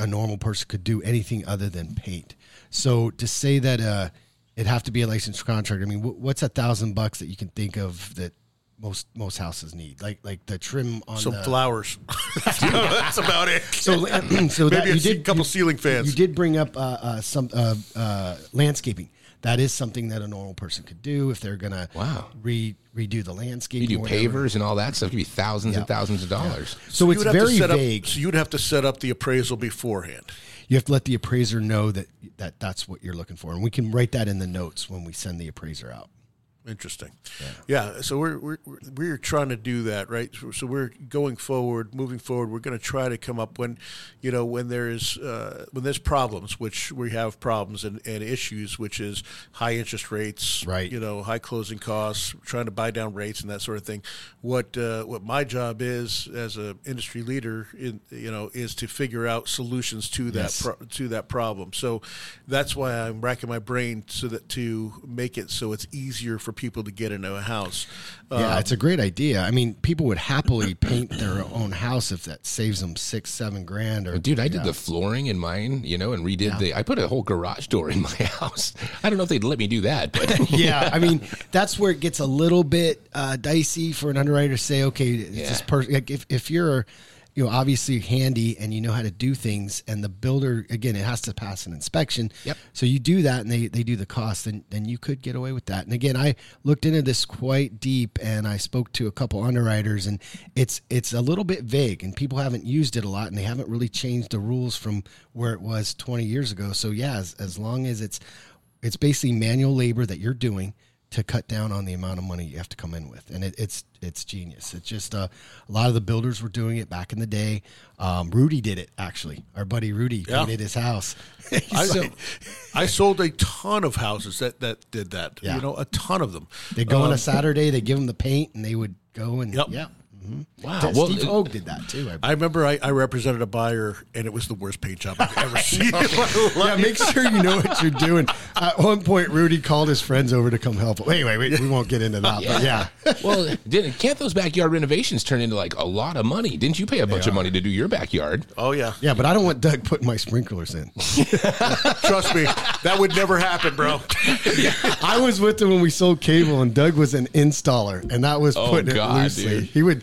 a 0.00 0.06
normal 0.06 0.36
person 0.36 0.66
could 0.68 0.84
do 0.84 1.00
anything 1.02 1.46
other 1.46 1.68
than 1.68 1.94
paint. 1.94 2.34
So 2.70 3.10
to 3.10 3.26
say 3.26 3.58
that 3.60 3.80
uh, 3.80 4.10
it'd 4.56 4.66
have 4.66 4.82
to 4.84 4.90
be 4.90 5.02
a 5.02 5.06
licensed 5.06 5.46
contractor, 5.46 5.84
I 5.84 5.88
mean, 5.88 6.02
wh- 6.02 6.20
what's 6.20 6.42
a 6.42 6.48
thousand 6.48 6.94
bucks 6.94 7.20
that 7.20 7.26
you 7.26 7.36
can 7.36 7.48
think 7.48 7.76
of 7.76 8.14
that 8.16 8.32
most 8.80 9.06
most 9.16 9.38
houses 9.38 9.74
need, 9.74 10.00
like 10.02 10.18
like 10.22 10.44
the 10.46 10.58
trim 10.58 11.02
on 11.08 11.18
some 11.18 11.32
the 11.32 11.42
flowers? 11.42 11.98
That's 12.44 13.18
about 13.18 13.48
it. 13.48 13.62
so, 13.72 14.04
so 14.48 14.68
that 14.68 14.78
Maybe 14.84 14.90
a 14.90 14.94
you 14.94 15.00
ce- 15.00 15.02
did 15.02 15.24
couple 15.24 15.40
you- 15.40 15.44
ceiling 15.44 15.76
fans. 15.76 16.06
You 16.08 16.14
did 16.14 16.34
bring 16.34 16.56
up 16.56 16.76
uh, 16.76 16.80
uh, 16.80 17.20
some 17.20 17.48
uh, 17.52 17.74
uh, 17.96 18.36
landscaping. 18.52 19.10
That 19.42 19.60
is 19.60 19.72
something 19.72 20.08
that 20.08 20.20
a 20.20 20.26
normal 20.26 20.54
person 20.54 20.82
could 20.84 21.00
do 21.00 21.30
if 21.30 21.38
they're 21.38 21.56
gonna 21.56 21.88
Wow. 21.94 22.26
re, 22.42 22.74
redo 22.96 23.22
the 23.22 23.32
landscaping. 23.32 23.88
You 23.88 23.98
do 23.98 24.02
pavers 24.04 24.54
and 24.54 24.64
all 24.64 24.74
that 24.76 24.96
stuff. 24.96 25.08
It 25.08 25.10
could 25.10 25.16
be 25.18 25.24
thousands 25.24 25.76
and 25.76 25.86
thousands 25.86 26.24
of 26.24 26.28
dollars. 26.28 26.74
So 26.88 27.04
You 27.04 27.12
it's 27.12 27.18
would 27.18 27.26
have 27.28 27.34
to 27.34 27.40
very 27.46 27.56
set 27.56 27.70
up- 27.70 27.76
vague. 27.78 28.06
so 28.06 28.18
you'd 28.18 28.34
have 28.34 28.50
to 28.50 28.58
set 28.58 28.84
up 28.84 28.98
the 29.00 29.10
appraisal 29.10 29.56
beforehand. 29.56 30.24
you 30.66 30.76
have 30.76 30.84
to 30.86 30.92
let 30.92 31.04
the 31.04 31.14
appraiser 31.14 31.60
know 31.60 31.90
that 31.92 32.08
that 32.38 32.58
that's 32.58 32.88
what 32.88 33.02
you're 33.04 33.14
looking 33.14 33.36
for, 33.36 33.52
and 33.52 33.62
we 33.62 33.70
can 33.70 33.90
write 33.92 34.10
that 34.12 34.26
in 34.28 34.38
the 34.40 34.46
notes 34.46 34.90
when 34.90 35.04
we 35.04 35.12
send 35.12 35.40
the 35.40 35.46
appraiser 35.48 35.90
out. 35.90 36.10
Interesting. 36.68 37.12
Yeah. 37.66 38.00
so 38.02 38.18
we're, 38.18 38.38
we're 38.38 38.58
we're- 38.94 39.18
trying 39.18 39.48
to 39.48 39.56
do 39.56 39.84
that, 39.84 40.10
right? 40.10 40.30
So, 40.34 40.50
so 40.50 40.66
we're 40.66 40.90
going 41.08 41.36
forward, 41.36 41.94
moving 41.94 42.18
forward. 42.18 42.50
We're 42.50 42.58
going 42.58 42.78
to 42.78 42.84
try 42.84 43.08
to 43.08 43.16
come 43.16 43.40
up 43.40 43.58
when, 43.58 43.78
you 44.20 44.30
know, 44.30 44.44
when 44.44 44.68
there's 44.68 45.16
uh, 45.18 45.66
when 45.72 45.82
there's 45.84 45.98
problems, 45.98 46.60
which 46.60 46.92
we 46.92 47.10
have 47.10 47.40
problems 47.40 47.84
and, 47.84 48.00
and 48.06 48.22
issues, 48.22 48.78
which 48.78 49.00
is 49.00 49.22
high 49.52 49.74
interest 49.76 50.10
rates, 50.10 50.66
Right. 50.66 50.90
You 50.90 51.00
know, 51.00 51.22
high 51.22 51.38
closing 51.38 51.78
costs, 51.78 52.34
trying 52.44 52.66
to 52.66 52.70
buy 52.70 52.90
down 52.90 53.14
rates 53.14 53.40
and 53.40 53.50
that 53.50 53.62
sort 53.62 53.78
of 53.78 53.84
thing. 53.84 54.02
What 54.42 54.76
uh, 54.76 55.04
what 55.04 55.22
my 55.22 55.44
job 55.44 55.80
is 55.82 56.28
as 56.34 56.56
a 56.56 56.76
industry 56.84 57.22
leader, 57.22 57.68
in 57.78 58.00
you 58.10 58.30
know, 58.30 58.50
is 58.52 58.74
to 58.76 58.86
figure 58.88 59.26
out 59.26 59.48
solutions 59.48 60.10
to 60.10 60.30
that 60.32 60.38
Yes. 60.38 60.62
pro- 60.62 60.74
to 60.74 61.08
that 61.08 61.28
problem. 61.28 61.72
So 61.72 62.02
that's 62.46 62.76
why 62.76 62.92
I'm 62.94 63.20
racking 63.20 63.48
my 63.48 63.58
brain 63.58 64.04
so 64.08 64.28
that 64.28 64.48
to 64.50 64.92
make 65.06 65.38
it 65.38 65.50
so 65.50 65.72
it's 65.72 65.86
easier 65.92 66.38
for 66.38 66.52
people 66.58 66.84
to 66.84 66.90
get 66.90 67.10
into 67.12 67.34
a 67.34 67.40
house. 67.40 67.86
Yeah, 68.30 68.52
Um, 68.54 68.58
it's 68.58 68.72
a 68.72 68.76
great 68.76 69.00
idea. 69.00 69.40
I 69.40 69.50
mean, 69.50 69.72
people 69.76 70.04
would 70.06 70.18
happily 70.18 70.74
paint 70.74 71.08
their 71.10 71.42
own 71.54 71.72
house 71.72 72.12
if 72.12 72.24
that 72.24 72.44
saves 72.44 72.80
them 72.82 72.94
six, 72.96 73.30
seven 73.32 73.64
grand. 73.64 74.06
Or 74.06 74.18
Dude, 74.18 74.38
I 74.38 74.48
did 74.48 74.58
yeah. 74.58 74.64
the 74.64 74.74
flooring 74.74 75.28
in 75.28 75.38
mine, 75.38 75.80
you 75.84 75.96
know, 75.96 76.12
and 76.12 76.22
redid 76.26 76.58
the. 76.58 76.74
I 76.74 76.82
put 76.82 76.98
a 76.98 77.08
whole 77.08 77.22
garage 77.22 77.68
door 77.68 77.88
in 77.90 78.02
my 78.02 78.10
house. 78.40 78.74
I 79.02 79.08
don't 79.08 79.16
know 79.16 79.22
if 79.22 79.30
they'd 79.30 79.42
let 79.44 79.58
me 79.58 79.66
do 79.68 79.80
that, 79.82 80.12
but 80.12 80.50
yeah, 80.50 80.90
I 80.92 80.98
mean 81.06 81.22
that's 81.52 81.78
where 81.78 81.90
it 81.92 82.00
gets 82.00 82.18
a 82.18 82.26
little 82.26 82.64
bit 82.64 83.00
uh, 83.14 83.36
dicey 83.36 83.92
for 83.92 84.10
an 84.10 84.18
underwriter 84.18 84.54
to 84.54 84.58
say, 84.58 84.82
okay, 84.82 85.10
it's 85.12 85.30
Yeah. 85.36 85.48
this 85.48 85.62
person. 85.62 85.94
Like 85.94 86.10
if 86.10 86.26
if 86.28 86.50
you're, 86.50 86.84
you 87.38 87.44
know, 87.44 87.50
obviously 87.50 88.00
handy 88.00 88.58
and 88.58 88.74
you 88.74 88.80
know 88.80 88.90
how 88.90 89.00
to 89.00 89.12
do 89.12 89.32
things, 89.32 89.84
and 89.86 90.02
the 90.02 90.08
builder 90.08 90.66
again, 90.70 90.96
it 90.96 91.04
has 91.04 91.20
to 91.20 91.32
pass 91.32 91.66
an 91.66 91.72
inspection. 91.72 92.32
Yep. 92.42 92.56
So 92.72 92.84
you 92.84 92.98
do 92.98 93.22
that, 93.22 93.42
and 93.42 93.48
they 93.48 93.68
they 93.68 93.84
do 93.84 93.94
the 93.94 94.06
cost, 94.06 94.46
then 94.46 94.64
then 94.70 94.86
you 94.86 94.98
could 94.98 95.22
get 95.22 95.36
away 95.36 95.52
with 95.52 95.66
that. 95.66 95.84
And 95.84 95.92
again, 95.92 96.16
I 96.16 96.34
looked 96.64 96.84
into 96.84 97.00
this 97.00 97.24
quite 97.24 97.78
deep, 97.78 98.18
and 98.20 98.48
I 98.48 98.56
spoke 98.56 98.92
to 98.94 99.06
a 99.06 99.12
couple 99.12 99.40
underwriters, 99.44 100.08
and 100.08 100.20
it's 100.56 100.80
it's 100.90 101.12
a 101.12 101.20
little 101.20 101.44
bit 101.44 101.62
vague, 101.62 102.02
and 102.02 102.16
people 102.16 102.38
haven't 102.38 102.64
used 102.64 102.96
it 102.96 103.04
a 103.04 103.08
lot, 103.08 103.28
and 103.28 103.38
they 103.38 103.42
haven't 103.42 103.68
really 103.68 103.88
changed 103.88 104.32
the 104.32 104.40
rules 104.40 104.74
from 104.74 105.04
where 105.32 105.52
it 105.52 105.60
was 105.60 105.94
20 105.94 106.24
years 106.24 106.50
ago. 106.50 106.72
So 106.72 106.90
yeah, 106.90 107.18
as, 107.18 107.34
as 107.34 107.56
long 107.56 107.86
as 107.86 108.00
it's 108.00 108.18
it's 108.82 108.96
basically 108.96 109.30
manual 109.30 109.76
labor 109.76 110.04
that 110.04 110.18
you're 110.18 110.34
doing 110.34 110.74
to 111.10 111.22
cut 111.24 111.48
down 111.48 111.72
on 111.72 111.86
the 111.86 111.94
amount 111.94 112.18
of 112.18 112.24
money 112.24 112.44
you 112.44 112.58
have 112.58 112.68
to 112.68 112.76
come 112.76 112.92
in 112.92 113.08
with, 113.08 113.30
and 113.30 113.42
it, 113.42 113.54
it's 113.58 113.84
it's 114.02 114.24
genius. 114.24 114.74
It's 114.74 114.86
just 114.86 115.14
uh, 115.14 115.28
a 115.68 115.72
lot 115.72 115.88
of 115.88 115.94
the 115.94 116.00
builders 116.02 116.42
were 116.42 116.48
doing 116.50 116.76
it 116.76 116.90
back 116.90 117.12
in 117.14 117.18
the 117.18 117.26
day. 117.26 117.62
Um, 117.98 118.30
Rudy 118.30 118.60
did 118.60 118.78
it 118.78 118.90
actually. 118.98 119.44
Our 119.56 119.64
buddy 119.64 119.92
Rudy 119.92 120.24
Yeah. 120.28 120.40
painted 120.40 120.60
his 120.60 120.74
house. 120.74 121.16
I, 121.52 122.10
I 122.74 122.86
sold 122.86 123.20
a 123.20 123.30
ton 123.30 123.84
of 123.84 123.96
houses 123.96 124.38
that, 124.40 124.60
that 124.60 124.90
did 124.90 125.10
that. 125.12 125.40
Yeah. 125.42 125.56
You 125.56 125.62
know, 125.62 125.76
a 125.76 125.86
ton 125.86 126.20
of 126.20 126.32
them. 126.32 126.46
they 126.74 126.84
go 126.84 126.98
on 126.98 127.06
Um, 127.06 127.12
a 127.12 127.18
Saturday, 127.18 127.70
they 127.70 127.80
give 127.80 127.96
them 127.96 128.06
the 128.06 128.14
paint, 128.14 128.54
and 128.54 128.62
they 128.64 128.74
would 128.74 128.94
go 129.14 129.40
and 129.40 129.54
Yep. 129.54 129.66
yeah. 129.70 129.86
Wow. 130.62 130.78
Steve 130.80 130.96
Well, 130.96 131.08
Hogue 131.26 131.50
did 131.50 131.64
that 131.66 131.88
too. 131.88 132.10
I 132.22 132.28
I 132.28 132.30
remember 132.32 132.66
I, 132.66 132.78
I 132.82 132.90
represented 132.90 133.42
a 133.42 133.46
buyer, 133.46 133.96
and 134.14 134.26
it 134.26 134.32
was 134.32 134.48
the 134.48 134.54
worst 134.54 134.80
paint 134.80 134.98
job 135.00 135.16
I've 135.18 135.36
ever 135.38 135.56
seen. 135.58 135.90
yeah, 136.56 136.76
make 136.76 136.96
sure 136.96 137.24
you 137.24 137.42
know 137.42 137.56
what 137.56 137.80
you're 137.82 137.90
doing. 137.90 138.26
At 138.56 138.78
one 138.78 139.02
point, 139.02 139.28
Rudy 139.28 139.60
called 139.60 139.88
his 139.88 140.00
friends 140.00 140.32
over 140.32 140.50
to 140.50 140.58
come 140.58 140.76
help. 140.76 141.00
Wait, 141.06 141.24
wait, 141.24 141.38
wait. 141.38 141.58
We 141.60 141.68
won't 141.68 141.88
get 141.88 142.02
into 142.02 142.20
that. 142.20 142.42
But 142.44 142.62
yeah. 142.62 142.88
well, 143.24 143.54
didn't 143.68 143.98
can't 143.98 144.18
those 144.18 144.34
backyard 144.34 144.72
renovations 144.72 145.24
turn 145.24 145.40
into 145.40 145.54
like 145.56 145.74
a 145.76 145.84
lot 145.84 146.16
of 146.16 146.26
money? 146.26 146.56
Didn't 146.56 146.78
you 146.78 146.86
pay 146.86 147.00
a 147.00 147.06
bunch 147.06 147.26
of 147.26 147.34
money 147.34 147.50
to 147.50 147.60
do 147.60 147.68
your 147.68 147.88
backyard? 147.88 148.46
Oh 148.56 148.72
yeah. 148.72 148.94
Yeah, 149.00 149.14
but 149.14 149.26
I 149.26 149.32
don't 149.34 149.44
want 149.44 149.60
Doug 149.60 149.84
putting 149.84 150.06
my 150.06 150.16
sprinklers 150.16 150.74
in. 150.74 150.90
Trust 150.96 152.34
me, 152.34 152.44
that 152.82 152.96
would 152.98 153.14
never 153.14 153.38
happen, 153.38 153.74
bro. 153.76 154.00
I 155.02 155.18
was 155.20 155.40
with 155.40 155.60
him 155.60 155.70
when 155.70 155.80
we 155.80 155.90
sold 155.90 156.20
cable, 156.20 156.62
and 156.62 156.74
Doug 156.74 156.94
was 156.94 157.14
an 157.14 157.26
installer, 157.28 158.00
and 158.12 158.24
that 158.24 158.40
was 158.40 158.56
Oh, 158.56 158.68
putting 158.70 158.94
God, 158.94 159.18
it 159.18 159.22
loosely. 159.22 159.44
dude. 159.60 159.64
He 159.64 159.82
would. 159.82 160.02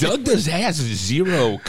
Doug 0.00 0.24
does 0.24 0.46
has 0.46 0.76
zero. 0.76 1.60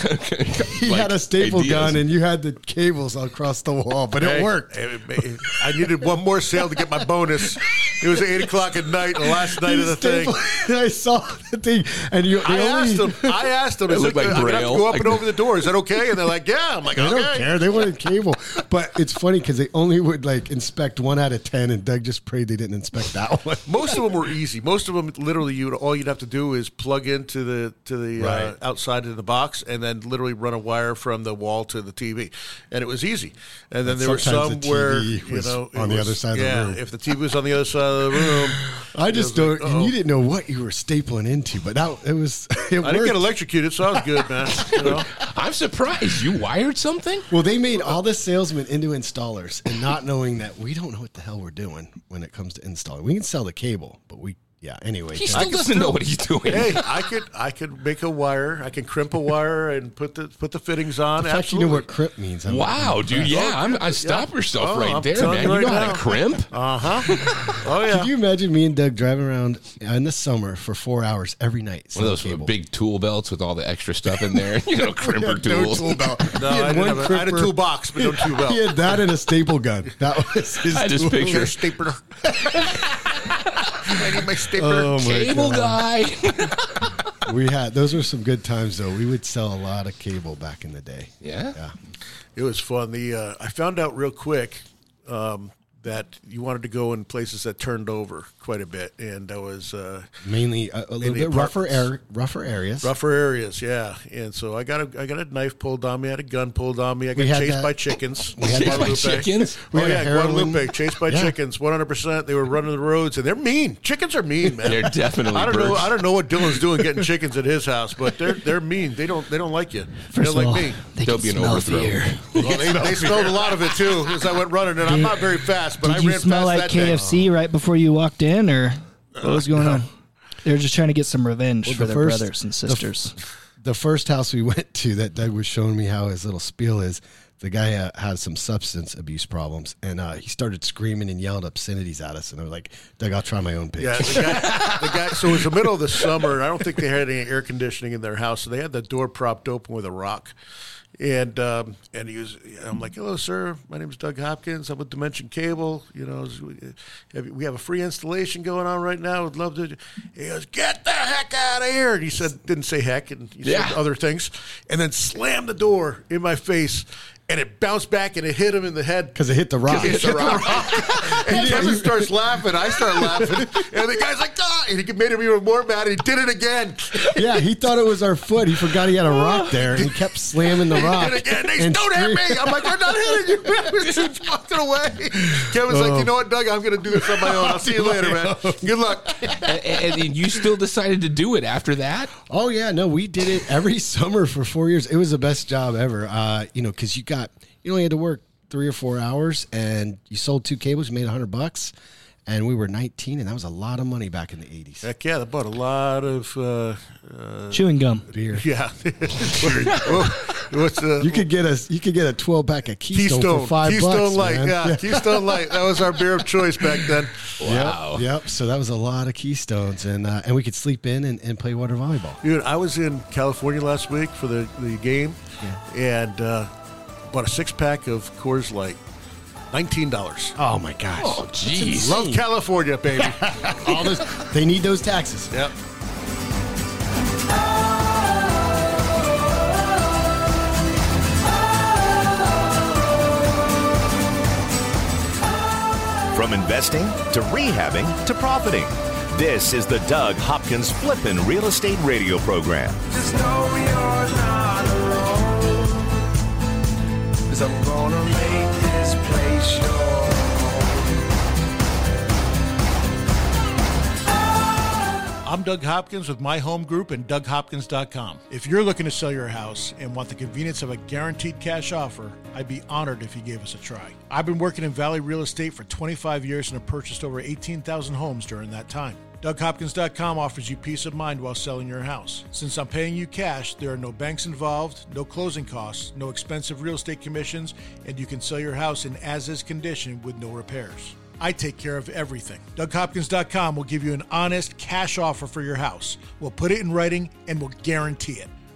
He 0.80 0.92
had 0.94 1.12
a 1.12 1.20
staple 1.20 1.64
gun, 1.64 1.96
and 1.98 2.10
you 2.10 2.20
had 2.22 2.42
the 2.42 2.54
cables 2.54 3.16
across 3.16 3.62
the 3.64 3.74
wall, 3.74 4.08
but 4.08 4.24
it 4.24 4.30
Hey, 4.30 4.44
worked. 4.44 4.78
it- 4.78 5.02
it- 5.10 5.40
I 5.64 5.72
needed 5.74 6.04
one 6.04 6.24
more 6.24 6.40
sale 6.42 6.70
to 6.70 6.76
get 6.76 6.90
my 6.90 7.04
bonus. 7.04 7.58
It 8.02 8.08
was 8.08 8.22
eight 8.22 8.42
o'clock 8.42 8.76
at 8.78 8.86
night, 8.88 9.16
the 9.16 9.22
last 9.22 9.62
night 9.62 9.78
of 9.78 9.86
the 9.88 9.96
thing. 9.98 10.28
I 10.76 10.88
saw 10.88 11.20
the 11.52 11.58
thing, 11.58 11.84
and 12.14 12.26
you. 12.26 12.40
I 12.46 12.60
only- 12.60 12.92
asked 12.92 12.98
them. 12.98 13.14
I 13.24 13.48
asked 13.50 13.80
them. 13.80 13.92
It 13.92 13.96
Is 13.96 14.02
looked 14.04 14.16
like 14.16 14.28
I'm 14.28 14.34
gonna 14.42 14.52
have 14.54 14.62
to 14.62 14.68
go 14.78 14.88
up 14.88 14.94
like- 14.94 15.02
and 15.02 15.10
over 15.10 15.26
the 15.26 15.34
door. 15.34 15.58
Is 15.58 15.66
that 15.66 15.76
okay? 15.76 16.10
And 16.10 16.18
they're 16.18 16.26
like, 16.26 16.48
"Yeah." 16.48 16.78
I'm 16.78 16.86
like, 16.86 16.96
They 16.96 17.04
"Okay." 17.04 17.22
don't 17.22 17.38
care. 17.38 17.60
They 17.60 17.70
wanted 17.70 18.00
cable, 18.00 18.36
but 18.70 18.92
it's 18.98 19.12
funny 19.14 19.40
because 19.40 19.58
they 19.58 19.68
only 19.74 20.00
would 20.00 20.24
like 20.26 20.50
inspect 20.50 21.00
one 21.02 21.20
out 21.20 21.34
of 21.34 21.44
ten, 21.44 21.72
and 21.72 21.84
Doug 21.84 22.04
just 22.04 22.24
prayed 22.26 22.48
they 22.48 22.56
didn't 22.56 22.76
inspect 22.76 23.14
that 23.14 23.46
one. 23.46 23.58
Most 23.68 23.98
of 23.98 24.04
them 24.04 24.14
were 24.14 24.28
easy. 24.30 24.62
Most 24.62 24.88
of 24.88 24.96
them, 24.96 25.12
literally, 25.18 25.54
you 25.56 25.74
all 25.76 25.94
you'd 25.96 26.08
have 26.08 26.20
to 26.20 26.26
do 26.26 26.54
is 26.54 26.70
plug 26.70 27.06
into 27.08 27.44
the 27.44 27.59
to 27.86 27.98
the 27.98 28.28
uh, 28.28 28.56
outside 28.62 29.06
of 29.06 29.16
the 29.16 29.24
box, 29.24 29.62
and 29.64 29.82
then 29.84 30.00
literally 30.02 30.34
run 30.34 30.54
a 30.54 30.58
wire 30.58 30.96
from 30.96 31.24
the 31.24 31.34
wall 31.36 31.64
to 31.66 31.82
the 31.82 31.92
TV, 31.92 32.32
and 32.72 32.82
it 32.82 32.88
was 32.88 33.04
easy. 33.04 33.34
And 33.72 33.86
then 33.88 33.94
And 33.94 34.02
there 34.02 34.10
were 34.10 34.18
sometimes 34.18 34.52
some 34.52 34.60
the 34.62 34.70
where 34.70 35.00
you 35.00 35.22
know 35.42 35.70
it 35.74 35.78
on 35.80 35.90
the 35.90 35.96
was- 35.96 36.08
other 36.08 36.16
side 36.16 36.40
of 36.40 36.46
the 36.46 36.66
room. 36.72 36.76
if 36.78 36.92
the 36.92 36.98
TV 36.98 37.18
was 37.18 37.36
on 37.36 37.44
the 37.44 37.54
other 37.54 37.66
side 37.66 37.82
of 37.82 38.12
the 38.14 38.18
room, 38.20 38.50
I 38.96 39.12
just 39.12 39.36
don't. 39.36 39.62
like, 39.62 39.62
oh. 39.64 39.86
You 39.86 39.92
didn't 39.92 40.08
know 40.08 40.20
what 40.20 40.50
you 40.50 40.64
were 40.64 40.70
stapling 40.72 41.28
into, 41.28 41.60
but 41.62 41.76
now 41.76 41.98
it 42.06 42.14
was. 42.14 42.48
It 42.70 42.78
I 42.86 42.92
didn't 42.92 42.98
worked. 42.98 43.06
get 43.08 43.16
electrocuted, 43.16 43.74
so 43.74 43.84
I 43.86 43.92
was 43.94 44.02
good, 44.04 44.30
man. 44.30 44.48
You 44.72 44.84
know? 44.84 45.04
I'm 45.36 45.54
surprised 45.54 46.22
you 46.22 46.38
wired 46.38 46.78
something. 46.78 47.20
Well, 47.32 47.42
they 47.42 47.58
made 47.58 47.82
all 47.82 48.04
the 48.04 48.14
salesmen 48.14 48.68
into 48.68 48.90
installers, 48.90 49.64
and 49.66 49.82
not 49.82 50.06
knowing 50.06 50.38
that 50.38 50.56
we 50.60 50.76
don't 50.76 50.92
know 50.92 51.00
what 51.02 51.14
the 51.16 51.22
hell 51.22 51.40
we're 51.42 51.50
doing 51.50 51.88
when 52.10 52.22
it 52.22 52.32
comes 52.32 52.54
to 52.56 52.66
installing. 52.66 53.04
We 53.06 53.16
can 53.16 53.24
sell 53.24 53.44
the 53.44 53.54
cable, 53.54 54.02
but 54.08 54.20
we, 54.20 54.36
yeah. 54.62 54.78
Anyway, 54.82 55.16
He 55.16 55.26
Doug- 55.28 55.42
still 55.42 55.52
doesn't 55.52 55.80
know 55.80 55.90
what 55.90 56.02
he's 56.02 56.18
doing. 56.18 56.42
hey, 56.54 56.74
I 56.86 57.02
could 57.02 57.24
I 57.34 57.52
could 57.52 57.84
make 57.86 58.04
a 58.04 58.10
wire. 58.10 58.62
I 58.64 58.70
can 58.70 58.84
crimp 58.86 59.14
a 59.14 59.20
wire 59.20 59.70
and 59.70 59.96
put 59.96 60.16
the 60.16 60.28
put 60.28 60.52
the 60.52 60.60
fittings 60.60 61.00
on. 61.00 61.24
the 61.24 61.30
fact 61.30 61.34
you 61.52 61.58
Absolutely. 61.60 61.68
know 61.68 61.74
what 61.76 61.88
crimp 61.88 62.18
means. 62.18 62.46
I'm- 62.46 62.56
Wow, 62.58 62.96
I'm 63.00 63.06
dude. 63.06 63.12
impressed. 63.20 63.32
Yeah, 63.32 63.54
I'm. 63.56 63.78
I 63.82 63.92
stop 63.92 64.34
yourself 64.34 64.70
Oh, 64.70 64.80
right 64.80 64.96
I'm 64.96 65.02
there, 65.02 65.16
man. 65.22 65.34
you 65.36 65.42
You 65.42 65.50
right 65.56 65.62
know 65.62 65.68
how 65.70 65.92
to 65.92 65.98
crimp? 65.98 66.46
Uh 66.52 66.78
huh. 66.78 67.16
Oh 67.72 67.86
yeah. 67.86 68.00
Could 68.00 68.08
you 68.08 68.16
imagine 68.16 68.52
me 68.52 68.66
and 68.66 68.76
Doug 68.76 68.96
driving 68.96 69.26
around 69.26 69.60
in 69.82 70.04
the 70.04 70.12
summer 70.12 70.56
for 70.56 70.74
four 70.74 71.04
hours 71.04 71.36
every 71.40 71.62
night? 71.62 71.92
One 71.94 72.04
of 72.06 72.10
those 72.10 72.24
cable? 72.24 72.46
big 72.46 72.72
tool 72.72 72.98
belts 73.00 73.30
with 73.32 73.42
all 73.42 73.54
the 73.56 73.68
extra 73.68 73.94
stuff 73.94 74.22
in 74.24 74.34
there. 74.34 74.60
You 74.68 74.78
know, 74.78 74.86
We 74.88 74.92
crimper 74.94 75.14
had 75.14 75.46
no 75.46 75.64
tools. 75.64 75.78
tool 75.80 75.96
belt. 75.96 76.20
No, 76.42 76.50
He 76.52 76.58
had 76.58 76.64
I, 76.66 76.68
didn't 76.74 76.78
one 76.80 76.88
have 76.98 76.98
a, 77.12 77.14
I 77.14 77.18
had 77.18 77.28
a 77.28 77.32
toolbox, 77.32 77.92
but 77.92 78.04
no 78.04 78.12
tool 78.12 78.36
belt. 78.38 78.52
He 78.52 78.66
had 78.66 78.76
that 78.78 79.00
and 79.00 79.10
a 79.12 79.18
staple 79.18 79.60
gun. 79.60 79.92
That 80.00 80.18
was 80.36 80.58
his. 80.58 80.76
I 80.76 80.88
just 80.88 81.04
tool. 81.04 81.12
picture- 81.12 81.46
stapler. 81.46 81.94
I 83.26 84.12
need 84.14 84.26
my 84.26 84.36
stapler. 84.36 84.76
Oh 84.84 84.98
my 85.00 85.04
Cable 85.04 85.52
God. 85.52 86.06
guy. 86.22 86.50
We 87.34 87.46
had 87.46 87.76
those 87.76 87.94
were 87.94 88.02
some 88.02 88.24
good 88.24 88.44
times 88.44 88.80
though. 88.80 88.90
We 88.90 89.06
would 89.06 89.24
sell 89.24 89.54
a 89.54 89.60
lot 89.62 89.86
of 89.86 89.98
cable 90.00 90.36
back 90.36 90.66
in 90.66 90.74
the 90.74 90.82
day. 90.82 91.10
yeah. 91.22 91.54
Yeah. 91.56 91.70
It 92.36 92.42
was 92.42 92.60
fun. 92.60 92.90
The 92.92 93.14
uh, 93.14 93.34
I 93.40 93.50
found 93.50 93.78
out 93.78 93.96
real 93.96 94.10
quick 94.10 94.60
um, 95.08 95.52
that 95.84 96.20
you 96.28 96.42
wanted 96.42 96.62
to 96.64 96.68
go 96.68 96.92
in 96.92 97.06
places 97.06 97.44
that 97.44 97.58
turned 97.58 97.90
over 97.90 98.26
quite 98.42 98.60
a 98.60 98.66
bit, 98.66 98.94
and 99.00 99.30
that 99.30 99.40
was 99.42 99.74
uh, 99.74 100.04
Mainly 100.26 100.70
a, 100.72 100.86
a 100.90 100.96
little 100.98 101.14
bit 101.14 101.30
rougher, 101.34 101.66
apartments. 101.66 101.74
air, 101.94 102.02
rougher 102.12 102.44
areas. 102.44 102.84
rougher 102.84 103.12
areas. 103.12 103.62
Yeah, 103.62 103.96
and 104.12 104.36
so 104.36 104.58
I 104.58 104.64
got 104.64 104.82
a 104.96 105.02
I 105.02 105.06
got 105.06 105.20
a 105.20 105.26
knife 105.34 105.58
pulled 105.58 105.86
on 105.86 106.02
me, 106.02 106.10
I 106.10 106.12
had 106.12 106.20
a 106.20 106.24
gun 106.24 106.52
pulled 106.52 106.80
on 106.80 106.98
me, 107.00 107.08
I 107.10 107.14
got 107.14 107.22
We 107.24 107.28
had 107.30 107.38
chased 107.40 107.54
that- 107.54 107.64
by 107.64 107.74
chickens. 107.74 108.36
we 108.42 108.48
had 108.50 108.62
that- 108.64 108.78
Guadalupe. 108.78 108.96
Chickens? 108.98 109.58
We 109.72 109.82
oh 109.82 109.86
yeah, 109.88 110.04
Guadalupe 110.04 110.68
chased 110.74 111.00
by 111.00 111.10
Yeah. 111.10 111.22
chickens, 111.22 111.60
one 111.60 111.72
hundred 111.72 111.86
percent. 111.88 112.28
They 112.28 112.34
were 112.34 112.46
running 112.46 112.72
the 112.72 112.80
roads, 112.80 113.18
and 113.18 113.26
they're 113.26 113.36
mean. 113.36 113.78
Chickens 113.82 114.16
are 114.16 114.24
mean, 114.24 114.58
man. 114.58 114.72
They're 114.72 114.82
definitely 114.90 115.40
I 115.40 115.46
don't 115.46 115.58
know. 115.58 115.76
I 115.76 115.88
don't 115.88 116.02
know 116.04 116.12
what 116.12 116.28
Dylan's 116.28 116.60
doing 116.60 116.82
getting 116.82 117.04
chickens 117.04 117.38
at 117.38 117.46
his 117.46 117.66
house, 117.66 117.94
but 117.94 118.18
they're 118.18 118.34
they're 118.34 118.60
mean. 118.62 118.96
They 118.96 119.08
don't 119.08 119.30
they 119.30 119.38
don't 119.38 119.52
like 119.54 119.74
you. 119.74 119.86
First 120.12 120.16
they're 120.16 120.26
of 120.28 120.36
like 120.36 120.48
all, 120.48 120.54
me. 120.56 120.74
they 120.96 121.06
There'll 121.06 121.20
can 121.20 121.24
be 121.24 121.30
an 121.30 121.36
smell 121.38 121.52
overthrow. 121.54 121.80
fear. 121.80 122.04
Well, 122.36 122.58
they, 122.58 122.72
they 122.74 122.96
smelled 122.96 123.26
a 123.28 123.32
lot 123.32 123.54
of 123.54 123.62
it 123.62 123.72
too 123.72 124.06
as 124.10 124.26
I 124.26 124.32
went 124.38 124.52
running, 124.52 124.78
and 124.80 124.90
I'm 124.90 125.02
not 125.02 125.20
very 125.20 125.38
fast, 125.38 125.69
but 125.78 125.88
Did 125.88 125.96
I 125.98 126.00
you 126.00 126.10
ran 126.10 126.20
smell 126.20 126.48
fast 126.48 126.60
like 126.60 126.60
that 126.62 126.72
day. 126.72 126.94
KFC 126.94 127.32
right 127.34 127.52
before 127.52 127.76
you 127.76 127.94
walked 127.94 128.22
in, 128.22 128.50
or 128.50 128.74
what 129.14 129.26
was 129.26 129.48
going 129.48 129.68
on? 129.68 129.82
They 130.44 130.52
were 130.52 130.58
just 130.58 130.74
trying 130.76 130.88
to 130.88 130.94
get 130.94 131.06
some 131.06 131.26
revenge 131.28 131.68
Well, 131.68 131.76
for 131.76 131.86
the 131.86 131.94
their 131.94 131.96
first- 131.96 132.20
brothers 132.20 132.44
and 132.44 132.52
the 132.54 132.56
f- 132.66 132.70
sisters. 132.72 133.16
the 133.62 133.74
first 133.74 134.08
house 134.08 134.34
we 134.34 134.42
went 134.54 134.74
to 134.76 134.96
that 134.96 135.14
Doug 135.14 135.32
was 135.32 135.46
showing 135.46 135.76
me 135.76 135.86
how 135.86 136.08
his 136.08 136.24
little 136.26 136.40
spiel 136.40 136.80
is. 136.82 137.02
The 137.42 137.50
guy 137.50 137.76
uh, 137.76 137.92
had 137.98 138.20
some 138.20 138.36
substance 138.36 138.96
abuse 138.96 139.26
problems, 139.26 139.78
and 139.82 140.02
uh, 140.02 140.16
he 140.16 140.28
started 140.28 140.62
screaming 140.66 141.10
and 141.10 141.22
yelling 141.22 141.46
obscenities 141.46 142.02
at 142.02 142.18
us. 142.18 142.34
And 142.34 142.42
I 142.42 142.44
was 142.44 142.52
like, 142.52 142.70
"Doug, 142.98 143.14
I'll 143.14 143.22
try 143.22 143.40
my 143.40 143.56
own 143.56 143.70
pitch." 143.70 143.84
Yeah, 143.84 143.96
the 143.98 144.22
guy, 144.22 144.78
the 144.82 144.88
guy. 144.88 145.08
So 145.10 145.30
it 145.30 145.32
was 145.32 145.44
the 145.46 145.52
middle 145.52 145.74
of 145.74 145.80
the 145.80 145.88
summer, 145.88 146.34
and 146.34 146.44
I 146.44 146.48
don't 146.48 146.62
think 146.62 146.76
they 146.76 146.90
had 146.90 147.10
any 147.10 147.30
air 147.30 147.42
conditioning 147.42 147.94
in 147.94 148.02
their 148.02 148.18
house, 148.18 148.42
so 148.42 148.50
they 148.50 148.58
had 148.62 148.74
the 148.74 148.82
door 148.82 149.08
propped 149.08 149.48
open 149.48 149.74
with 149.74 149.86
a 149.86 149.92
rock. 149.92 150.34
And 151.00 151.40
um, 151.40 151.76
and 151.94 152.10
he 152.10 152.18
was, 152.18 152.38
I'm 152.66 152.80
like, 152.80 152.96
hello, 152.96 153.16
sir. 153.16 153.56
My 153.70 153.78
name 153.78 153.90
is 153.90 153.96
Doug 153.96 154.18
Hopkins. 154.20 154.70
I'm 154.70 154.78
with 154.80 154.90
Dimension 154.90 155.30
Cable. 155.30 155.86
You 155.94 156.06
know, 156.06 156.28
we 157.32 157.46
have 157.46 157.54
a 157.56 157.60
free 157.60 157.82
installation 157.82 158.44
going 158.44 158.68
on 158.68 158.82
right 158.82 159.00
now. 159.00 159.24
Would 159.24 159.38
love 159.38 159.56
to. 159.56 159.78
He 160.14 160.28
goes, 160.28 160.46
get 160.48 160.84
the 160.84 160.92
heck 160.92 161.34
out 161.34 161.62
of 161.62 161.70
here. 161.70 161.94
And 161.94 162.04
he 162.04 162.10
said, 162.10 162.46
didn't 162.46 162.64
say 162.64 162.82
heck, 162.82 163.12
and 163.12 163.34
he 163.34 163.44
Yeah. 163.50 163.70
said 163.70 163.78
other 163.78 163.96
things, 163.96 164.30
and 164.70 164.82
then 164.82 164.92
slammed 164.92 165.48
the 165.48 165.54
door 165.54 166.04
in 166.10 166.22
my 166.22 166.36
face, 166.36 166.84
and 167.30 167.40
it 167.40 167.60
bounced 167.60 167.92
back 167.92 168.18
and 168.18 168.26
it 168.26 168.36
hit 168.36 168.56
him 168.56 168.66
in 168.66 168.74
the 168.74 168.84
head 168.84 169.08
because 169.08 169.30
it 169.30 169.36
hit 169.36 169.50
the 169.50 169.60
rock. 169.60 169.84
Hit 169.84 170.02
the 170.02 170.14
rock. 170.14 170.42
and 171.30 171.48
Kevin 171.48 171.76
starts 171.76 172.10
laughing. 172.10 172.56
I 172.56 172.70
start 172.70 172.96
laughing. 172.96 173.30
And 173.30 173.90
the 173.90 173.98
guy's 174.00 174.20
like, 174.20 174.32
ah! 174.40 174.66
And 174.70 174.80
he 174.80 174.94
made 174.94 175.12
him 175.12 175.22
even 175.22 175.44
more 175.44 175.64
mad. 175.64 175.88
And 175.88 175.92
he 175.92 175.96
did 175.98 176.20
it 176.20 176.30
again. 176.30 176.76
yeah, 177.16 177.40
he 177.40 177.54
thought 177.54 177.78
it 177.78 177.86
was 177.86 178.02
our 178.02 178.16
foot. 178.16 178.48
He 178.48 178.56
forgot 178.56 178.90
he 178.90 178.96
had 178.96 179.06
a 179.06 179.12
rock 179.12 179.50
there, 179.52 179.76
and 179.76 179.84
he 179.84 179.90
kept 179.90 180.18
slamming 180.18 180.70
the 180.70 180.76
rock. 180.82 181.06
And 181.06 181.16
again, 181.16 181.46
they 181.46 181.60
and 181.66 181.74
don't 181.74 181.96
hit 181.96 182.16
me. 182.16 182.38
I'm 182.40 182.52
like, 182.52 182.64
we're 182.64 182.78
not 182.78 182.96
hitting 182.96 183.46
you. 183.46 183.84
Just 183.92 184.28
walking 184.28 184.58
away. 184.60 185.10
Kevin's 185.54 185.80
like, 185.82 186.00
you 186.00 186.06
know 186.06 186.16
what, 186.16 186.30
Doug? 186.30 186.48
I'm 186.48 186.62
going 186.62 186.76
to 186.76 186.82
do 186.84 186.92
this 186.92 187.10
on 187.10 187.20
my 187.22 187.36
own. 187.36 187.46
I'll 187.46 187.60
see 187.60 187.74
you 187.74 187.84
later, 187.84 188.12
man. 188.12 188.36
Good 188.42 188.78
luck. 188.80 189.16
and, 189.22 189.44
and- 189.66 190.00
and 190.00 190.16
you 190.16 190.30
still 190.30 190.56
decided 190.56 191.02
to 191.02 191.10
do 191.10 191.36
it 191.36 191.44
after 191.44 191.76
that? 191.76 192.10
Oh 192.30 192.50
yeah, 192.50 192.72
no, 192.72 192.88
we 192.88 193.08
did 193.08 193.28
it 193.28 193.50
every 193.52 193.80
summer 193.80 194.26
for 194.26 194.46
four 194.46 194.70
years. 194.70 194.86
It 194.88 194.96
was 194.96 195.12
the 195.12 195.18
best 195.18 195.50
job 195.50 195.76
ever. 195.76 196.08
Uh, 196.10 196.46
you 196.54 196.62
know, 196.62 196.72
because 196.72 196.96
you 196.96 197.04
got 197.04 197.19
you 197.70 197.74
only 197.74 197.84
had 197.84 197.92
to 197.92 197.98
work 197.98 198.24
three 198.50 198.68
or 198.68 198.72
four 198.72 198.98
hours, 198.98 199.46
and 199.54 200.00
you 200.08 200.18
sold 200.18 200.44
two 200.44 200.58
cables, 200.58 200.90
you 200.90 200.96
made 200.96 201.06
a 201.06 201.12
hundred 201.12 201.30
bucks, 201.30 201.72
and 202.26 202.48
we 202.48 202.56
were 202.56 202.68
nineteen, 202.68 203.20
and 203.20 203.30
that 203.30 203.34
was 203.34 203.44
a 203.44 203.50
lot 203.50 203.80
of 203.80 203.86
money 203.86 204.10
back 204.10 204.34
in 204.34 204.40
the 204.40 204.48
eighties. 204.48 204.82
Heck 204.82 205.06
yeah, 205.06 205.20
they 205.20 205.26
bought 205.26 205.46
a 205.46 205.50
lot 205.50 206.04
of, 206.04 206.36
uh, 206.36 206.74
Chewing 207.52 207.78
gum. 207.78 208.02
Beer. 208.12 208.40
yeah. 208.44 208.72
Well, 210.52 210.64
What's 210.64 210.82
uh, 210.82 211.02
You 211.04 211.12
could 211.12 211.30
get 211.30 211.46
a 211.46 211.60
you 211.72 211.80
could 211.80 211.94
get 211.94 212.08
a 212.08 212.14
twelve 212.14 212.48
pack 212.48 212.70
of 212.70 212.80
Keystone, 212.80 213.20
Keystone. 213.20 213.40
for 213.42 213.48
five 213.48 213.70
Keystone 213.72 213.98
bucks. 213.98 214.16
Light. 214.16 214.36
man. 214.38 214.48
Yeah, 214.48 214.76
Keystone 214.80 215.24
Light. 215.28 215.52
That 215.52 215.62
was 215.62 215.80
our 215.80 215.94
beer 215.94 216.16
of 216.16 216.26
choice 216.26 216.58
back 216.58 216.80
then. 216.88 217.08
Wow. 217.40 217.98
Yep, 218.00 218.02
yep. 218.02 218.30
So 218.30 218.48
that 218.48 218.58
was 218.58 218.70
a 218.70 218.76
lot 218.76 219.08
of 219.08 219.14
Keystones, 219.14 219.86
and 219.86 220.08
uh, 220.08 220.24
and 220.26 220.34
we 220.34 220.42
could 220.42 220.56
sleep 220.56 220.88
in 220.88 221.04
and, 221.04 221.22
and 221.22 221.38
play 221.38 221.54
water 221.54 221.76
volleyball. 221.76 222.20
Dude, 222.24 222.42
I 222.42 222.56
was 222.56 222.80
in 222.80 223.00
California 223.12 223.62
last 223.62 223.92
week 223.92 224.10
for 224.10 224.26
the, 224.26 224.48
the 224.58 224.76
game 224.78 225.14
and 225.76 226.20
uh, 226.20 226.48
bought 227.12 227.28
a 227.28 227.30
six 227.30 227.52
pack 227.52 227.88
of 227.88 228.10
Coors 228.18 228.54
Light. 228.54 228.78
$19. 229.52 230.36
Oh 230.38 230.60
my 230.60 230.74
gosh! 230.74 231.02
Oh, 231.04 231.28
jeez. 231.32 231.90
Love 231.90 232.14
California, 232.14 232.78
baby. 232.78 233.04
All 233.68 233.84
those 233.84 234.00
they 234.32 234.46
need 234.46 234.62
those 234.62 234.80
taxes. 234.82 235.28
yep. 235.34 235.50
From 246.16 246.34
investing 246.34 246.84
to 247.14 247.22
rehabbing 247.32 248.06
to 248.06 248.14
profiting. 248.14 248.66
This 249.18 249.54
is 249.54 249.66
the 249.66 249.80
Doug 249.88 250.16
Hopkins 250.18 250.70
Flippin' 250.70 251.26
Real 251.26 251.46
Estate 251.46 251.80
Radio 251.84 252.18
Program. 252.20 252.74
I'm 257.42 257.80
I'm 265.26 265.44
Doug 265.44 265.64
Hopkins 265.64 266.10
with 266.10 266.20
My 266.20 266.40
Home 266.40 266.66
Group 266.66 266.92
and 266.92 267.08
DougHopkins.com. 267.08 268.20
If 268.30 268.46
you're 268.46 268.64
looking 268.64 268.84
to 268.86 268.92
sell 268.92 269.12
your 269.12 269.30
house 269.30 269.74
and 269.80 269.96
want 269.96 270.10
the 270.10 270.16
convenience 270.16 270.64
of 270.64 270.72
a 270.72 270.76
guaranteed 270.76 271.40
cash 271.40 271.72
offer, 271.72 272.12
I'd 272.36 272.48
be 272.50 272.62
honored 272.68 273.04
if 273.04 273.16
you 273.16 273.22
gave 273.22 273.42
us 273.42 273.56
a 273.56 273.60
try. 273.60 273.94
I've 274.12 274.26
been 274.26 274.40
working 274.40 274.66
in 274.66 274.72
Valley 274.72 275.00
Real 275.00 275.22
Estate 275.22 275.54
for 275.54 275.64
25 275.66 276.26
years 276.26 276.52
and 276.52 276.60
have 276.60 276.68
purchased 276.68 277.06
over 277.06 277.22
18,000 277.22 277.96
homes 277.96 278.26
during 278.26 278.50
that 278.52 278.68
time. 278.68 278.98
DougHopkins.com 279.22 280.18
offers 280.18 280.50
you 280.50 280.56
peace 280.56 280.86
of 280.86 280.94
mind 280.94 281.20
while 281.20 281.36
selling 281.36 281.68
your 281.68 281.82
house. 281.82 282.24
Since 282.32 282.58
I'm 282.58 282.68
paying 282.68 282.96
you 282.96 283.06
cash, 283.06 283.56
there 283.56 283.72
are 283.72 283.78
no 283.78 283.92
banks 283.92 284.26
involved, 284.26 284.86
no 284.96 285.04
closing 285.04 285.44
costs, 285.44 285.92
no 285.98 286.10
expensive 286.10 286.62
real 286.62 286.76
estate 286.76 287.02
commissions, 287.02 287.54
and 287.86 288.00
you 288.00 288.06
can 288.06 288.22
sell 288.22 288.40
your 288.40 288.56
house 288.56 288.86
in 288.86 288.96
as 288.98 289.28
is 289.28 289.44
condition 289.44 290.02
with 290.04 290.18
no 290.20 290.30
repairs. 290.30 290.96
I 291.20 291.34
take 291.34 291.58
care 291.58 291.76
of 291.76 291.90
everything. 291.90 292.40
DougHopkins.com 292.56 293.58
will 293.58 293.66
give 293.66 293.84
you 293.84 293.94
an 293.94 294.04
honest 294.10 294.58
cash 294.58 294.98
offer 294.98 295.28
for 295.28 295.42
your 295.42 295.56
house. 295.56 295.98
We'll 296.22 296.32
put 296.32 296.54
it 296.54 296.62
in 296.62 296.72
writing 296.72 297.10
and 297.28 297.42
we'll 297.42 297.52
guarantee 297.62 298.14
it. 298.14 298.30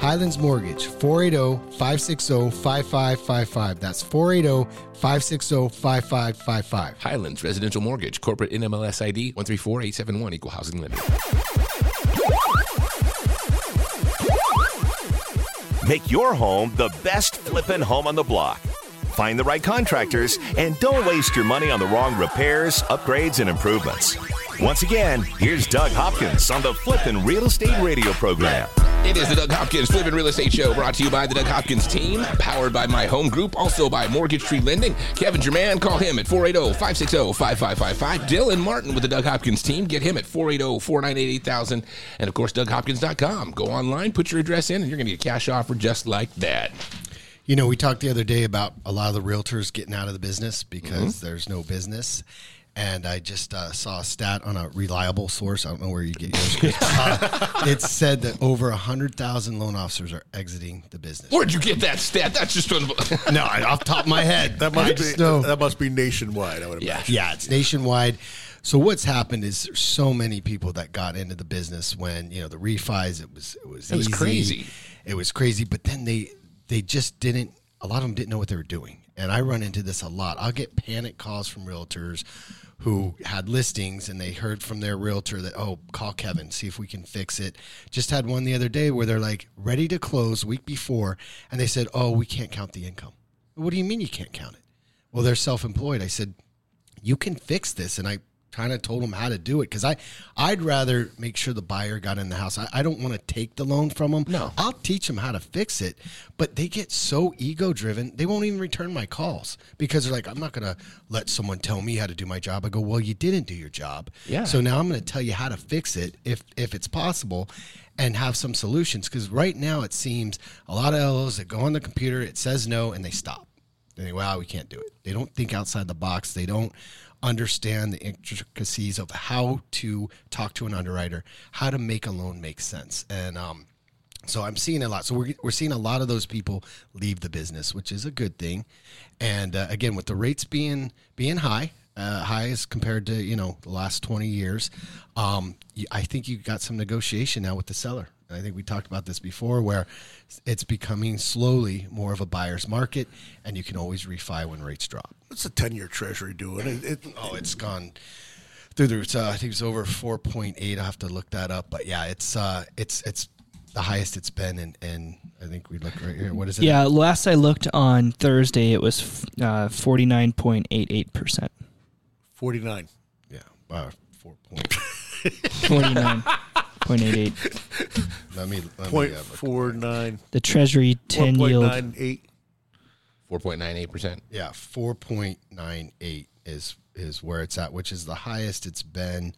Highlands 0.00 0.38
Mortgage, 0.38 0.86
480 0.86 1.60
560 1.76 2.50
5555. 2.50 3.80
That's 3.80 4.02
480 4.02 4.64
560 4.94 5.68
5555. 5.68 6.96
Highlands 6.98 7.44
Residential 7.44 7.82
Mortgage, 7.82 8.22
corporate 8.22 8.50
NMLS 8.50 9.02
ID 9.02 9.32
134871, 9.32 10.32
equal 10.32 10.50
housing 10.52 10.80
lender. 10.80 10.96
Make 15.86 16.10
your 16.10 16.32
home 16.32 16.72
the 16.76 16.88
best 17.04 17.36
flippin' 17.36 17.82
home 17.82 18.06
on 18.06 18.14
the 18.14 18.22
block. 18.22 18.58
Find 19.10 19.38
the 19.38 19.44
right 19.44 19.62
contractors, 19.62 20.38
and 20.56 20.78
don't 20.80 21.06
waste 21.06 21.36
your 21.36 21.44
money 21.44 21.70
on 21.70 21.80
the 21.80 21.86
wrong 21.86 22.16
repairs, 22.16 22.82
upgrades, 22.84 23.40
and 23.40 23.50
improvements. 23.50 24.16
Once 24.60 24.82
again, 24.82 25.22
here's 25.38 25.66
Doug 25.66 25.90
Hopkins 25.92 26.50
on 26.50 26.60
the 26.60 26.74
Flippin' 26.74 27.24
Real 27.24 27.46
Estate 27.46 27.80
Radio 27.80 28.12
program. 28.12 28.68
It 29.04 29.16
is 29.16 29.26
the 29.30 29.34
Doug 29.34 29.50
Hopkins 29.50 29.90
Flippin' 29.90 30.14
Real 30.14 30.26
Estate 30.26 30.52
Show 30.52 30.74
brought 30.74 30.94
to 30.96 31.02
you 31.02 31.10
by 31.10 31.26
the 31.26 31.34
Doug 31.34 31.46
Hopkins 31.46 31.86
team, 31.86 32.22
powered 32.38 32.70
by 32.70 32.86
my 32.86 33.06
home 33.06 33.30
group, 33.30 33.58
also 33.58 33.88
by 33.88 34.06
Mortgage 34.06 34.42
Tree 34.42 34.60
Lending. 34.60 34.94
Kevin 35.16 35.40
German, 35.40 35.78
call 35.78 35.96
him 35.96 36.18
at 36.18 36.28
480 36.28 36.74
560 36.74 37.32
5555. 37.32 38.20
Dylan 38.28 38.62
Martin 38.62 38.92
with 38.92 39.02
the 39.02 39.08
Doug 39.08 39.24
Hopkins 39.24 39.62
team, 39.62 39.86
get 39.86 40.02
him 40.02 40.18
at 40.18 40.26
480 40.26 40.80
498 40.80 41.34
8000. 41.36 41.84
And 42.18 42.28
of 42.28 42.34
course, 42.34 42.52
DougHopkins.com. 42.52 43.52
Go 43.52 43.64
online, 43.64 44.12
put 44.12 44.30
your 44.30 44.40
address 44.40 44.68
in, 44.68 44.82
and 44.82 44.90
you're 44.90 44.98
going 44.98 45.06
to 45.06 45.12
get 45.12 45.24
a 45.24 45.28
cash 45.28 45.48
offer 45.48 45.74
just 45.74 46.06
like 46.06 46.32
that. 46.34 46.70
You 47.50 47.56
know, 47.56 47.66
we 47.66 47.74
talked 47.74 47.98
the 47.98 48.10
other 48.10 48.22
day 48.22 48.44
about 48.44 48.74
a 48.86 48.92
lot 48.92 49.08
of 49.08 49.14
the 49.14 49.28
realtors 49.28 49.72
getting 49.72 49.92
out 49.92 50.06
of 50.06 50.12
the 50.12 50.20
business 50.20 50.62
because 50.62 51.20
there's 51.20 51.48
no 51.48 51.64
business. 51.64 52.22
And 52.76 53.04
I 53.04 53.18
just 53.18 53.52
uh, 53.52 53.72
saw 53.72 53.98
a 53.98 54.04
stat 54.04 54.44
on 54.44 54.56
a 54.56 54.68
reliable 54.68 55.28
source. 55.28 55.66
I 55.66 55.70
don't 55.70 55.80
know 55.82 55.88
where 55.90 56.04
you 56.04 56.12
get 56.12 56.32
yours. 56.62 56.76
Uh, 56.80 57.62
it 57.66 57.82
said 57.82 58.22
that 58.22 58.40
over 58.40 58.70
100,000 58.70 59.58
loan 59.58 59.74
officers 59.74 60.12
are 60.12 60.22
exiting 60.32 60.84
the 60.90 61.00
business. 61.00 61.32
Where'd 61.32 61.52
you 61.52 61.58
get 61.58 61.80
that 61.80 61.98
stat? 61.98 62.34
That's 62.34 62.54
just 62.54 62.70
un- 62.70 62.82
No, 63.34 63.42
off 63.42 63.80
the 63.80 63.84
top 63.84 64.04
of 64.04 64.06
my 64.06 64.22
head. 64.22 64.60
That 64.60 64.70
I 64.78 64.88
must 64.92 65.16
be 65.18 65.20
know. 65.20 65.42
that 65.42 65.58
must 65.58 65.80
be 65.80 65.88
nationwide. 65.90 66.62
I 66.62 66.68
would 66.68 66.82
Yeah. 66.84 66.98
imagine. 66.98 67.14
Yeah, 67.16 67.32
it's 67.32 67.50
nationwide. 67.50 68.18
So 68.62 68.78
what's 68.78 69.02
happened 69.02 69.42
is 69.42 69.64
there's 69.64 69.80
so 69.80 70.14
many 70.14 70.40
people 70.40 70.72
that 70.74 70.92
got 70.92 71.16
into 71.16 71.34
the 71.34 71.44
business 71.44 71.96
when 71.96 72.30
you 72.30 72.42
know 72.42 72.46
the 72.48 72.58
refis. 72.58 73.20
It 73.20 73.34
was 73.34 73.56
it 73.60 73.68
was 73.68 73.90
It 73.90 73.96
was 73.96 74.06
crazy. 74.06 74.66
It 75.04 75.14
was 75.14 75.32
crazy, 75.32 75.64
but 75.64 75.82
then 75.82 76.04
they 76.04 76.30
they 76.70 76.80
just 76.82 77.18
didn't. 77.18 77.52
A 77.80 77.86
lot 77.86 77.96
of 77.96 78.02
them 78.02 78.14
didn't 78.14 78.28
know 78.30 78.38
what 78.38 78.48
they 78.48 78.56
were 78.56 78.62
doing, 78.62 79.02
and 79.16 79.32
I 79.32 79.40
run 79.40 79.62
into 79.62 79.82
this 79.82 80.02
a 80.02 80.08
lot. 80.08 80.36
I'll 80.38 80.52
get 80.52 80.76
panic 80.76 81.18
calls 81.18 81.48
from 81.48 81.66
realtors 81.66 82.22
who 82.78 83.16
had 83.24 83.48
listings 83.48 84.08
and 84.08 84.18
they 84.18 84.32
heard 84.32 84.62
from 84.62 84.80
their 84.80 84.96
realtor 84.96 85.42
that 85.42 85.54
oh 85.54 85.80
call 85.92 86.14
Kevin 86.14 86.50
see 86.50 86.66
if 86.66 86.78
we 86.78 86.86
can 86.86 87.02
fix 87.02 87.40
it. 87.40 87.58
Just 87.90 88.10
had 88.10 88.24
one 88.24 88.44
the 88.44 88.54
other 88.54 88.68
day 88.68 88.90
where 88.90 89.04
they're 89.04 89.18
like 89.18 89.48
ready 89.56 89.88
to 89.88 89.98
close 89.98 90.44
week 90.44 90.64
before, 90.64 91.18
and 91.50 91.60
they 91.60 91.66
said 91.66 91.88
oh 91.92 92.12
we 92.12 92.24
can't 92.24 92.52
count 92.52 92.72
the 92.72 92.86
income. 92.86 93.12
What 93.56 93.70
do 93.70 93.76
you 93.76 93.84
mean 93.84 94.00
you 94.00 94.08
can't 94.08 94.32
count 94.32 94.54
it? 94.54 94.62
Well, 95.10 95.24
they're 95.24 95.34
self-employed. 95.34 96.00
I 96.00 96.06
said 96.06 96.34
you 97.02 97.16
can 97.16 97.34
fix 97.34 97.72
this 97.72 97.98
and 97.98 98.06
i 98.06 98.18
kind 98.52 98.72
of 98.72 98.82
told 98.82 99.02
them 99.02 99.12
how 99.12 99.28
to 99.28 99.38
do 99.38 99.60
it 99.60 99.64
because 99.64 99.84
i 99.84 99.96
i'd 100.36 100.60
rather 100.62 101.10
make 101.18 101.36
sure 101.36 101.54
the 101.54 101.62
buyer 101.62 101.98
got 102.00 102.18
in 102.18 102.28
the 102.28 102.36
house 102.36 102.58
i, 102.58 102.66
I 102.72 102.82
don't 102.82 102.98
want 103.00 103.14
to 103.14 103.18
take 103.32 103.56
the 103.56 103.64
loan 103.64 103.90
from 103.90 104.10
them 104.12 104.24
No. 104.28 104.52
i'll 104.58 104.72
teach 104.72 105.06
them 105.06 105.16
how 105.18 105.32
to 105.32 105.40
fix 105.40 105.80
it 105.80 105.98
but 106.36 106.56
they 106.56 106.68
get 106.68 106.90
so 106.90 107.32
ego 107.38 107.72
driven 107.72 108.12
they 108.16 108.26
won't 108.26 108.44
even 108.44 108.58
return 108.58 108.92
my 108.92 109.06
calls 109.06 109.56
because 109.78 110.04
they're 110.04 110.12
like 110.12 110.26
i'm 110.28 110.38
not 110.40 110.52
going 110.52 110.64
to 110.74 110.76
let 111.08 111.28
someone 111.28 111.58
tell 111.58 111.80
me 111.80 111.96
how 111.96 112.06
to 112.06 112.14
do 112.14 112.26
my 112.26 112.40
job 112.40 112.64
i 112.64 112.68
go 112.68 112.80
well 112.80 113.00
you 113.00 113.14
didn't 113.14 113.46
do 113.46 113.54
your 113.54 113.68
job 113.68 114.10
Yeah. 114.26 114.44
so 114.44 114.60
now 114.60 114.78
i'm 114.78 114.88
going 114.88 115.00
to 115.00 115.06
tell 115.06 115.22
you 115.22 115.32
how 115.32 115.48
to 115.48 115.56
fix 115.56 115.96
it 115.96 116.16
if 116.24 116.42
if 116.56 116.74
it's 116.74 116.88
possible 116.88 117.48
and 117.98 118.16
have 118.16 118.34
some 118.36 118.54
solutions 118.54 119.08
because 119.08 119.28
right 119.28 119.54
now 119.56 119.82
it 119.82 119.92
seems 119.92 120.38
a 120.68 120.74
lot 120.74 120.94
of 120.94 121.00
LOs 121.00 121.36
that 121.36 121.48
go 121.48 121.60
on 121.60 121.72
the 121.74 121.80
computer 121.80 122.20
it 122.22 122.38
says 122.38 122.66
no 122.66 122.92
and 122.92 123.04
they 123.04 123.10
stop 123.10 123.46
they 123.96 124.04
think, 124.04 124.16
wow, 124.16 124.38
we 124.38 124.46
can't 124.46 124.68
do 124.70 124.78
it. 124.78 124.92
They 125.02 125.12
don't 125.12 125.30
think 125.34 125.52
outside 125.52 125.86
the 125.86 125.94
box. 125.94 126.32
They 126.32 126.46
don't 126.46 126.72
understand 127.22 127.92
the 127.92 127.98
intricacies 127.98 128.98
of 128.98 129.10
how 129.10 129.60
to 129.72 130.08
talk 130.30 130.54
to 130.54 130.66
an 130.66 130.74
underwriter, 130.74 131.24
how 131.52 131.70
to 131.70 131.78
make 131.78 132.06
a 132.06 132.10
loan 132.10 132.40
make 132.40 132.60
sense. 132.60 133.04
And 133.10 133.36
um, 133.36 133.66
so 134.26 134.42
I'm 134.42 134.56
seeing 134.56 134.82
a 134.82 134.88
lot. 134.88 135.04
So 135.04 135.14
we're, 135.14 135.34
we're 135.42 135.50
seeing 135.50 135.72
a 135.72 135.78
lot 135.78 136.00
of 136.00 136.08
those 136.08 136.26
people 136.26 136.62
leave 136.94 137.20
the 137.20 137.30
business, 137.30 137.74
which 137.74 137.92
is 137.92 138.04
a 138.04 138.10
good 138.10 138.38
thing. 138.38 138.64
And 139.20 139.56
uh, 139.56 139.66
again, 139.70 139.94
with 139.94 140.06
the 140.06 140.16
rates 140.16 140.44
being 140.44 140.92
being 141.16 141.38
high, 141.38 141.72
uh, 141.96 142.24
high 142.24 142.50
as 142.50 142.66
compared 142.66 143.06
to 143.06 143.14
you 143.14 143.36
know 143.36 143.56
the 143.62 143.70
last 143.70 144.02
20 144.02 144.26
years, 144.26 144.70
um, 145.16 145.56
I 145.90 146.02
think 146.02 146.28
you 146.28 146.38
got 146.38 146.60
some 146.60 146.76
negotiation 146.76 147.42
now 147.42 147.54
with 147.54 147.66
the 147.66 147.74
seller. 147.74 148.08
And 148.30 148.38
I 148.38 148.42
think 148.42 148.54
we 148.54 148.62
talked 148.62 148.86
about 148.86 149.06
this 149.06 149.18
before, 149.18 149.60
where 149.60 149.86
it's 150.46 150.62
becoming 150.64 151.18
slowly 151.18 151.86
more 151.90 152.12
of 152.12 152.20
a 152.20 152.26
buyer's 152.26 152.68
market, 152.68 153.08
and 153.44 153.56
you 153.56 153.64
can 153.64 153.76
always 153.76 154.06
refi 154.06 154.46
when 154.46 154.62
rates 154.62 154.86
drop. 154.86 155.14
What's 155.26 155.42
the 155.42 155.50
ten-year 155.50 155.88
Treasury 155.88 156.32
doing? 156.34 156.66
It, 156.66 156.84
it, 156.84 157.06
Oh, 157.18 157.34
it's 157.34 157.54
gone 157.54 157.92
through 158.74 158.86
the 158.86 158.96
roof. 158.96 159.16
Uh, 159.16 159.28
I 159.28 159.36
think 159.36 159.52
it's 159.52 159.62
over 159.62 159.84
4.8. 159.84 160.78
I 160.78 160.82
have 160.84 160.98
to 161.00 161.06
look 161.08 161.28
that 161.30 161.50
up, 161.50 161.66
but 161.70 161.86
yeah, 161.86 162.04
it's 162.06 162.36
uh, 162.36 162.64
it's 162.76 163.02
it's 163.02 163.28
the 163.74 163.82
highest 163.82 164.16
it's 164.16 164.30
been, 164.30 164.58
and 164.58 164.78
and 164.80 165.16
I 165.42 165.46
think 165.46 165.68
we 165.70 165.78
look 165.78 165.94
right 166.00 166.14
here. 166.16 166.32
What 166.32 166.48
is 166.48 166.58
it? 166.58 166.64
Yeah, 166.64 166.84
last 166.84 167.26
I 167.26 167.34
looked 167.34 167.66
on 167.74 168.12
Thursday, 168.12 168.72
it 168.72 168.80
was 168.80 169.24
uh, 169.40 169.68
49.88%. 169.68 171.48
Forty-nine. 172.32 172.88
yeah, 173.28 173.40
wow, 173.68 173.90
four 174.18 174.34
point. 174.48 174.72
49.88. 176.80 178.36
let 178.36 178.48
me 178.48 178.60
let 178.78 178.88
Point 178.90 179.10
me 179.12 179.16
uh, 179.16 179.20
four 179.20 179.72
nine. 179.72 180.18
The 180.30 180.40
Treasury 180.40 180.98
10 181.08 181.24
One 181.24 181.36
point 181.38 181.50
yield. 181.50 181.62
nine 181.64 181.94
eight. 181.96 182.24
4.98%. 183.30 184.20
Yeah, 184.30 184.48
4.98 184.48 186.26
is 186.44 186.76
is 186.96 187.22
where 187.22 187.42
it's 187.42 187.56
at, 187.56 187.72
which 187.72 187.92
is 187.92 188.04
the 188.04 188.14
highest 188.14 188.66
it's 188.66 188.82
been 188.82 189.34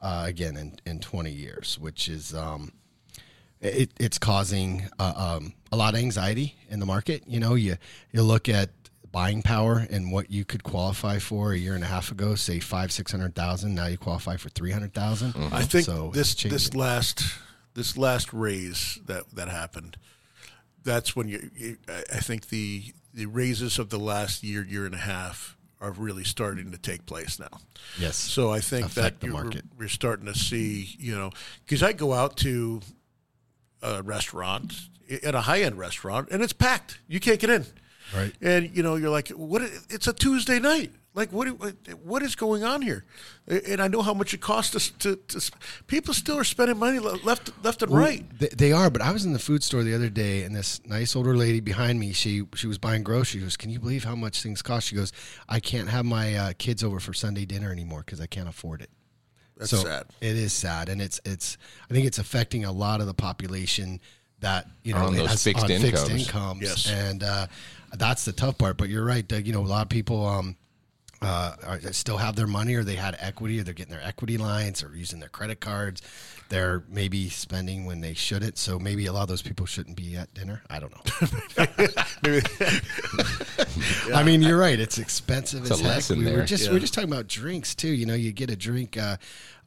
uh, 0.00 0.24
again 0.26 0.56
in, 0.56 0.76
in 0.84 0.98
20 0.98 1.30
years, 1.30 1.78
which 1.78 2.08
is 2.08 2.34
um, 2.34 2.72
it, 3.60 3.92
it's 4.00 4.18
causing 4.18 4.88
uh, 4.98 5.36
um, 5.38 5.52
a 5.70 5.76
lot 5.76 5.94
of 5.94 6.00
anxiety 6.00 6.56
in 6.68 6.80
the 6.80 6.86
market. 6.86 7.22
You 7.28 7.38
know, 7.38 7.54
you 7.54 7.76
you 8.10 8.22
look 8.22 8.48
at 8.48 8.70
buying 9.12 9.42
power 9.42 9.86
and 9.90 10.10
what 10.10 10.30
you 10.30 10.44
could 10.44 10.64
qualify 10.64 11.18
for 11.18 11.52
a 11.52 11.56
year 11.58 11.74
and 11.74 11.84
a 11.84 11.86
half 11.86 12.10
ago, 12.10 12.34
say 12.34 12.58
five 12.58 12.90
six 12.90 13.12
hundred 13.12 13.34
thousand. 13.34 13.74
Now 13.74 13.86
you 13.86 13.98
qualify 13.98 14.36
for 14.36 14.48
three 14.48 14.72
hundred 14.72 14.94
thousand. 14.94 15.34
Mm-hmm. 15.34 15.54
I 15.54 15.62
think 15.62 15.84
so 15.84 16.10
this 16.12 16.34
this 16.34 16.74
last 16.74 17.22
this 17.74 17.96
last 17.96 18.32
raise 18.32 18.98
that 19.06 19.24
that 19.34 19.48
happened. 19.48 19.96
That's 20.82 21.14
when 21.14 21.28
you. 21.28 21.50
you 21.54 21.76
I 21.88 22.02
I 22.14 22.20
think 22.20 22.48
the 22.48 22.92
the 23.14 23.26
raises 23.26 23.78
of 23.78 23.90
the 23.90 23.98
last 23.98 24.42
year 24.42 24.64
year 24.64 24.86
and 24.86 24.94
a 24.94 24.98
half 24.98 25.56
are 25.80 25.90
really 25.90 26.24
starting 26.24 26.70
to 26.70 26.78
take 26.78 27.04
place 27.06 27.38
now. 27.40 27.60
yes. 27.98 28.16
So 28.16 28.50
I 28.52 28.60
think 28.60 28.86
Affect 28.86 28.94
that 28.94 29.20
the 29.20 29.26
you're, 29.26 29.42
market. 29.42 29.64
we're 29.76 29.88
starting 29.88 30.26
to 30.26 30.34
see, 30.34 30.94
you 30.98 31.14
know, 31.14 31.30
because 31.64 31.82
I 31.82 31.92
go 31.92 32.12
out 32.12 32.36
to 32.38 32.80
a 33.82 34.00
restaurant 34.00 34.74
at 35.24 35.34
a 35.34 35.40
high 35.40 35.62
end 35.62 35.76
restaurant 35.76 36.28
and 36.30 36.40
it's 36.40 36.52
packed. 36.52 37.00
You 37.08 37.18
can't 37.18 37.40
get 37.40 37.50
in. 37.50 37.66
Right. 38.14 38.32
And 38.40 38.74
you 38.76 38.82
know, 38.82 38.96
you're 38.96 39.10
like, 39.10 39.28
what? 39.28 39.62
It's 39.90 40.06
a 40.06 40.12
Tuesday 40.12 40.58
night. 40.58 40.92
Like, 41.14 41.30
what? 41.30 41.48
What 42.02 42.22
is 42.22 42.34
going 42.34 42.64
on 42.64 42.80
here? 42.80 43.04
And 43.46 43.82
I 43.82 43.88
know 43.88 44.00
how 44.00 44.14
much 44.14 44.32
it 44.32 44.40
costs 44.40 44.74
us 44.74 44.90
to. 45.00 45.16
to 45.16 45.50
people 45.86 46.14
still 46.14 46.38
are 46.38 46.44
spending 46.44 46.78
money 46.78 46.98
left, 46.98 47.52
left 47.62 47.82
and 47.82 47.92
right. 47.92 48.24
They, 48.38 48.48
they 48.48 48.72
are, 48.72 48.88
but 48.88 49.02
I 49.02 49.12
was 49.12 49.26
in 49.26 49.34
the 49.34 49.38
food 49.38 49.62
store 49.62 49.82
the 49.82 49.94
other 49.94 50.08
day, 50.08 50.42
and 50.44 50.56
this 50.56 50.80
nice 50.86 51.14
older 51.14 51.36
lady 51.36 51.60
behind 51.60 52.00
me, 52.00 52.12
she 52.12 52.44
she 52.54 52.66
was 52.66 52.78
buying 52.78 53.02
groceries. 53.02 53.28
She 53.28 53.40
goes, 53.40 53.56
"Can 53.58 53.70
you 53.70 53.78
believe 53.78 54.04
how 54.04 54.16
much 54.16 54.42
things 54.42 54.62
cost?" 54.62 54.88
She 54.88 54.96
goes, 54.96 55.12
"I 55.48 55.60
can't 55.60 55.90
have 55.90 56.06
my 56.06 56.34
uh, 56.34 56.52
kids 56.56 56.82
over 56.82 56.98
for 56.98 57.12
Sunday 57.12 57.44
dinner 57.44 57.70
anymore 57.70 58.02
because 58.06 58.20
I 58.20 58.26
can't 58.26 58.48
afford 58.48 58.80
it." 58.80 58.90
That's 59.58 59.70
so 59.70 59.84
sad. 59.84 60.06
It 60.22 60.36
is 60.36 60.54
sad, 60.54 60.88
and 60.88 61.02
it's 61.02 61.20
it's. 61.26 61.58
I 61.90 61.94
think 61.94 62.06
it's 62.06 62.18
affecting 62.18 62.64
a 62.64 62.72
lot 62.72 63.00
of 63.00 63.06
the 63.06 63.14
population 63.14 64.00
that 64.42 64.68
you 64.84 64.92
know 64.94 65.06
On 65.06 65.16
those 65.16 65.30
has- 65.30 65.42
fixed 65.44 65.62
on 65.64 65.68
fixed 65.68 65.84
incomes. 66.04 66.26
incomes. 66.26 66.62
Yes. 66.62 66.90
and 66.90 67.22
uh, 67.24 67.46
that's 67.94 68.24
the 68.24 68.32
tough 68.32 68.58
part. 68.58 68.76
But 68.76 68.88
you're 68.90 69.04
right, 69.04 69.26
Doug. 69.26 69.46
You 69.46 69.52
know, 69.54 69.62
a 69.62 69.66
lot 69.66 69.82
of 69.82 69.88
people. 69.88 70.24
Um, 70.26 70.56
uh, 71.24 71.54
are, 71.64 71.92
still 71.92 72.16
have 72.16 72.34
their 72.34 72.48
money, 72.48 72.74
or 72.74 72.82
they 72.82 72.96
had 72.96 73.16
equity, 73.20 73.60
or 73.60 73.62
they're 73.62 73.72
getting 73.72 73.92
their 73.94 74.02
equity 74.02 74.36
lines, 74.38 74.82
or 74.82 74.92
using 74.92 75.20
their 75.20 75.28
credit 75.28 75.60
cards. 75.60 76.02
They're 76.48 76.82
maybe 76.88 77.28
spending 77.28 77.84
when 77.84 78.00
they 78.00 78.12
shouldn't. 78.12 78.58
So 78.58 78.76
maybe 78.76 79.06
a 79.06 79.12
lot 79.12 79.22
of 79.22 79.28
those 79.28 79.40
people 79.40 79.64
shouldn't 79.64 79.96
be 79.96 80.16
at 80.16 80.34
dinner. 80.34 80.62
I 80.68 80.80
don't 80.80 80.92
know. 80.92 81.66
I 84.14 84.22
mean, 84.24 84.42
you're 84.42 84.58
right. 84.58 84.78
It's 84.78 84.98
expensive 84.98 85.62
It's 85.62 85.70
as 85.70 85.80
a 85.80 85.84
heck. 85.84 85.94
lesson 85.94 86.18
we 86.18 86.24
there. 86.24 86.38
were 86.38 86.44
just 86.44 86.64
we 86.64 86.66
Yeah. 86.68 86.72
were 86.74 86.80
just 86.80 86.94
talking 86.94 87.10
about 87.12 87.28
drinks 87.28 87.74
too. 87.74 87.88
You 87.92 88.06
know, 88.06 88.14
you 88.14 88.32
get 88.32 88.50
a 88.50 88.56
drink 88.56 88.96
uh, 88.96 89.16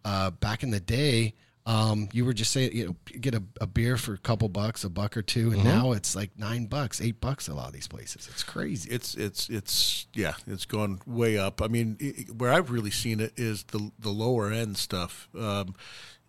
uh, 0.03 0.31
back 0.31 0.63
in 0.63 0.71
the 0.71 0.79
day. 0.79 1.33
Um, 1.67 2.09
you 2.13 2.25
were 2.25 2.33
just 2.33 2.51
saying, 2.51 2.71
you 2.73 2.85
know, 2.87 2.95
get 3.19 3.33
a, 3.33 3.41
a 3.59 3.65
beer 3.65 3.97
for 3.97 4.13
a 4.13 4.17
couple 4.19 4.47
bucks, 4.49 4.83
a 4.83 4.89
buck 4.89 5.17
or 5.17 5.23
two, 5.23 5.51
and 5.51 5.63
now 5.63 5.93
it's 5.93 6.15
like 6.15 6.29
nine 6.37 6.67
bucks, 6.67 7.01
eight 7.01 7.19
bucks. 7.19 7.47
A 7.47 7.55
lot 7.55 7.67
of 7.67 7.73
these 7.73 7.87
places, 7.87 8.27
it's 8.31 8.43
crazy. 8.43 8.89
It's 8.91 9.15
it's 9.15 9.49
it's 9.49 10.05
yeah, 10.13 10.33
it's 10.45 10.65
gone 10.65 10.99
way 11.07 11.39
up. 11.39 11.63
I 11.63 11.67
mean, 11.67 11.97
i- 11.99 12.13
i- 12.21 12.31
where 12.33 12.51
I've 12.53 12.69
really 12.69 12.91
seen 12.91 13.19
it 13.19 13.33
is 13.37 13.63
the 13.63 13.91
the 13.97 14.11
lower 14.11 14.51
end 14.51 14.77
stuff. 14.77 15.27
Um, 15.37 15.73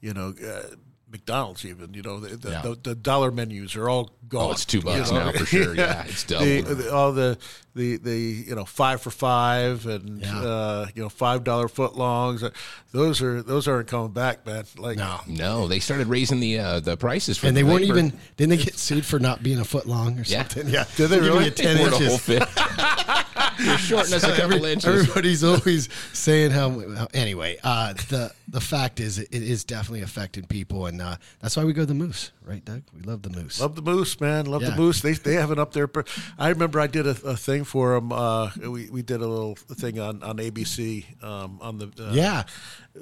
you 0.01 0.15
know. 0.15 0.33
Uh, 0.43 0.77
McDonald's, 1.17 1.65
even 1.65 1.95
you 1.95 2.03
know, 2.03 2.21
the, 2.21 2.37
the, 2.37 2.51
Yeah. 2.51 2.63
the, 2.63 2.75
the 2.83 2.95
dollar 2.95 3.31
menus 3.31 3.75
are 3.77 3.89
all 3.89 4.11
gone. 4.29 4.49
Oh, 4.49 4.53
it's 4.53 4.65
two 4.65 4.79
you 4.79 4.85
bucks 4.85 5.11
know? 5.11 5.27
now 5.27 5.33
for 5.33 5.47
sure. 5.47 5.75
Yeah, 5.75 6.05
it's 6.07 6.25
the, 6.25 6.35
doubled. 6.63 6.79
the- 6.79 6.93
all 6.95 7.13
the 7.13 7.39
the 7.75 7.97
the 7.99 8.19
you 8.49 8.55
know 8.55 8.65
five 8.65 9.01
for 9.03 9.11
five 9.11 9.85
and 9.87 10.21
Yeah. 10.23 10.39
uh, 10.41 10.87
you 10.95 11.03
know 11.03 11.09
five 11.09 11.45
dollar 11.45 11.69
footlongs. 11.69 12.51
Those 12.93 13.21
are 13.23 13.43
those 13.43 13.69
aren't 13.69 13.89
coming 13.89 14.13
back, 14.13 14.47
man. 14.47 14.65
Like 14.79 14.97
No. 14.99 15.21
No, 15.27 15.69
they 15.69 15.79
started 15.81 16.07
raising 16.07 16.41
the 16.41 16.59
uh, 16.59 16.81
the 16.81 16.97
prices 16.97 17.37
for 17.39 17.47
And 17.47 17.57
the 17.57 17.63
they 17.63 17.69
weren't 17.69 17.83
labor. 17.83 17.99
even. 17.99 18.19
Didn't 18.37 18.51
they 18.59 18.65
get 18.65 18.77
sued 18.79 19.05
for 19.05 19.19
not 19.19 19.43
being 19.43 19.59
a 19.59 19.65
foot 19.65 19.87
long 19.87 20.19
or 20.19 20.23
Yeah. 20.23 20.47
something? 20.49 20.69
Yeah. 20.73 20.85
Did 20.97 21.09
they 21.09 21.17
Give 21.17 21.25
me 21.25 21.29
really? 21.31 21.49
a 21.49 21.51
ten 21.51 21.79
We're 21.79 21.89
a 21.89 21.91
whole 21.91 22.03
inches. 22.03 22.27
fit. 23.57 23.67
You're 23.67 23.79
shorting 23.79 24.15
us 24.15 24.25
a 24.25 24.29
couple 24.35 24.55
Every- 24.57 24.73
inches. 24.73 24.87
Everybody's 24.87 25.45
always 25.45 25.89
saying 26.13 26.51
how. 26.53 26.71
how- 26.95 27.09
anyway, 27.15 27.59
uh, 27.65 27.93
the 27.95 28.33
the 28.49 28.61
fact 28.61 29.01
is, 29.01 29.19
it 29.19 29.29
is 29.33 29.65
definitely 29.65 30.03
affecting 30.03 30.45
people, 30.45 30.87
and 30.87 31.01
uh, 31.03 31.17
that's 31.41 31.57
why 31.57 31.65
we 31.65 31.73
go 31.73 31.83
to 31.83 31.87
the 31.87 31.95
moose, 31.95 32.31
right, 32.45 32.65
Doug? 32.65 32.83
We 32.95 33.03
love 33.03 33.23
the 33.23 33.31
moose. 33.31 33.61
Love 33.61 33.75
the 33.75 33.83
moose, 33.83 34.21
man. 34.21 34.47
Love 34.47 34.63
Yeah. 34.63 34.71
the 34.71 34.77
moose. 34.77 35.01
They 35.03 35.13
they 35.15 35.35
have 35.35 35.51
it 35.51 35.59
up 35.59 35.73
there. 35.73 35.91
I 36.39 36.49
remember 36.51 36.79
I 36.81 36.87
did 36.87 37.07
a, 37.07 37.11
a 37.25 37.37
thing 37.37 37.65
for 37.65 37.95
them. 37.95 38.13
Uh, 38.13 38.51
we 38.69 38.89
we 38.91 39.03
did 39.03 39.21
a 39.21 39.27
little 39.27 39.57
thing 39.57 39.99
on 39.99 40.23
on 40.23 40.37
ABC 40.39 41.23
um, 41.25 41.59
on 41.61 41.79
the 41.79 41.87
uh, 41.99 42.13
yeah, 42.13 42.45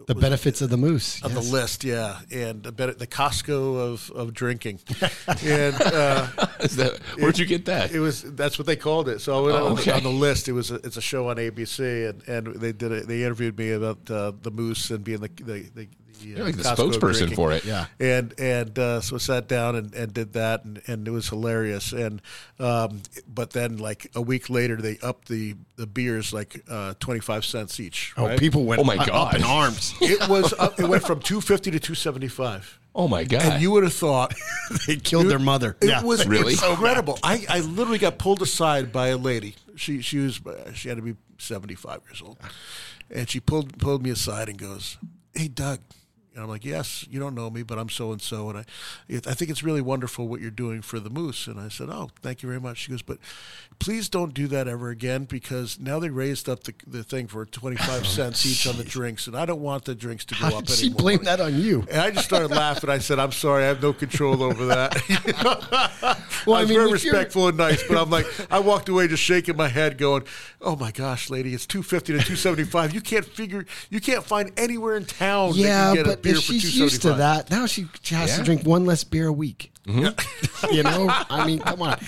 the 0.06 0.14
benefits 0.14 0.62
of 0.62 0.70
the 0.70 0.76
moose. 0.78 1.22
on 1.22 1.32
yes. 1.32 1.44
the 1.46 1.52
list. 1.52 1.84
Yeah, 1.84 2.18
and 2.32 2.62
the, 2.62 2.70
the 2.98 3.06
Costco 3.06 3.76
of 3.92 4.10
of 4.14 4.32
drinking, 4.34 4.80
and. 5.44 5.74
Uh, 5.80 6.26
Is 6.60 6.76
that- 6.76 6.98
where'd 7.18 7.38
you 7.38 7.44
get 7.44 7.66
that? 7.66 7.92
It 7.92 8.00
was 8.00 8.22
that's 8.22 8.58
what 8.58 8.66
they 8.66 8.76
called 8.76 9.08
it. 9.08 9.20
So 9.20 9.36
I 9.36 9.40
went 9.46 9.58
Oh, 9.58 9.66
on, 9.66 9.72
okay. 9.72 9.92
on 9.92 10.02
the 10.02 10.08
list. 10.08 10.43
It 10.48 10.52
was 10.52 10.70
a, 10.70 10.76
it's 10.76 10.96
a 10.96 11.00
show 11.02 11.28
on 11.30 11.36
ABC, 11.36 12.08
and, 12.08 12.28
and 12.28 12.54
they 12.60 12.72
did 12.72 12.92
it. 12.92 13.06
They 13.08 13.22
interviewed 13.22 13.58
me 13.58 13.70
about 13.72 14.10
uh, 14.10 14.32
the 14.42 14.50
moose 14.50 14.90
and 14.90 15.02
being 15.04 15.20
the 15.20 15.28
the, 15.28 15.42
the, 15.44 15.70
the 15.74 15.82
uh, 15.82 16.36
You're 16.38 16.44
like 16.46 16.56
the 16.56 16.62
Costco 16.62 16.92
spokesperson 16.92 17.16
drinking. 17.18 17.36
for 17.36 17.52
it. 17.52 17.64
Yeah. 17.64 17.86
And 18.00 18.32
and 18.38 18.78
uh, 18.78 19.00
so 19.00 19.16
I 19.16 19.18
sat 19.18 19.48
down 19.48 19.76
and, 19.76 19.92
and 19.94 20.12
did 20.14 20.32
that, 20.34 20.64
and, 20.64 20.80
and 20.86 21.06
it 21.06 21.10
was 21.10 21.28
hilarious. 21.28 21.92
And 21.92 22.22
um, 22.58 23.02
but 23.28 23.50
then 23.50 23.78
like 23.78 24.10
a 24.14 24.22
week 24.22 24.48
later, 24.48 24.76
they 24.76 24.98
upped 25.02 25.28
the 25.28 25.56
the 25.76 25.86
beers 25.86 26.32
like 26.32 26.62
uh, 26.70 26.94
twenty 27.00 27.20
five 27.20 27.44
cents 27.44 27.78
each. 27.80 28.12
Oh, 28.16 28.36
people 28.38 28.64
went 28.64 28.80
Oh 28.80 28.84
my 28.84 28.96
up 28.96 29.06
God. 29.06 29.34
in 29.36 29.42
arms. 29.44 29.94
It 30.00 30.28
was 30.28 30.52
up, 30.54 30.78
it 30.80 30.88
went 30.88 31.02
from 31.04 31.20
two 31.20 31.40
fifty 31.40 31.70
to 31.70 31.80
two 31.80 31.94
seventy 31.94 32.28
five. 32.28 32.78
Oh 32.96 33.08
my 33.08 33.24
god! 33.24 33.42
And 33.42 33.60
you 33.62 33.72
would 33.72 33.82
have 33.82 33.92
thought 33.92 34.32
they 34.86 34.94
killed 34.96 35.26
their 35.26 35.40
mother. 35.40 35.76
It 35.82 35.88
yeah. 35.88 36.02
was 36.04 36.24
Really? 36.28 36.52
incredible. 36.52 37.18
I, 37.24 37.44
I 37.48 37.58
literally 37.58 37.98
got 37.98 38.18
pulled 38.18 38.40
aside 38.40 38.92
by 38.92 39.08
a 39.08 39.16
lady. 39.16 39.56
She 39.76 40.00
she 40.00 40.18
was 40.18 40.40
uh, 40.46 40.72
she 40.72 40.88
had 40.88 40.96
to 40.98 41.02
be 41.02 41.16
seventy 41.38 41.74
five 41.74 42.00
years 42.06 42.22
old, 42.22 42.38
and 43.10 43.28
she 43.28 43.40
pulled 43.40 43.78
pulled 43.78 44.02
me 44.02 44.10
aside 44.10 44.48
and 44.48 44.58
goes, 44.58 44.98
"Hey, 45.34 45.48
Doug." 45.48 45.80
And 46.34 46.42
I'm 46.42 46.48
like, 46.48 46.64
yes, 46.64 47.06
you 47.08 47.20
don't 47.20 47.34
know 47.36 47.48
me, 47.48 47.62
but 47.62 47.78
I'm 47.78 47.88
so 47.88 48.10
and 48.10 48.20
so, 48.20 48.48
and 48.50 48.58
I, 48.58 48.64
it, 49.08 49.26
I 49.28 49.34
think 49.34 49.50
it's 49.52 49.62
really 49.62 49.80
wonderful 49.80 50.26
what 50.26 50.40
you're 50.40 50.50
doing 50.50 50.82
for 50.82 50.98
the 50.98 51.08
moose. 51.08 51.46
And 51.46 51.60
I 51.60 51.68
said, 51.68 51.88
oh, 51.90 52.10
thank 52.22 52.42
you 52.42 52.48
very 52.48 52.60
much. 52.60 52.78
She 52.78 52.90
goes, 52.90 53.02
but 53.02 53.18
please 53.78 54.08
don't 54.08 54.34
do 54.34 54.48
that 54.48 54.66
ever 54.66 54.90
again 54.90 55.24
because 55.26 55.78
now 55.78 56.00
they 56.00 56.08
raised 56.10 56.48
up 56.48 56.64
the, 56.64 56.74
the 56.88 57.04
thing 57.04 57.28
for 57.28 57.46
25 57.46 58.04
cents 58.06 58.44
each 58.44 58.66
on 58.66 58.76
the 58.76 58.82
drinks, 58.84 59.28
and 59.28 59.36
I 59.36 59.46
don't 59.46 59.60
want 59.60 59.84
the 59.84 59.94
drinks 59.94 60.24
to 60.26 60.34
go 60.34 60.46
How 60.46 60.58
up 60.58 60.64
did 60.64 60.76
she 60.76 60.86
anymore. 60.86 60.98
blame 61.02 61.22
that 61.24 61.40
on 61.40 61.56
you? 61.60 61.84
And 61.88 62.00
I 62.00 62.10
just 62.10 62.24
started 62.26 62.50
laughing. 62.50 62.90
I 62.90 62.98
said, 62.98 63.18
"I'm 63.20 63.30
sorry, 63.32 63.62
I 63.64 63.68
have 63.68 63.80
no 63.80 63.92
control 63.92 64.42
over 64.42 64.66
that." 64.66 64.94
Well, 66.46 66.56
I 66.56 66.58
I 66.58 66.60
was 66.62 66.68
mean, 66.68 66.78
very 66.78 66.90
if 66.92 67.04
you're- 67.04 67.16
respectful 67.16 67.48
and 67.48 67.56
nice, 67.56 67.82
but 67.88 67.96
I'm 67.96 68.10
like, 68.10 68.26
I 68.50 68.58
walked 68.58 68.90
away 68.90 69.08
just 69.08 69.22
shaking 69.22 69.56
my 69.56 69.68
head, 69.68 69.96
going, 69.96 70.24
"Oh 70.60 70.76
my 70.76 70.90
gosh, 70.90 71.30
lady, 71.30 71.54
it's 71.54 71.64
two 71.66 71.82
fifty 71.82 72.12
to 72.12 72.18
two 72.22 72.36
seventy 72.36 72.64
five. 72.64 72.92
You 72.92 73.00
can't 73.00 73.24
figure, 73.24 73.64
you 73.88 73.98
can't 73.98 74.22
find 74.22 74.52
anywhere 74.58 74.96
in 74.96 75.06
town 75.06 75.52
that 75.52 75.56
Yeah, 75.56 75.90
you 75.90 75.96
get 75.96 76.06
a 76.06 76.08
but 76.10 76.22
beer 76.24 76.36
if 76.36 76.44
for 76.44 76.52
she's 76.52 76.76
used 76.76 77.02
to 77.02 77.14
that, 77.14 77.50
now 77.50 77.66
she, 77.66 77.86
she 78.02 78.14
has 78.14 78.30
Yeah. 78.30 78.36
to 78.38 78.42
drink 78.42 78.66
one 78.66 78.84
less 78.86 79.04
beer 79.04 79.28
a 79.28 79.32
week. 79.32 79.70
Mm-hmm. 79.86 80.72
you 80.74 80.82
know, 80.82 81.06
I 81.30 81.46
mean, 81.46 81.58
come 81.60 81.82
on. 81.82 81.98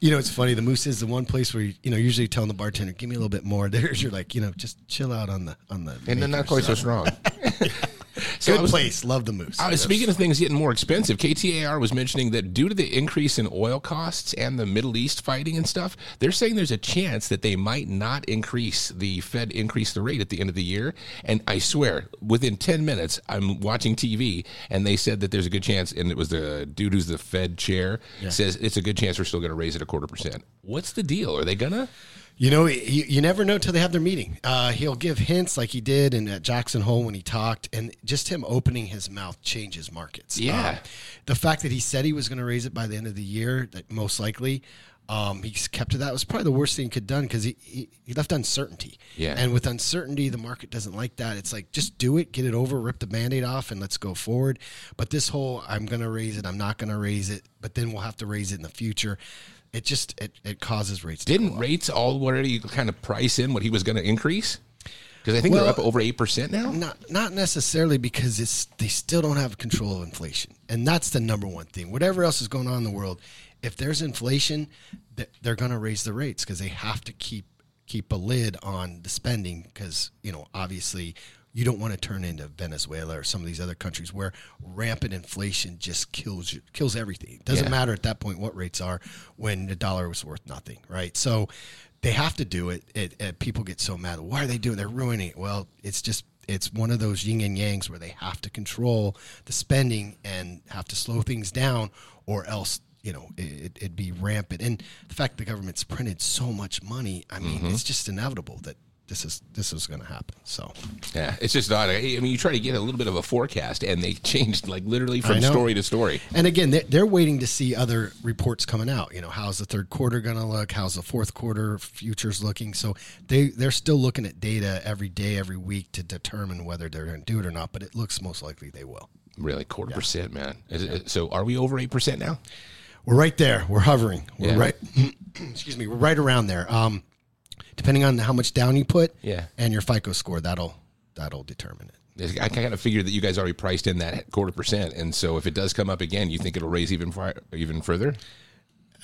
You 0.00 0.10
know, 0.12 0.18
it's 0.18 0.30
funny. 0.30 0.54
The 0.54 0.62
Moose 0.62 0.86
is 0.86 1.00
the 1.00 1.06
one 1.06 1.24
place 1.26 1.52
where 1.52 1.62
you, 1.64 1.74
you 1.82 1.90
know 1.90 1.96
usually 1.96 2.28
telling 2.28 2.48
the 2.48 2.54
bartender, 2.54 2.92
"Give 2.92 3.08
me 3.08 3.16
a 3.16 3.18
little 3.18 3.28
bit 3.28 3.44
more." 3.44 3.68
There's 3.70 4.02
you're 4.02 4.12
like, 4.12 4.34
you 4.34 4.40
know, 4.40 4.52
just 4.56 4.86
chill 4.88 5.12
out 5.12 5.28
on 5.28 5.44
the 5.46 5.56
on 5.70 5.84
the. 5.84 5.92
and 6.06 6.20
they're 6.20 6.28
not 6.28 6.44
makers. 6.44 6.48
quite 6.48 6.64
so 6.64 6.74
strong. 6.74 7.08
So 8.38 8.52
Good 8.52 8.62
was- 8.62 8.70
place. 8.70 9.04
Love 9.04 9.24
the 9.24 9.32
Moose. 9.32 9.58
I 9.58 9.70
was 9.70 9.80
speaking 9.80 10.08
of 10.08 10.16
things 10.16 10.38
getting 10.38 10.56
more 10.56 10.70
expensive. 10.72 11.18
KTAR 11.18 11.80
was 11.80 11.92
mentioning 11.92 12.30
that 12.30 12.54
due 12.54 12.68
to 12.68 12.74
the 12.74 12.96
increase 12.96 13.38
in 13.38 13.48
oil 13.52 13.80
costs 13.80 14.32
and 14.34 14.58
the 14.58 14.66
Middle 14.66 14.96
East 14.96 15.22
fighting 15.24 15.56
and 15.56 15.66
stuff, 15.66 15.96
they're 16.18 16.32
saying 16.32 16.54
there's 16.54 16.70
a 16.70 16.76
chance 16.76 17.28
that 17.28 17.42
they 17.42 17.56
might 17.56 17.88
not 17.88 18.24
increase 18.26 18.88
the 18.90 19.20
Fed 19.20 19.50
increase 19.52 19.92
the 19.92 20.02
rate 20.02 20.20
at 20.20 20.28
the 20.28 20.40
end 20.40 20.48
of 20.48 20.54
the 20.54 20.62
year. 20.62 20.94
And 21.24 21.42
I 21.48 21.58
swear, 21.58 22.08
within 22.20 22.56
ten 22.56 22.84
minutes, 22.84 23.20
I'm 23.28 23.60
watching 23.60 23.96
TV 23.96 24.44
and 24.70 24.86
they 24.86 24.96
said 24.96 25.20
that 25.20 25.30
there's 25.30 25.46
a 25.46 25.50
good 25.50 25.62
chance, 25.62 25.92
and 25.92 26.10
it 26.10 26.16
was 26.16 26.28
the 26.28 26.66
dude 26.66 26.92
who's 26.92 27.06
the 27.06 27.18
Fed 27.18 27.58
chair 27.58 28.00
says 28.28 28.56
it's 28.56 28.76
a 28.76 28.82
good 28.82 28.96
chance 28.96 29.18
we're 29.18 29.24
still 29.24 29.40
going 29.40 29.50
to 29.50 29.56
raise 29.56 29.76
it 29.76 29.82
a 29.82 29.86
quarter 29.86 30.06
percent. 30.06 30.44
What's 30.62 30.92
the 30.92 31.02
deal? 31.02 31.36
Are 31.36 31.44
they 31.44 31.54
gonna? 31.54 31.88
You 32.36 32.50
know, 32.50 32.66
you, 32.66 33.04
you 33.04 33.20
never 33.20 33.44
know 33.44 33.58
till 33.58 33.72
they 33.72 33.78
have 33.78 33.92
their 33.92 34.00
meeting. 34.00 34.38
Uh, 34.42 34.72
he'll 34.72 34.96
give 34.96 35.18
hints 35.18 35.56
like 35.56 35.70
he 35.70 35.80
did 35.80 36.14
in 36.14 36.26
at 36.26 36.42
Jackson 36.42 36.82
Hole 36.82 37.04
when 37.04 37.14
he 37.14 37.22
talked, 37.22 37.68
and 37.72 37.94
just 38.04 38.28
him 38.28 38.44
opening 38.48 38.86
his 38.86 39.08
mouth 39.08 39.40
changes 39.40 39.92
markets. 39.92 40.38
Yeah. 40.38 40.70
Um, 40.70 40.76
the 41.26 41.36
fact 41.36 41.62
that 41.62 41.70
he 41.70 41.78
said 41.78 42.04
he 42.04 42.12
was 42.12 42.28
going 42.28 42.38
to 42.38 42.44
raise 42.44 42.66
it 42.66 42.74
by 42.74 42.88
the 42.88 42.96
end 42.96 43.06
of 43.06 43.14
the 43.14 43.22
year, 43.22 43.68
that 43.70 43.90
most 43.92 44.18
likely, 44.18 44.62
um, 45.08 45.42
he 45.42 45.50
kept 45.50 45.92
to 45.92 45.98
that 45.98 46.12
was 46.12 46.24
probably 46.24 46.44
the 46.44 46.50
worst 46.50 46.76
thing 46.76 46.86
he 46.86 46.88
could 46.88 47.06
done 47.06 47.24
because 47.24 47.44
he, 47.44 47.56
he 47.60 47.88
he 48.04 48.14
left 48.14 48.32
uncertainty. 48.32 48.98
Yeah. 49.16 49.34
And 49.36 49.52
with 49.52 49.66
uncertainty, 49.66 50.28
the 50.28 50.38
market 50.38 50.70
doesn't 50.70 50.94
like 50.94 51.16
that. 51.16 51.36
It's 51.36 51.52
like 51.52 51.70
just 51.72 51.98
do 51.98 52.16
it, 52.16 52.32
get 52.32 52.46
it 52.46 52.54
over, 52.54 52.80
rip 52.80 52.98
the 52.98 53.06
band-aid 53.06 53.44
off, 53.44 53.70
and 53.70 53.80
let's 53.80 53.98
go 53.98 54.14
forward. 54.14 54.58
But 54.96 55.10
this 55.10 55.28
whole 55.28 55.62
I'm 55.68 55.86
going 55.86 56.00
to 56.00 56.10
raise 56.10 56.38
it, 56.38 56.46
I'm 56.46 56.58
not 56.58 56.78
going 56.78 56.90
to 56.90 56.98
raise 56.98 57.30
it, 57.30 57.42
but 57.60 57.74
then 57.74 57.92
we'll 57.92 58.02
have 58.02 58.16
to 58.16 58.26
raise 58.26 58.50
it 58.50 58.56
in 58.56 58.62
the 58.62 58.68
future. 58.70 59.18
It 59.74 59.84
just 59.84 60.18
it, 60.22 60.32
it 60.44 60.60
causes 60.60 61.04
rates. 61.04 61.24
Didn't 61.24 61.58
rates 61.58 61.90
already 61.90 62.60
kind 62.60 62.88
of 62.88 63.02
price 63.02 63.40
in 63.40 63.52
what 63.52 63.64
he 63.64 63.70
was 63.70 63.82
going 63.82 63.96
to 63.96 64.08
increase? 64.08 64.58
Because 65.18 65.36
I 65.36 65.40
think 65.40 65.54
they're 65.54 65.66
up 65.66 65.80
over 65.80 66.00
eight 66.00 66.16
percent 66.16 66.52
now. 66.52 66.70
Not 66.70 67.10
not 67.10 67.32
necessarily 67.32 67.98
because 67.98 68.38
it's 68.38 68.66
they 68.78 68.86
still 68.86 69.20
don't 69.20 69.36
have 69.36 69.58
control 69.58 69.96
of 69.96 70.04
inflation, 70.04 70.54
and 70.68 70.86
that's 70.86 71.10
the 71.10 71.18
number 71.18 71.48
one 71.48 71.66
thing. 71.66 71.90
Whatever 71.90 72.22
else 72.22 72.40
is 72.40 72.46
going 72.46 72.68
on 72.68 72.78
in 72.78 72.84
the 72.84 72.90
world, 72.90 73.20
if 73.62 73.76
there's 73.76 74.00
inflation, 74.00 74.68
they're 75.42 75.56
going 75.56 75.72
to 75.72 75.78
raise 75.78 76.04
the 76.04 76.12
rates 76.12 76.44
because 76.44 76.60
they 76.60 76.68
have 76.68 77.00
to 77.02 77.12
keep 77.12 77.46
keep 77.86 78.12
a 78.12 78.16
lid 78.16 78.56
on 78.62 79.00
the 79.02 79.08
spending 79.08 79.62
because 79.62 80.12
you 80.22 80.30
know 80.30 80.46
obviously 80.54 81.16
you 81.54 81.64
don't 81.64 81.78
want 81.78 81.94
to 81.94 81.98
turn 81.98 82.24
into 82.24 82.48
Venezuela 82.48 83.18
or 83.18 83.22
some 83.22 83.40
of 83.40 83.46
these 83.46 83.60
other 83.60 83.76
countries 83.76 84.12
where 84.12 84.32
rampant 84.60 85.14
inflation 85.14 85.76
just 85.78 86.10
kills 86.12 86.52
you, 86.52 86.60
kills 86.72 86.96
everything. 86.96 87.36
It 87.36 87.44
doesn't 87.44 87.66
Yeah. 87.66 87.70
matter 87.70 87.92
at 87.92 88.02
that 88.02 88.18
point 88.18 88.40
what 88.40 88.54
rates 88.56 88.80
are 88.80 89.00
when 89.36 89.66
the 89.66 89.76
dollar 89.76 90.08
was 90.08 90.24
worth 90.24 90.44
nothing, 90.46 90.78
right? 90.88 91.16
So 91.16 91.48
they 92.02 92.10
have 92.10 92.34
to 92.36 92.44
do 92.44 92.70
it. 92.70 92.82
It, 92.94 93.14
it. 93.20 93.38
People 93.38 93.62
get 93.62 93.80
so 93.80 93.96
mad. 93.96 94.18
Why 94.20 94.42
are 94.44 94.46
they 94.46 94.58
doing? 94.58 94.74
it? 94.74 94.78
They're 94.78 94.88
ruining 94.88 95.30
it. 95.30 95.38
Well, 95.38 95.68
it's 95.82 96.02
just 96.02 96.24
it's 96.46 96.70
one 96.72 96.90
of 96.90 96.98
those 96.98 97.24
yin 97.24 97.40
and 97.40 97.56
yangs 97.56 97.88
where 97.88 97.98
they 97.98 98.14
have 98.18 98.40
to 98.42 98.50
control 98.50 99.16
the 99.46 99.52
spending 99.52 100.18
and 100.24 100.60
have 100.68 100.84
to 100.86 100.96
slow 100.96 101.22
things 101.22 101.50
down, 101.50 101.90
or 102.26 102.44
else 102.46 102.80
you 103.02 103.12
know 103.12 103.28
it, 103.38 103.76
it'd 103.76 103.96
be 103.96 104.12
rampant. 104.12 104.60
And 104.60 104.82
the 105.08 105.14
fact 105.14 105.38
the 105.38 105.44
government's 105.44 105.84
printed 105.84 106.20
so 106.20 106.52
much 106.52 106.82
money, 106.82 107.24
I 107.30 107.38
mean, 107.38 107.58
mm-hmm. 107.58 107.68
it's 107.68 107.84
just 107.84 108.08
inevitable 108.08 108.58
that 108.64 108.76
this 109.06 109.24
is 109.24 109.42
this 109.52 109.72
is 109.72 109.86
going 109.86 110.00
to 110.00 110.06
happen. 110.06 110.34
So 110.44 110.72
Yeah, 111.14 111.36
it's 111.40 111.52
just 111.52 111.68
not. 111.70 111.90
I 111.90 112.00
mean, 112.00 112.24
you 112.26 112.38
try 112.38 112.52
to 112.52 112.58
get 112.58 112.74
a 112.74 112.80
little 112.80 112.96
bit 112.98 113.06
of 113.06 113.16
a 113.16 113.22
forecast, 113.22 113.82
and 113.84 114.02
they 114.02 114.12
changed 114.32 114.66
like 114.68 114.82
literally 114.86 115.20
from 115.20 115.40
story 115.42 115.74
to 115.74 115.82
story. 115.82 116.20
And 116.34 116.46
again, 116.46 116.70
they're, 116.70 116.82
they're 116.88 117.06
waiting 117.06 117.40
to 117.40 117.46
see 117.46 117.74
other 117.76 118.12
reports 118.22 118.64
coming 118.64 118.88
out. 118.88 119.14
You 119.14 119.20
know, 119.20 119.28
how's 119.28 119.58
the 119.58 119.66
third 119.66 119.90
quarter 119.90 120.20
going 120.20 120.36
to 120.36 120.44
look? 120.46 120.72
How's 120.72 120.94
the 120.94 121.02
fourth 121.02 121.34
quarter 121.34 121.78
futures 121.78 122.42
looking? 122.42 122.72
So 122.72 122.94
they 123.28 123.48
they're 123.48 123.70
still 123.70 123.96
looking 123.96 124.24
at 124.24 124.40
data 124.40 124.80
every 124.84 125.08
day, 125.10 125.36
every 125.36 125.56
week 125.58 125.92
to 125.92 126.02
determine 126.02 126.64
whether 126.64 126.88
they're 126.88 127.06
going 127.06 127.22
to 127.22 127.32
do 127.32 127.38
it 127.40 127.46
or 127.46 127.50
not. 127.50 127.72
But 127.72 127.82
it 127.82 127.94
looks 127.94 128.22
most 128.22 128.42
likely 128.42 128.70
they 128.70 128.84
will. 128.84 129.10
Really, 129.36 129.64
quarter 129.64 129.92
percent, 129.92 130.32
man. 130.32 130.56
Is 130.70 130.82
it- 130.82 131.10
so, 131.10 131.28
are 131.30 131.44
we 131.44 131.56
over 131.56 131.78
eight 131.78 131.90
percent 131.90 132.20
now? 132.20 132.38
We're 133.04 133.16
right 133.16 133.36
there. 133.36 133.66
We're 133.68 133.80
hovering. 133.80 134.22
We're 134.38 134.52
Yeah. 134.52 134.58
right. 134.58 134.76
excuse 135.50 135.76
me. 135.76 135.86
We're 135.86 135.96
right 135.96 136.16
around 136.16 136.46
there. 136.46 136.72
Um, 136.72 137.02
depending 137.76 138.04
on 138.04 138.18
how 138.18 138.32
much 138.32 138.52
down 138.54 138.76
you 138.76 138.84
put, 138.84 139.14
Yeah. 139.22 139.46
and 139.58 139.72
your 139.72 139.82
FICO 139.82 140.12
score, 140.12 140.40
that'll 140.40 140.74
that'll 141.14 141.44
determine 141.44 141.88
it. 141.88 142.40
I 142.40 142.48
kind 142.48 142.72
of 142.72 142.80
figured 142.80 143.06
that 143.06 143.10
you 143.10 143.20
guys 143.20 143.38
already 143.38 143.52
priced 143.54 143.86
in 143.86 143.98
that 143.98 144.30
quarter 144.30 144.52
percent, 144.52 144.94
and 144.94 145.14
so 145.14 145.36
if 145.36 145.46
it 145.46 145.54
does 145.54 145.72
come 145.72 145.90
up 145.90 146.00
again, 146.00 146.30
you 146.30 146.38
think 146.38 146.56
it'll 146.56 146.68
raise 146.68 146.92
even 146.92 147.10
fi- 147.12 147.34
even 147.52 147.82
further? 147.82 148.14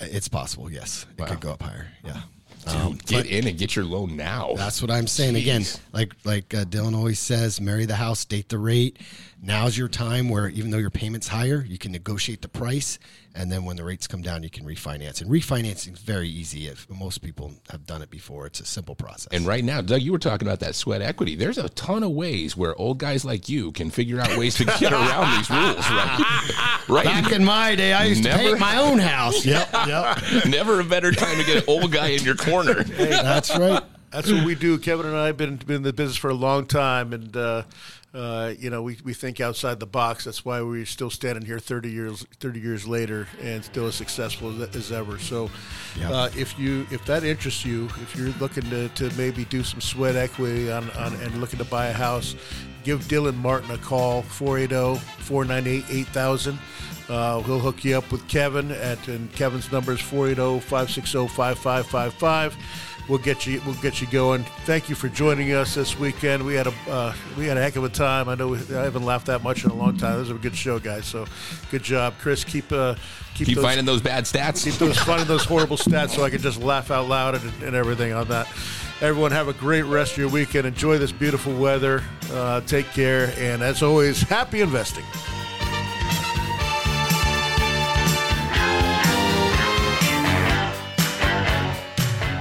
It's 0.01 0.29
possible. 0.29 0.71
Yes, 0.71 1.07
it 1.17 1.21
Wow. 1.21 1.27
could 1.27 1.41
go 1.41 1.53
up 1.53 1.63
higher. 1.63 1.89
Yeah. 2.05 2.23
Dude, 2.71 3.05
get 3.07 3.27
in 3.27 3.47
and 3.47 3.57
get 3.59 3.75
your 3.75 3.87
loan 3.87 4.17
now. 4.17 4.53
That's 4.55 4.83
what 4.83 4.91
I'm 4.91 5.07
saying. 5.07 5.35
Again, 5.35 5.65
like 5.93 6.13
like 6.25 6.53
uh, 6.53 6.65
Dylan 6.67 6.95
always 6.95 7.19
says, 7.19 7.59
marry 7.61 7.87
the 7.87 7.97
house, 7.97 8.25
date 8.27 8.51
the 8.51 8.59
rate. 8.59 8.99
Now's 9.43 9.79
your 9.79 9.89
time 9.89 10.29
where 10.29 10.49
even 10.49 10.71
though 10.71 10.77
your 10.79 10.91
payment's 10.91 11.29
higher, 11.29 11.65
you 11.67 11.79
can 11.79 11.91
negotiate 11.91 12.43
the 12.43 12.49
price, 12.49 12.99
and 13.35 13.51
then 13.51 13.65
when 13.65 13.77
the 13.77 13.85
rates 13.85 14.07
come 14.07 14.23
down, 14.23 14.43
you 14.43 14.51
can 14.51 14.65
refinance. 14.65 15.21
And 15.21 15.31
refinancing 15.31 15.95
is 15.95 16.01
very 16.01 16.29
easy. 16.29 16.67
If 16.69 16.89
most 16.91 17.19
people 17.19 17.53
have 17.71 17.87
done 17.87 18.03
it 18.03 18.11
before, 18.11 18.47
it's 18.47 18.61
a 18.61 18.67
simple 18.67 18.95
process. 18.95 19.29
And 19.33 19.47
right 19.47 19.65
now, 19.65 19.81
Doug, 19.81 20.03
you 20.03 20.13
were 20.13 20.19
talking 20.19 20.47
about 20.47 20.61
that 20.61 20.75
sweat 20.75 21.03
equity. 21.03 21.37
There's 21.37 21.59
a 21.59 21.69
ton 21.71 22.03
of 22.03 22.11
ways 22.11 22.57
where 22.57 22.75
old 22.77 22.99
guys 22.99 23.25
like 23.25 23.49
you 23.49 23.73
can 23.73 23.91
figure 23.91 24.21
out 24.21 24.37
ways 24.37 24.55
to 24.57 24.65
get 24.65 24.93
around 24.93 25.37
these 25.39 25.51
rules, 25.51 25.91
right? 25.91 26.83
right. 26.89 27.05
back 27.05 27.33
in 27.33 27.45
my 27.45 27.75
day, 27.75 27.93
I 27.93 28.05
used 28.05 28.23
to 28.25 28.29
Never- 28.31 28.43
paint 28.43 28.59
my 28.61 28.77
own 28.79 28.99
house. 28.99 29.45
yep, 29.47 29.69
yep. 29.87 30.19
Never 30.47 30.81
a 30.81 30.85
better 30.85 31.13
time 31.13 31.39
to 31.39 31.45
get 31.45 31.57
an 31.59 31.65
old 31.67 31.93
guy 31.93 32.09
in 32.09 32.23
your 32.25 32.37
corner. 32.37 32.83
That's 32.85 33.57
right. 33.57 33.83
That's 34.11 34.31
what 34.31 34.45
we 34.45 34.57
do. 34.57 34.79
Kevin 34.79 35.07
and 35.07 35.17
I 35.17 35.27
have 35.27 35.37
been, 35.37 35.57
been 35.57 35.77
in 35.77 35.83
the 35.83 35.93
business 35.93 36.17
for 36.17 36.31
a 36.31 36.35
long 36.35 36.67
time, 36.67 37.13
and 37.13 37.37
uh, 37.37 37.63
uh, 38.13 38.53
you 38.59 38.69
know 38.69 38.83
we, 38.83 38.99
we 39.05 39.15
think 39.15 39.41
outside 39.41 39.79
the 39.79 39.87
box. 39.87 40.25
That's 40.25 40.45
why 40.45 40.61
we're 40.63 40.85
still 40.85 41.11
standing 41.11 41.45
here 41.45 41.61
thirty 41.61 41.91
years 41.91 42.27
thirty 42.41 42.59
years 42.59 42.89
later 42.89 43.29
and 43.41 43.65
still 43.65 43.87
as 43.87 43.95
successful 43.95 44.63
as, 44.63 44.75
as 44.75 44.91
ever. 44.91 45.21
So, 45.21 45.49
uh, 46.03 46.29
if 46.37 46.59
you 46.59 46.89
if 46.91 47.05
that 47.07 47.23
interests 47.23 47.65
you, 47.65 47.85
if 48.03 48.17
you're 48.17 48.35
looking 48.41 48.69
to, 48.71 48.89
to 48.89 49.17
maybe 49.17 49.45
do 49.45 49.63
some 49.63 49.81
sweat 49.81 50.17
equity 50.17 50.73
on, 50.73 50.91
on 50.91 51.15
and 51.15 51.41
looking 51.41 51.61
to 51.61 51.65
buy 51.65 51.87
a 51.87 51.93
house, 51.93 52.35
give 52.83 53.03
Dylan 53.03 53.37
Martin 53.37 53.71
a 53.71 53.79
call 53.79 54.25
oh, 54.27 54.45
480-498-8000. 54.45 56.59
Uh, 57.09 57.41
he'll 57.43 57.59
hook 57.59 57.85
you 57.85 57.99
up 57.99 58.11
with 58.13 58.27
Kevin 58.29 58.71
at 58.71 59.09
and 59.09 59.33
Kevin's 59.33 59.73
number 59.73 59.93
is 59.93 60.01
oh, 60.01 60.61
480-560-5555. 60.61 62.55
We'll 63.11 63.19
get 63.19 63.45
you. 63.45 63.61
We'll 63.67 63.75
get 63.75 64.01
you 64.01 64.07
going. 64.07 64.45
Thank 64.67 64.89
you 64.89 64.95
for 64.95 65.09
joining 65.09 65.53
us 65.53 65.75
this 65.75 65.99
weekend. 65.99 66.47
We 66.47 66.55
had 66.55 66.69
a 66.69 66.73
uh, 66.89 67.13
we 67.37 67.45
had 67.45 67.57
a 67.57 67.61
heck 67.61 67.75
of 67.75 67.83
a 67.83 67.89
time. 67.89 68.29
I 68.29 68.37
know 68.37 68.47
we, 68.47 68.59
I 68.59 68.85
haven't 68.85 69.05
laughed 69.05 69.27
that 69.27 69.43
much 69.43 69.65
in 69.65 69.71
a 69.73 69.75
long 69.75 69.97
time. 69.97 70.21
This 70.21 70.29
was 70.29 70.39
a 70.39 70.41
good 70.41 70.55
show, 70.55 70.79
guys. 70.79 71.07
So, 71.07 71.27
good 71.73 71.83
job, 71.83 72.15
Chris. 72.21 72.45
Keep 72.45 72.71
uh, 72.71 72.95
keep, 73.35 73.49
Keep 73.49 73.57
those, 73.57 73.65
finding 73.65 73.85
those 73.85 74.01
bad 74.01 74.27
stats. 74.27 74.63
keep 74.63 74.75
those 74.75 74.97
finding 74.97 75.27
those 75.27 75.45
horrible 75.45 75.77
stats 75.77 76.11
so 76.11 76.23
I 76.23 76.31
can 76.31 76.41
just 76.41 76.63
laugh 76.63 76.93
out 76.93 77.09
loud 77.09 77.35
and, 77.35 77.63
and 77.65 77.75
everything 77.75 78.13
on 78.13 78.29
that. 78.29 78.47
Everyone 79.01 79.33
have 79.33 79.49
a 79.49 79.55
great 79.55 79.83
rest 79.83 80.13
of 80.13 80.19
your 80.19 80.29
weekend. 80.29 80.69
Enjoy 80.69 80.97
this 80.97 81.11
beautiful 81.11 81.53
weather. 81.57 82.05
Uh, 82.31 82.61
take 82.61 82.87
care, 82.93 83.35
and 83.39 83.61
as 83.61 83.83
always, 83.83 84.23
happy 84.23 84.61
investing. 84.61 85.05